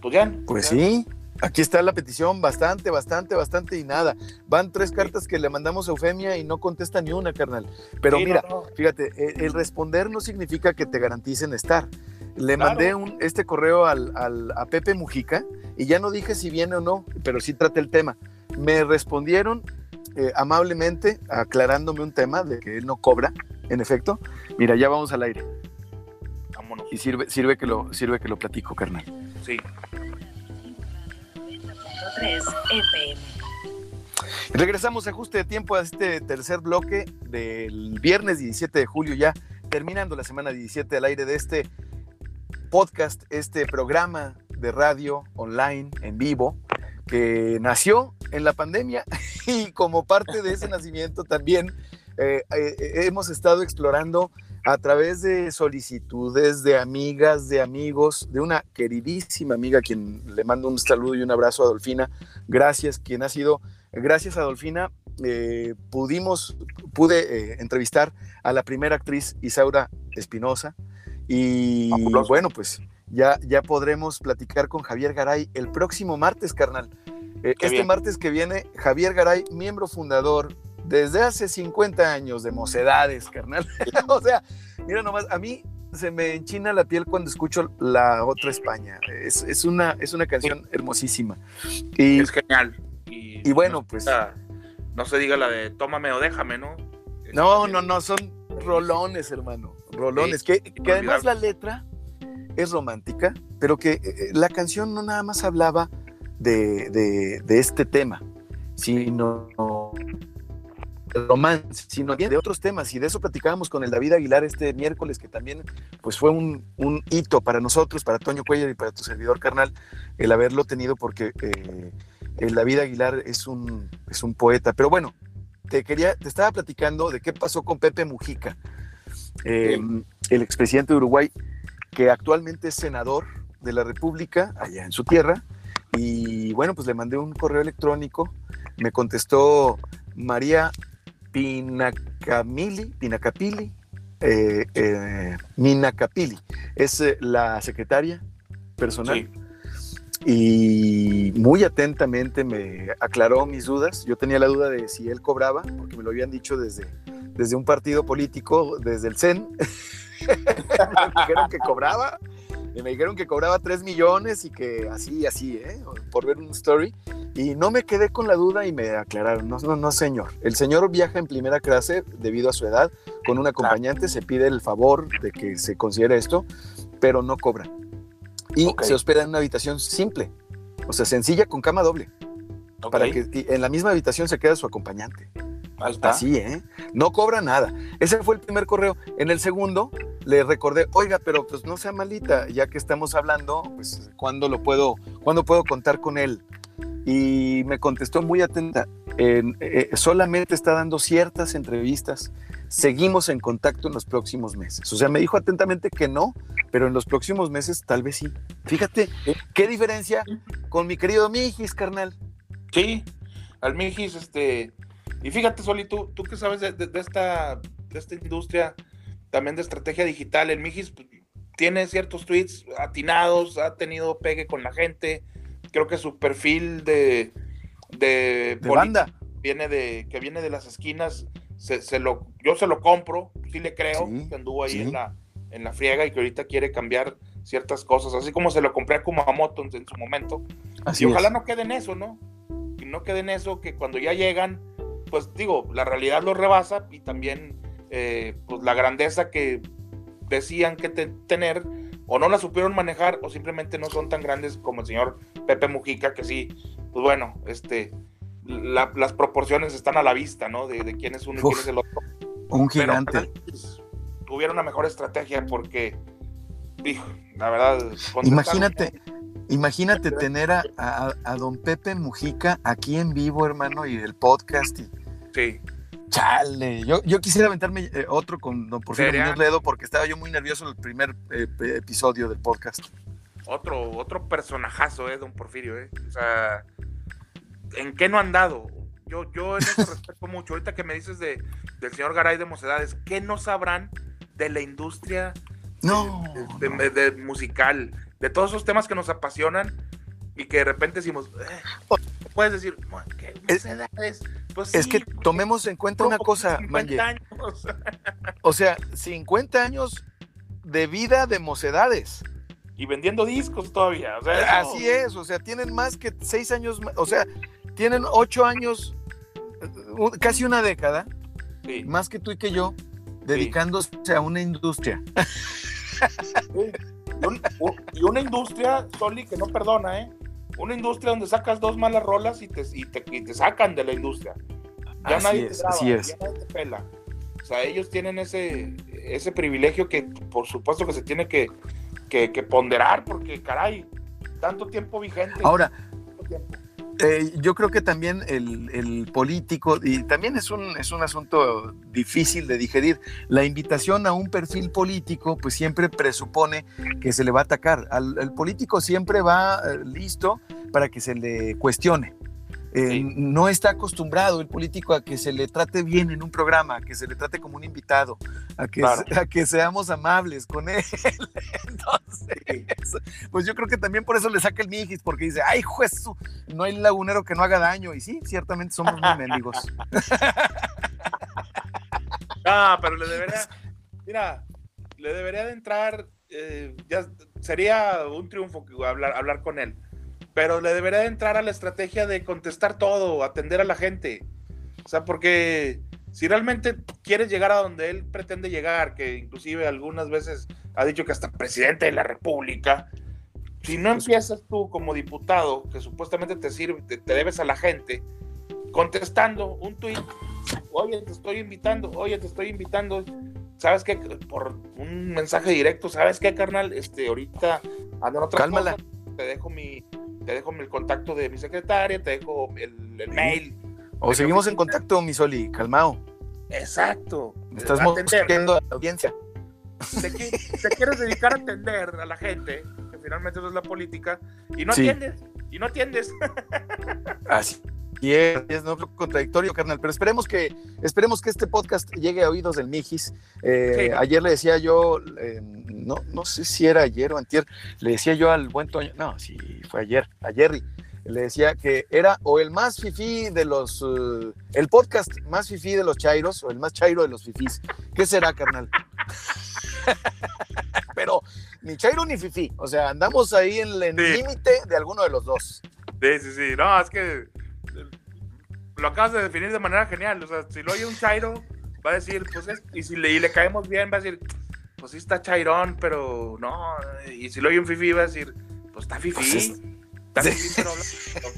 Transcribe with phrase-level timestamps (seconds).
[0.02, 0.34] Pues ya.
[0.48, 0.76] Pues ya.
[0.78, 1.06] sí,
[1.42, 4.16] aquí está la petición, bastante, bastante, bastante y nada.
[4.48, 7.66] Van tres cartas que le mandamos a Eufemia y no contesta ni una, carnal.
[8.02, 8.64] Pero Sí, mira, no.
[8.76, 11.88] fíjate, el, el responder no significa que te garanticen estar.
[12.36, 12.70] Le Claro.
[12.72, 15.44] mandé un, este correo al, al- a Pepe Mujica
[15.78, 18.18] y ya no dije si viene o no, pero sí traté el tema.
[18.58, 19.64] Me respondieron
[20.18, 23.34] eh, amablemente aclarándome un tema de que él no cobra,
[23.70, 24.20] en efecto.
[24.58, 25.44] Mira, ya vamos al aire
[26.56, 26.88] Vámonos.
[26.92, 29.04] y sirve, sirve, que, lo, sirve que lo platico, carnal.
[29.46, 29.58] Sí.
[32.16, 33.22] 3 FM.
[34.54, 39.34] Regresamos a ajuste de tiempo a este tercer bloque del viernes 17 de julio, ya
[39.70, 41.70] terminando la semana 17 al aire de este
[42.72, 46.58] podcast, este programa de radio online en vivo
[47.06, 49.04] que nació en la pandemia
[49.48, 51.76] y como parte de ese nacimiento también
[52.18, 54.32] eh, eh, hemos estado explorando
[54.66, 60.68] a través de solicitudes de amigas, de amigos, de una queridísima amiga quien le mando
[60.68, 62.10] un saludo y un abrazo a Dolfina.
[62.48, 63.62] Gracias, quien ha sido
[63.92, 64.92] gracias a Dolfina,
[65.24, 66.58] eh, pudimos,
[66.94, 68.12] pude eh, entrevistar
[68.44, 70.76] a la primera actriz Isaura Espinosa
[71.28, 72.28] y Fabuloso.
[72.28, 76.90] bueno, pues ya, ya podremos platicar con Javier Garay el próximo martes, carnal.
[77.44, 77.88] Eh, este bien.
[77.88, 80.56] martes que viene, Javier Garay, miembro fundador
[80.88, 83.68] desde hace 50 años de Mocedades, carnal.
[84.08, 84.44] o sea,
[84.88, 85.64] mira nomás, a mí
[85.94, 89.00] se me enchina la piel cuando escucho La Otra España.
[89.22, 91.38] Es, es una, es una canción hermosísima.
[91.98, 92.76] Y, Es genial.
[93.08, 94.06] Y, y bueno, no, pues...
[94.96, 96.78] No se diga la de tómame o déjame, ¿no?
[97.34, 98.32] No, no, no, son
[98.64, 99.74] rolones, hermano.
[99.92, 100.42] Rolones.
[100.44, 101.86] Que, que además la letra
[102.56, 105.90] es romántica, pero que eh, la canción no nada más hablaba
[106.40, 108.22] de, de- de este tema,
[108.76, 109.50] sino
[111.16, 112.94] romance, sino de otros temas.
[112.94, 115.64] Y de eso platicábamos con el David Aguilar este miércoles, que también
[116.02, 119.74] pues fue un, un hito para nosotros, para Toño Cuellar y para tu servidor carnal,
[120.18, 121.92] el haberlo tenido, porque eh,
[122.38, 124.74] el David Aguilar es un, es un poeta.
[124.74, 125.14] Pero bueno,
[125.70, 128.58] te quería, te estaba platicando de qué pasó con Pepe Mujica,
[129.44, 129.80] eh,
[130.30, 131.32] el expresidente de Uruguay,
[131.92, 133.26] que actualmente es senador
[133.62, 135.44] de la República, allá en su tierra.
[135.98, 138.30] Y bueno, pues le mandé un correo electrónico,
[138.78, 139.80] me contestó
[140.16, 140.72] María
[141.36, 143.70] Pinacamili, Pinacapili,
[144.22, 146.40] eh, eh, Minacapili,
[146.78, 148.24] es eh, la secretaria
[148.78, 149.30] personal
[150.22, 150.22] Sí.
[150.26, 154.06] y muy atentamente me aclaró mis dudas.
[154.06, 156.86] Yo tenía la duda de si él cobraba, porque me lo habían dicho desde,
[157.34, 159.50] desde un partido político, desde el CEN.
[160.28, 162.18] me dijeron que cobraba,
[162.76, 165.82] y me dijeron que cobraba 3 millones y que así, así, ¿eh?
[166.12, 166.94] por ver un story.
[167.34, 170.34] Y no me quedé con la duda y me aclararon, no, no, no, señor.
[170.42, 172.92] El señor viaja en primera clase debido a su edad,
[173.26, 176.46] con un acompañante, se pide el favor de que se considere esto,
[177.00, 177.70] pero no cobra.
[178.56, 178.84] Y Ok.
[178.84, 180.30] se hospeda en una habitación simple,
[180.88, 182.10] o sea, sencilla con cama doble,
[182.84, 185.30] Ok, para que en la misma habitación se quede su acompañante.
[185.80, 186.10] Ahí está.
[186.12, 186.62] Así, ¿eh?
[186.94, 187.74] No cobra nada.
[188.00, 188.96] Ese fue el primer correo.
[189.18, 189.92] En el segundo
[190.26, 194.64] le recordé, oiga, pero pues no sea malita, ya que estamos hablando, pues ¿cuándo lo
[194.64, 196.44] puedo, cuándo puedo contar con él?
[197.06, 198.88] Y me contestó muy atenta.
[199.18, 202.34] en- eh, solamente está dando ciertas entrevistas.
[202.68, 204.92] Seguimos en contacto en los próximos meses.
[204.92, 206.34] O sea, me dijo atentamente que no,
[206.70, 208.28] pero en los próximos meses tal vez sí.
[208.66, 209.08] Fíjate,
[209.54, 210.26] qué diferencia
[210.68, 212.14] con mi querido Mijis, carnal.
[212.74, 213.06] Sí,
[213.62, 214.74] al Mijis, este.
[215.24, 217.56] Y fíjate, Soli, tú, tú que sabes de, de- de esta,
[217.90, 218.76] de esta industria,
[219.30, 221.08] también de estrategia digital, el Mijis pues,
[221.58, 225.24] tiene ciertos tweets atinados, ha tenido pegue con la gente.
[225.72, 227.32] Creo que su perfil de.
[227.98, 229.14] De, De banda.
[229.42, 231.28] Viene de, que viene de las esquinas,
[231.58, 234.82] se, se lo, yo se lo compro, sí le creo Sí, que anduvo ahí sí.
[234.82, 235.16] en, la,
[235.52, 238.96] en la friega y que ahorita quiere cambiar ciertas cosas, así como se lo compré
[238.98, 240.42] a Kumamoto en, en su momento.
[240.84, 241.34] Así y ojalá es.
[241.34, 242.18] no quede en eso, ¿no?
[242.78, 244.60] Que no quede en eso, que cuando ya llegan,
[245.10, 247.60] pues digo, la realidad los rebasa y también
[247.92, 249.62] eh, pues la grandeza que
[250.28, 251.64] decían que te- tener
[252.08, 255.68] o no la supieron manejar o simplemente no son tan grandes como el señor Pepe
[255.68, 256.50] Mujica, que sí,
[256.92, 257.92] pues bueno, este,
[258.46, 260.68] la- las proporciones están a la vista, ¿no?
[260.68, 261.92] De, de quién es uno y quién es el otro.
[262.50, 263.32] Un Pero gigante.
[263.48, 263.82] pues,
[264.28, 265.96] tuvieron una mejor estrategia porque,
[266.84, 267.06] dijo,
[267.38, 267.92] la verdad,
[268.24, 269.02] Imagínate,
[269.50, 274.80] imagínate tener a, a- a don Pepe Mujica aquí en vivo, hermano, y el podcast.
[274.80, 274.90] Y,
[275.34, 275.60] Sí,
[276.10, 280.32] chale, yo, yo quisiera aventarme eh, otro con don Porfirio Ledo porque estaba yo muy
[280.32, 282.80] nervioso en el primer eh, episodio del podcast.
[283.46, 285.18] otro, otro personajazo, ¿eh?
[285.18, 285.90] Don Porfirio, ¿eh?
[286.08, 286.64] O sea,
[287.76, 288.68] ¿en qué no han dado?
[289.08, 290.54] Yo, yo en eso respeto mucho.
[290.54, 291.44] Ahorita que me dices de,
[291.82, 293.90] del señor Garay de Mocedades, ¿qué no sabrán
[294.36, 295.34] de la industria
[295.84, 296.24] No,
[296.60, 297.92] de, de- de musical?
[298.20, 299.76] De todos esos temas que nos apasionan
[300.36, 301.98] y que de repente decimos, eh,
[302.34, 304.22] puedes decir, "Mo- ¿qué Mocedades?
[304.54, 307.00] Pues es sí, que tomemos en cuenta una cosa, 50 Manje.
[307.02, 307.68] años.
[308.42, 310.04] O sea, 50 años
[310.64, 312.24] de vida de mocedades.
[312.78, 314.18] Y vendiendo discos todavía.
[314.20, 317.26] O sea, eso- Así es, o sea, tienen más que seis años, ma- o sea,
[317.76, 318.96] tienen ocho años,
[319.62, 319.70] eh,
[320.20, 321.06] casi una década,
[321.66, 321.84] sí.
[321.86, 322.74] más que tú y que yo,
[323.26, 325.02] dedicándose a una industria.
[326.54, 330.10] Y, un- un- y una industria, Soli, que no perdona, ¿eh?
[330.58, 333.84] Una industria donde sacas dos malas rolas y te, y te, y te sacan de
[333.84, 334.34] la industria.
[335.10, 336.08] Ya Así nadie es, te graba, así es.
[336.08, 336.84] ya nadie te pela.
[337.42, 341.48] O sea, ellos tienen ese, ese privilegio que por supuesto que se tiene que,
[342.10, 343.86] que, que ponderar porque, caray,
[344.40, 345.42] tanto tiempo vigente.
[345.44, 345.72] Ahora,
[346.28, 346.58] tiempo.
[347.00, 352.48] Eh, yo creo que también el, político, y también es un, es un asunto difícil
[352.48, 356.66] de digerir, la invitación a un perfil político, pues siempre presupone
[357.02, 357.88] que se le va a atacar.
[357.92, 360.40] Al, el político siempre va eh, listo
[360.72, 362.14] para que se le cuestione.
[362.76, 363.04] Eh, Sí.
[363.16, 366.82] No está acostumbrado el político a que se le trate bien en un programa, a
[366.82, 368.18] que se le trate como un invitado,
[368.58, 369.04] a que, Claro.
[369.16, 370.84] a que seamos amables con él.
[371.70, 373.02] Entonces,
[373.32, 376.04] pues yo creo que también por eso le saca el mijis, porque dice, ay, juez,
[376.54, 377.94] no hay lagunero que no haga daño.
[377.94, 379.56] Y sí, ciertamente somos muy mendigos.
[382.46, 383.42] Ah, pero le debería,
[384.06, 384.44] mira,
[384.98, 387.08] le debería de entrar, eh, ya
[387.42, 389.76] sería un triunfo que hablar, hablar con él,
[390.36, 394.22] pero le debería de entrar a la estrategia de contestar todo, atender a la gente.
[394.84, 395.80] O sea, porque
[396.12, 401.06] si realmente quieres llegar a donde él pretende llegar, que inclusive algunas veces ha dicho
[401.06, 402.90] que hasta presidente de la República,
[403.64, 407.56] si no empiezas tú como diputado, que supuestamente te sirve, te, te debes a la
[407.56, 408.04] gente,
[408.74, 409.98] contestando un tuit,
[410.74, 413.06] oye, te estoy invitando, oye, te estoy invitando,
[413.56, 413.96] ¿sabes qué?
[413.96, 416.74] Por un mensaje directo, ¿sabes qué, carnal?
[416.74, 417.62] Este, ahorita
[418.02, 418.74] ando en otra Cálmala.
[418.74, 418.86] cosa,
[419.16, 419.82] te dejo mi,
[420.26, 423.56] te dejo el contacto de mi secretaria, te dejo el, el mail.
[424.00, 426.00] O seguimos mi en contacto, Misoli, calmao.
[426.50, 427.34] Exacto.
[427.58, 429.14] Estás mosqueando a la audiencia.
[430.02, 434.20] te, te quieres dedicar a atender a la gente, que finalmente eso es la política,
[434.56, 434.88] y no Sí.
[434.88, 436.12] atiendes, y no atiendes.
[437.30, 437.62] Así
[438.02, 442.56] es, es no contradictorio, carnal, pero esperemos que, esperemos que este podcast llegue a oídos
[442.56, 443.14] del Mijis.
[443.42, 443.98] Eh, Sí.
[443.98, 447.46] Ayer le decía yo, eh, no, no sé si era ayer o antier,
[447.80, 449.38] le decía yo al buen Toño, no, sí,
[449.70, 450.64] fue ayer, a Jerry,
[451.06, 455.76] le decía que era o el más fifí de los, eh, el podcast más fifí
[455.76, 457.62] de los chairos o el más chairo de los fifís.
[457.94, 458.70] ¿Qué será, carnal?
[460.96, 461.22] pero
[461.62, 464.22] ni chairo ni fifí, o sea, andamos ahí en el Sí.
[464.22, 465.62] límite de alguno de los dos.
[466.02, 466.56] Sí, sí, sí.
[466.58, 467.26] No, es que
[468.78, 470.24] lo acabas de definir de manera genial.
[470.24, 471.44] O sea, si lo oye un chairo,
[471.86, 474.20] va a decir, pues es, y si le, y le caemos bien, va a decir,
[474.78, 476.76] pues sí está chairón, pero no.
[477.12, 478.34] Y si lo oye un fifi, va a decir,
[478.74, 479.16] pues está fifi.
[479.16, 479.62] Pues es-
[480.08, 480.72] está fifi, pero,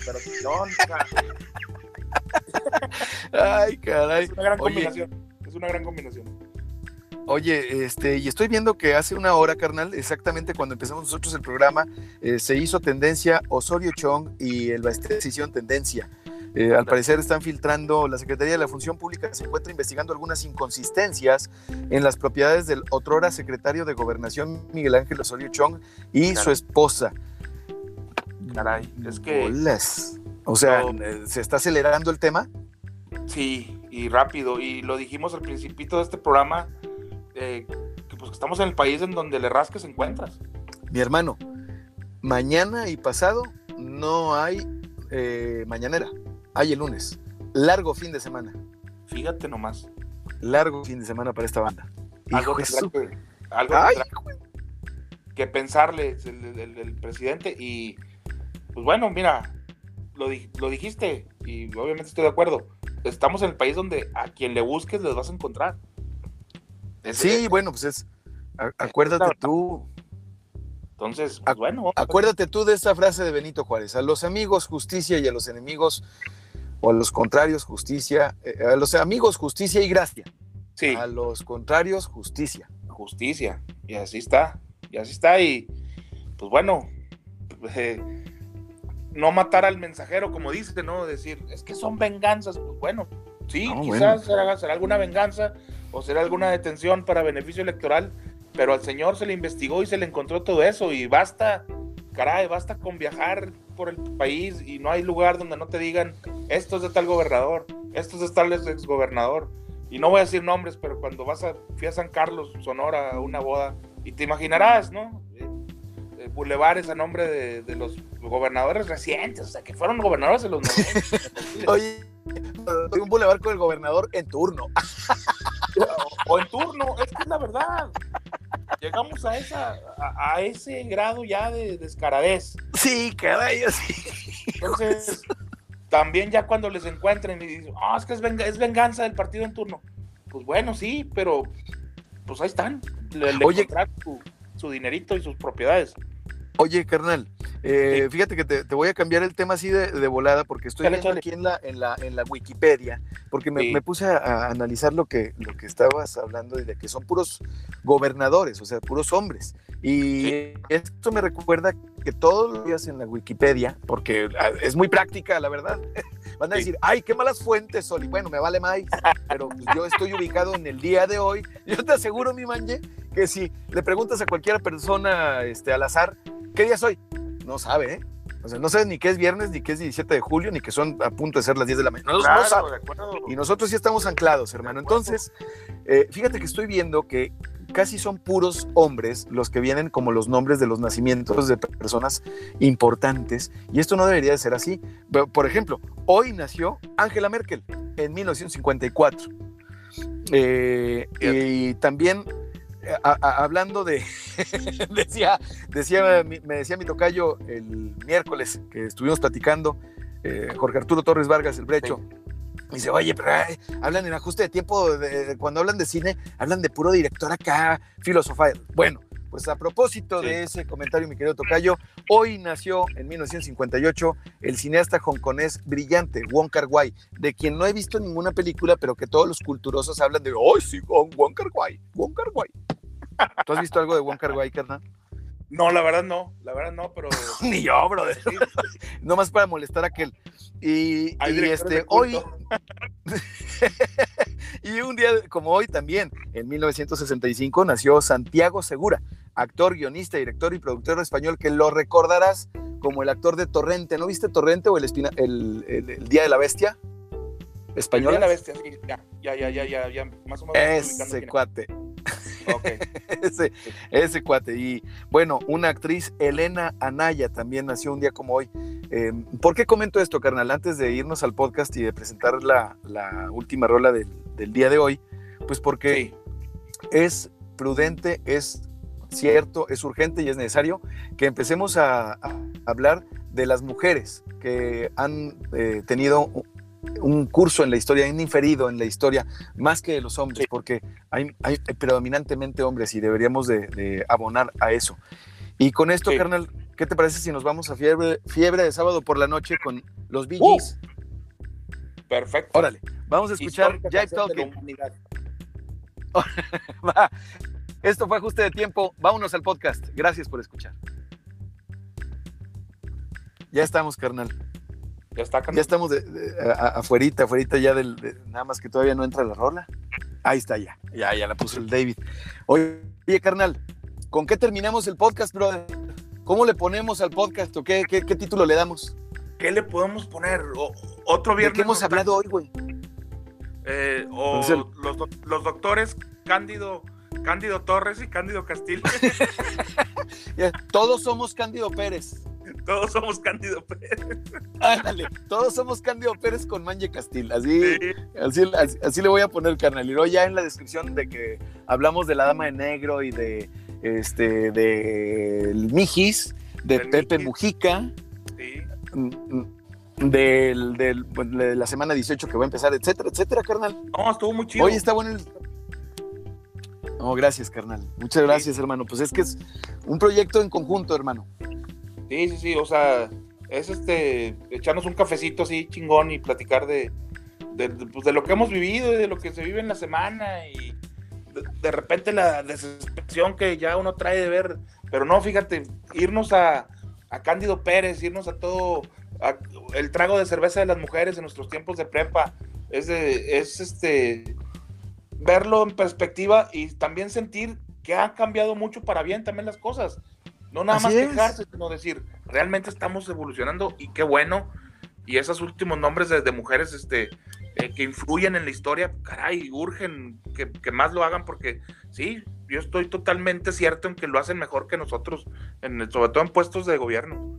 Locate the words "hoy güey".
332.15-332.51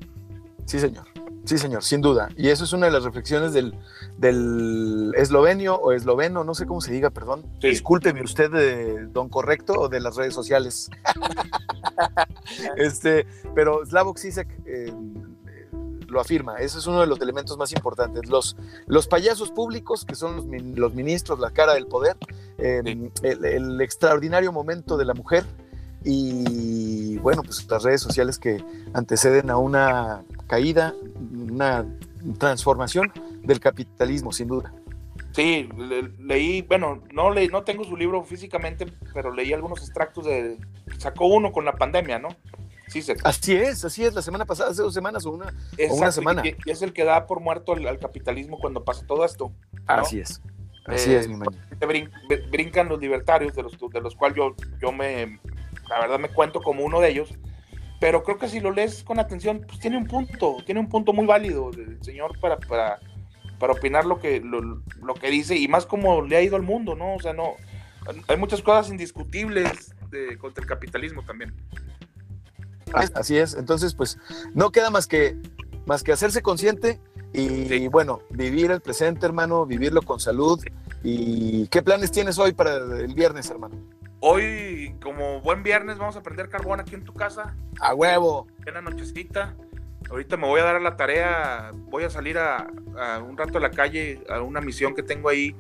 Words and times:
Sí, 0.66 0.78
señor. 0.80 1.06
Sí, 1.49 1.57
señor, 1.57 1.82
sin 1.82 2.03
duda. 2.03 2.28
Y 2.36 2.49
eso 2.51 2.64
es 2.64 2.74
una 2.74 2.84
de 2.84 2.92
las 2.92 3.05
reflexiones 3.05 3.55
del, 3.55 3.74
del 4.18 5.12
eslovenio 5.16 5.76
o 5.76 5.92
esloveno, 5.92 6.44
no 6.44 6.55
sé 6.55 6.66
cómo 6.66 6.82
se 6.82 6.92
diga, 6.92 7.09
perdón. 7.09 7.46
Sí. 7.62 7.68
Discúlpeme 7.68 8.20
usted, 8.22 8.51
de 8.51 9.07
don 9.07 9.30
correcto, 9.30 9.72
o 9.72 9.88
de 9.88 9.99
las 10.01 10.16
redes 10.16 10.34
sociales. 10.34 10.90
este, 12.76 13.26
pero 13.55 13.82
Slavoj 13.86 14.18
Zizek 14.18 14.46
eh, 14.66 14.92
eh, 14.92 15.68
lo 16.07 16.20
afirma. 16.20 16.57
Ese 16.57 16.80
es 16.80 16.86
uno 16.86 17.01
de 17.01 17.07
los 17.07 17.18
elementos 17.22 17.57
más 17.57 17.72
importantes. 17.72 18.28
Los, 18.28 18.55
los 18.86 19.09
payasos 19.09 19.51
públicos, 19.51 20.05
que 20.05 20.16
son 20.16 20.36
los, 20.36 20.44
los 20.76 20.92
ministros, 20.94 21.38
la 21.38 21.51
cara 21.51 21.72
del 21.72 21.86
poder, 21.86 22.18
eh, 22.59 22.82
Sí. 22.84 23.11
el, 23.22 23.44
el 23.46 23.80
extraordinario 23.80 24.53
momento 24.53 24.99
de 24.99 25.07
la 25.07 25.14
mujer 25.14 25.44
y, 26.11 27.18
bueno, 27.18 27.42
pues 27.42 27.66
las 27.68 27.82
redes 27.82 28.00
sociales 28.00 28.38
que 28.38 28.64
anteceden 28.94 29.50
a 29.50 29.59
una 29.59 30.22
caída, 30.46 30.94
una 31.32 31.84
transformación 32.38 33.12
del 33.42 33.61
capitalismo, 33.61 34.32
sin 34.32 34.48
duda. 34.48 34.72
Sí, 35.32 35.68
le- 35.76 36.11
leí, 36.18 36.62
bueno, 36.62 37.02
no 37.12 37.30
leí, 37.30 37.48
no 37.48 37.62
tengo 37.62 37.84
su 37.84 37.96
libro 37.96 38.24
físicamente, 38.24 38.86
pero 39.12 39.32
leí 39.32 39.52
algunos 39.52 39.80
extractos 39.80 40.24
de, 40.24 40.59
sacó 40.96 41.26
uno 41.26 41.52
con 41.52 41.64
la 41.64 41.72
pandemia, 41.74 42.18
¿no? 42.18 42.28
Sí, 42.88 43.02
se, 43.02 43.14
Así 43.22 43.54
es, 43.54 43.84
así 43.84 44.02
es. 44.04 44.14
La 44.14 44.22
semana 44.22 44.46
pasada, 44.46 44.70
hace 44.70 44.80
dos 44.80 44.94
semanas 44.94 45.26
o 45.26 45.30
una. 45.32 45.52
Exacto, 45.76 46.12
semana. 46.12 46.42
Y, 46.46 46.56
y 46.64 46.70
es 46.70 46.80
el 46.80 46.94
que 46.94 47.04
da 47.04 47.26
por 47.26 47.40
muerto 47.40 47.74
al, 47.74 47.86
al 47.86 47.98
capitalismo 47.98 48.59
cuando 48.59 48.82
pasa 48.82 49.06
todo 49.06 49.26
esto. 49.26 49.52
¿no? 49.72 49.82
Así 49.86 50.20
es. 50.20 50.40
Así 50.86 51.12
Eh, 51.12 51.18
es, 51.18 51.28
mi 51.28 51.36
maña. 51.36 51.59
Te 51.78 51.86
brin- 51.86 52.11
br- 52.30 52.50
brincan 52.50 52.88
los 52.88 52.98
libertarios, 52.98 53.54
de 53.54 53.62
los, 53.62 53.76
de 53.78 54.00
los 54.00 54.16
cuales 54.16 54.38
yo, 54.38 54.54
yo 54.80 54.90
me, 54.90 55.38
la 55.89 56.01
verdad 56.01 56.18
me 56.18 56.28
cuento 56.28 56.61
como 56.61 56.84
uno 56.84 57.01
de 57.01 57.11
ellos, 57.11 57.34
pero 58.01 58.22
creo 58.22 58.39
que 58.39 58.49
si 58.49 58.61
lo 58.61 58.70
lees 58.70 59.03
con 59.03 59.18
atención, 59.18 59.64
pues 59.66 59.80
tiene 59.80 59.97
un 59.97 60.07
punto, 60.07 60.57
tiene 60.64 60.80
un 60.80 60.89
punto 60.89 61.12
muy 61.12 61.26
válido 61.26 61.70
el 61.70 62.03
señor 62.03 62.39
para, 62.41 62.57
para, 62.59 62.99
para 63.59 63.72
opinar 63.72 64.05
lo 64.07 64.18
que, 64.18 64.41
lo, 64.41 64.82
lo 65.03 65.14
que 65.14 65.30
dice 65.30 65.57
y 65.57 65.66
más 65.68 65.86
como 65.86 66.22
le 66.22 66.36
ha 66.36 66.43
ido 66.43 66.57
al 66.57 66.62
mundo, 66.62 66.95
¿no? 66.95 67.14
O 67.14 67.20
sea, 67.20 67.32
no, 67.32 67.55
hay 68.28 68.36
muchas 68.36 68.62
cosas 68.62 68.91
indiscutibles 68.91 69.95
de, 70.11 70.39
contra 70.39 70.62
el 70.62 70.68
capitalismo 70.68 71.22
también. 71.22 71.55
Así 72.93 73.36
es. 73.36 73.55
Entonces, 73.55 73.95
pues, 73.95 74.18
no 74.55 74.70
queda 74.70 74.91
más 74.91 75.07
que, 75.07 75.36
más 75.86 76.03
que 76.03 76.12
hacerse 76.12 76.41
consciente 76.43 77.01
y, 77.32 77.66
Sí. 77.66 77.89
bueno, 77.89 78.20
vivir 78.30 78.70
el 78.70 78.80
presente, 78.80 79.26
hermano, 79.26 79.66
vivirlo 79.66 80.03
con 80.03 80.20
salud. 80.20 80.64
¿Y 81.03 81.68
qué 81.68 81.82
planes 81.82 82.11
tienes 82.11 82.39
hoy 82.39 82.53
para 82.53 82.76
el 82.76 83.14
viernes, 83.14 83.51
hermano? 83.51 83.76
Hoy, 84.21 84.97
como 85.03 85.41
buen 85.41 85.62
viernes, 85.62 85.99
vamos 85.99 86.16
a 86.16 86.23
prender 86.23 86.49
carbón 86.49 86.81
aquí 86.81 86.95
en 86.95 87.05
tu 87.05 87.14
casa. 87.14 87.55
A 87.81 87.95
huevo. 87.95 88.49
en 88.66 88.75
la 88.75 88.81
nochecita. 88.83 89.55
Ahorita 90.11 90.37
me 90.37 90.47
voy 90.47 90.61
a 90.61 90.64
dar 90.64 90.77
a 90.77 90.81
la 90.81 90.97
tarea, 90.97 91.71
voy 91.75 92.05
a 92.05 92.11
salir 92.11 92.39
a, 92.39 92.66
a 92.99 93.19
un 93.19 93.37
rato 93.37 93.59
a 93.59 93.61
la 93.61 93.71
calle, 93.71 94.23
a 94.29 94.41
una 94.41 94.61
misión 94.61 94.95
que 94.95 95.03
tengo 95.03 95.29
ahí 95.29 95.55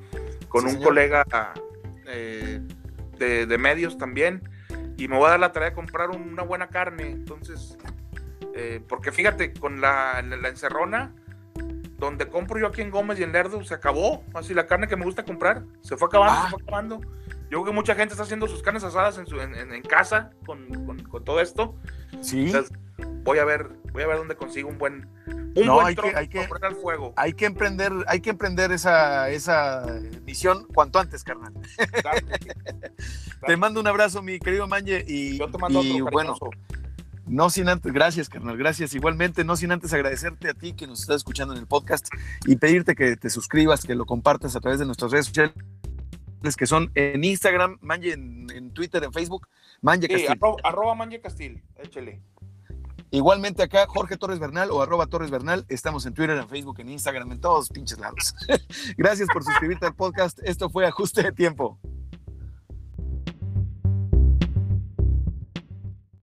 con 0.48 0.62
Sí, 0.62 0.66
un 0.68 0.72
señor. 0.74 0.84
colega 0.88 1.24
eh, 2.06 2.60
de, 3.18 3.46
de 3.46 3.58
medios 3.58 3.98
también. 3.98 4.42
Y 4.96 5.06
me 5.06 5.16
voy 5.16 5.26
a 5.26 5.30
dar 5.30 5.40
la 5.40 5.52
tarea 5.52 5.68
de 5.70 5.74
comprar 5.76 6.10
una 6.10 6.42
buena 6.42 6.68
carne. 6.68 7.10
Entonces, 7.10 7.78
eh, 8.54 8.80
porque 8.88 9.12
fíjate, 9.12 9.52
con 9.52 9.80
la, 9.80 10.20
la- 10.22 10.36
la 10.36 10.48
encerrona, 10.48 11.14
donde 11.98 12.28
compro 12.28 12.58
yo 12.58 12.68
aquí 12.68 12.80
en 12.80 12.90
Gómez 12.90 13.18
y 13.18 13.24
en 13.24 13.32
Lerdo, 13.32 13.62
se 13.64 13.74
acabó. 13.74 14.24
Así 14.34 14.54
la 14.54 14.66
carne 14.66 14.86
que 14.88 14.96
me 14.96 15.04
gusta 15.04 15.24
comprar, 15.24 15.64
se 15.82 15.96
fue 15.96 16.06
acabando, 16.08 16.34
Ah. 16.38 16.44
se 16.44 16.50
fue 16.50 16.62
acabando. 16.62 17.00
Yo 17.50 17.62
creo 17.62 17.64
que 17.64 17.72
mucha 17.72 17.94
gente 17.94 18.12
está 18.14 18.22
haciendo 18.24 18.46
sus 18.46 18.62
carnes 18.62 18.84
asadas 18.84 19.18
en, 19.18 19.26
su, 19.26 19.40
en, 19.40 19.54
en- 19.54 19.72
en 19.72 19.82
casa 19.82 20.30
con, 20.46 20.68
con- 20.86 21.02
con 21.02 21.24
todo 21.24 21.40
esto 21.40 21.74
Sí. 22.22 22.46
Entonces, 22.46 22.76
voy 23.24 23.38
a 23.38 23.44
ver, 23.44 23.68
voy 23.92 24.02
a 24.02 24.06
ver 24.06 24.16
dónde 24.18 24.34
consigo 24.36 24.68
un 24.68 24.76
buen, 24.78 25.08
un 25.26 25.66
No, 25.66 25.74
buen 25.74 25.86
hay 25.88 25.94
que- 25.96 26.12
hay 26.16 26.28
que- 26.28 26.42
para 26.48 26.68
al 26.68 26.74
fuego. 26.76 27.12
Hay 27.16 27.32
que 27.32 27.46
emprender, 27.46 27.92
hay 28.06 28.20
que 28.20 28.30
emprender 28.30 28.70
esa, 28.72 29.28
esa 29.30 29.84
misión 30.24 30.66
cuanto 30.74 30.98
antes, 30.98 31.22
carnal. 31.24 31.52
Claro. 32.02 32.26
Te 33.46 33.56
mando 33.56 33.80
un 33.80 33.86
abrazo, 33.86 34.20
mi 34.22 34.38
querido 34.40 34.66
Manje. 34.66 35.04
Y, 35.06 35.38
Yo 35.38 35.48
te 35.50 35.58
mando 35.58 35.82
y, 35.82 36.00
otro 36.00 36.10
bueno. 36.12 36.34
No 37.28 37.50
sin 37.50 37.68
antes, 37.68 37.92
gracias, 37.92 38.28
carnal, 38.28 38.56
gracias. 38.56 38.94
Igualmente, 38.94 39.44
no 39.44 39.56
sin 39.56 39.70
antes 39.70 39.92
agradecerte 39.92 40.48
a 40.48 40.54
ti 40.54 40.72
que 40.72 40.86
nos 40.86 41.00
estás 41.00 41.16
escuchando 41.16 41.52
en 41.54 41.60
el 41.60 41.66
podcast 41.66 42.08
y 42.46 42.56
pedirte 42.56 42.94
que 42.94 43.16
te 43.16 43.28
suscribas, 43.30 43.84
que 43.84 43.94
lo 43.94 44.06
compartas 44.06 44.56
a 44.56 44.60
través 44.60 44.78
de 44.78 44.86
nuestras 44.86 45.10
redes 45.10 45.26
sociales, 45.26 45.54
que 46.56 46.66
son 46.66 46.90
en 46.94 47.22
Instagram, 47.22 47.78
Manje 47.82 48.12
en, 48.12 48.46
en 48.50 48.70
Twitter, 48.72 49.04
en 49.04 49.12
Facebook, 49.12 49.46
Manje 49.82 50.06
Sí, 50.06 50.08
Castillo. 50.08 50.32
arroba, 50.32 50.56
arroba 50.64 50.94
Manje 50.94 51.20
Castil, 51.20 51.62
échele. 51.76 52.22
Igualmente 53.10 53.62
acá, 53.62 53.86
Jorge 53.86 54.16
Torres 54.18 54.38
Bernal 54.38 54.70
o 54.70 54.82
arroba 54.82 55.06
Torres 55.06 55.30
Bernal. 55.30 55.64
Estamos 55.68 56.04
en 56.06 56.12
Twitter, 56.14 56.36
en 56.36 56.48
Facebook, 56.48 56.80
en 56.80 56.90
Instagram, 56.90 57.32
en 57.32 57.40
todos 57.40 57.70
pinches 57.70 57.98
lados. 57.98 58.34
gracias 58.98 59.28
por 59.32 59.44
suscribirte 59.44 59.86
al 59.86 59.94
podcast. 59.94 60.38
Esto 60.44 60.68
fue 60.68 60.86
Ajuste 60.86 61.22
de 61.22 61.32
Tiempo. 61.32 61.78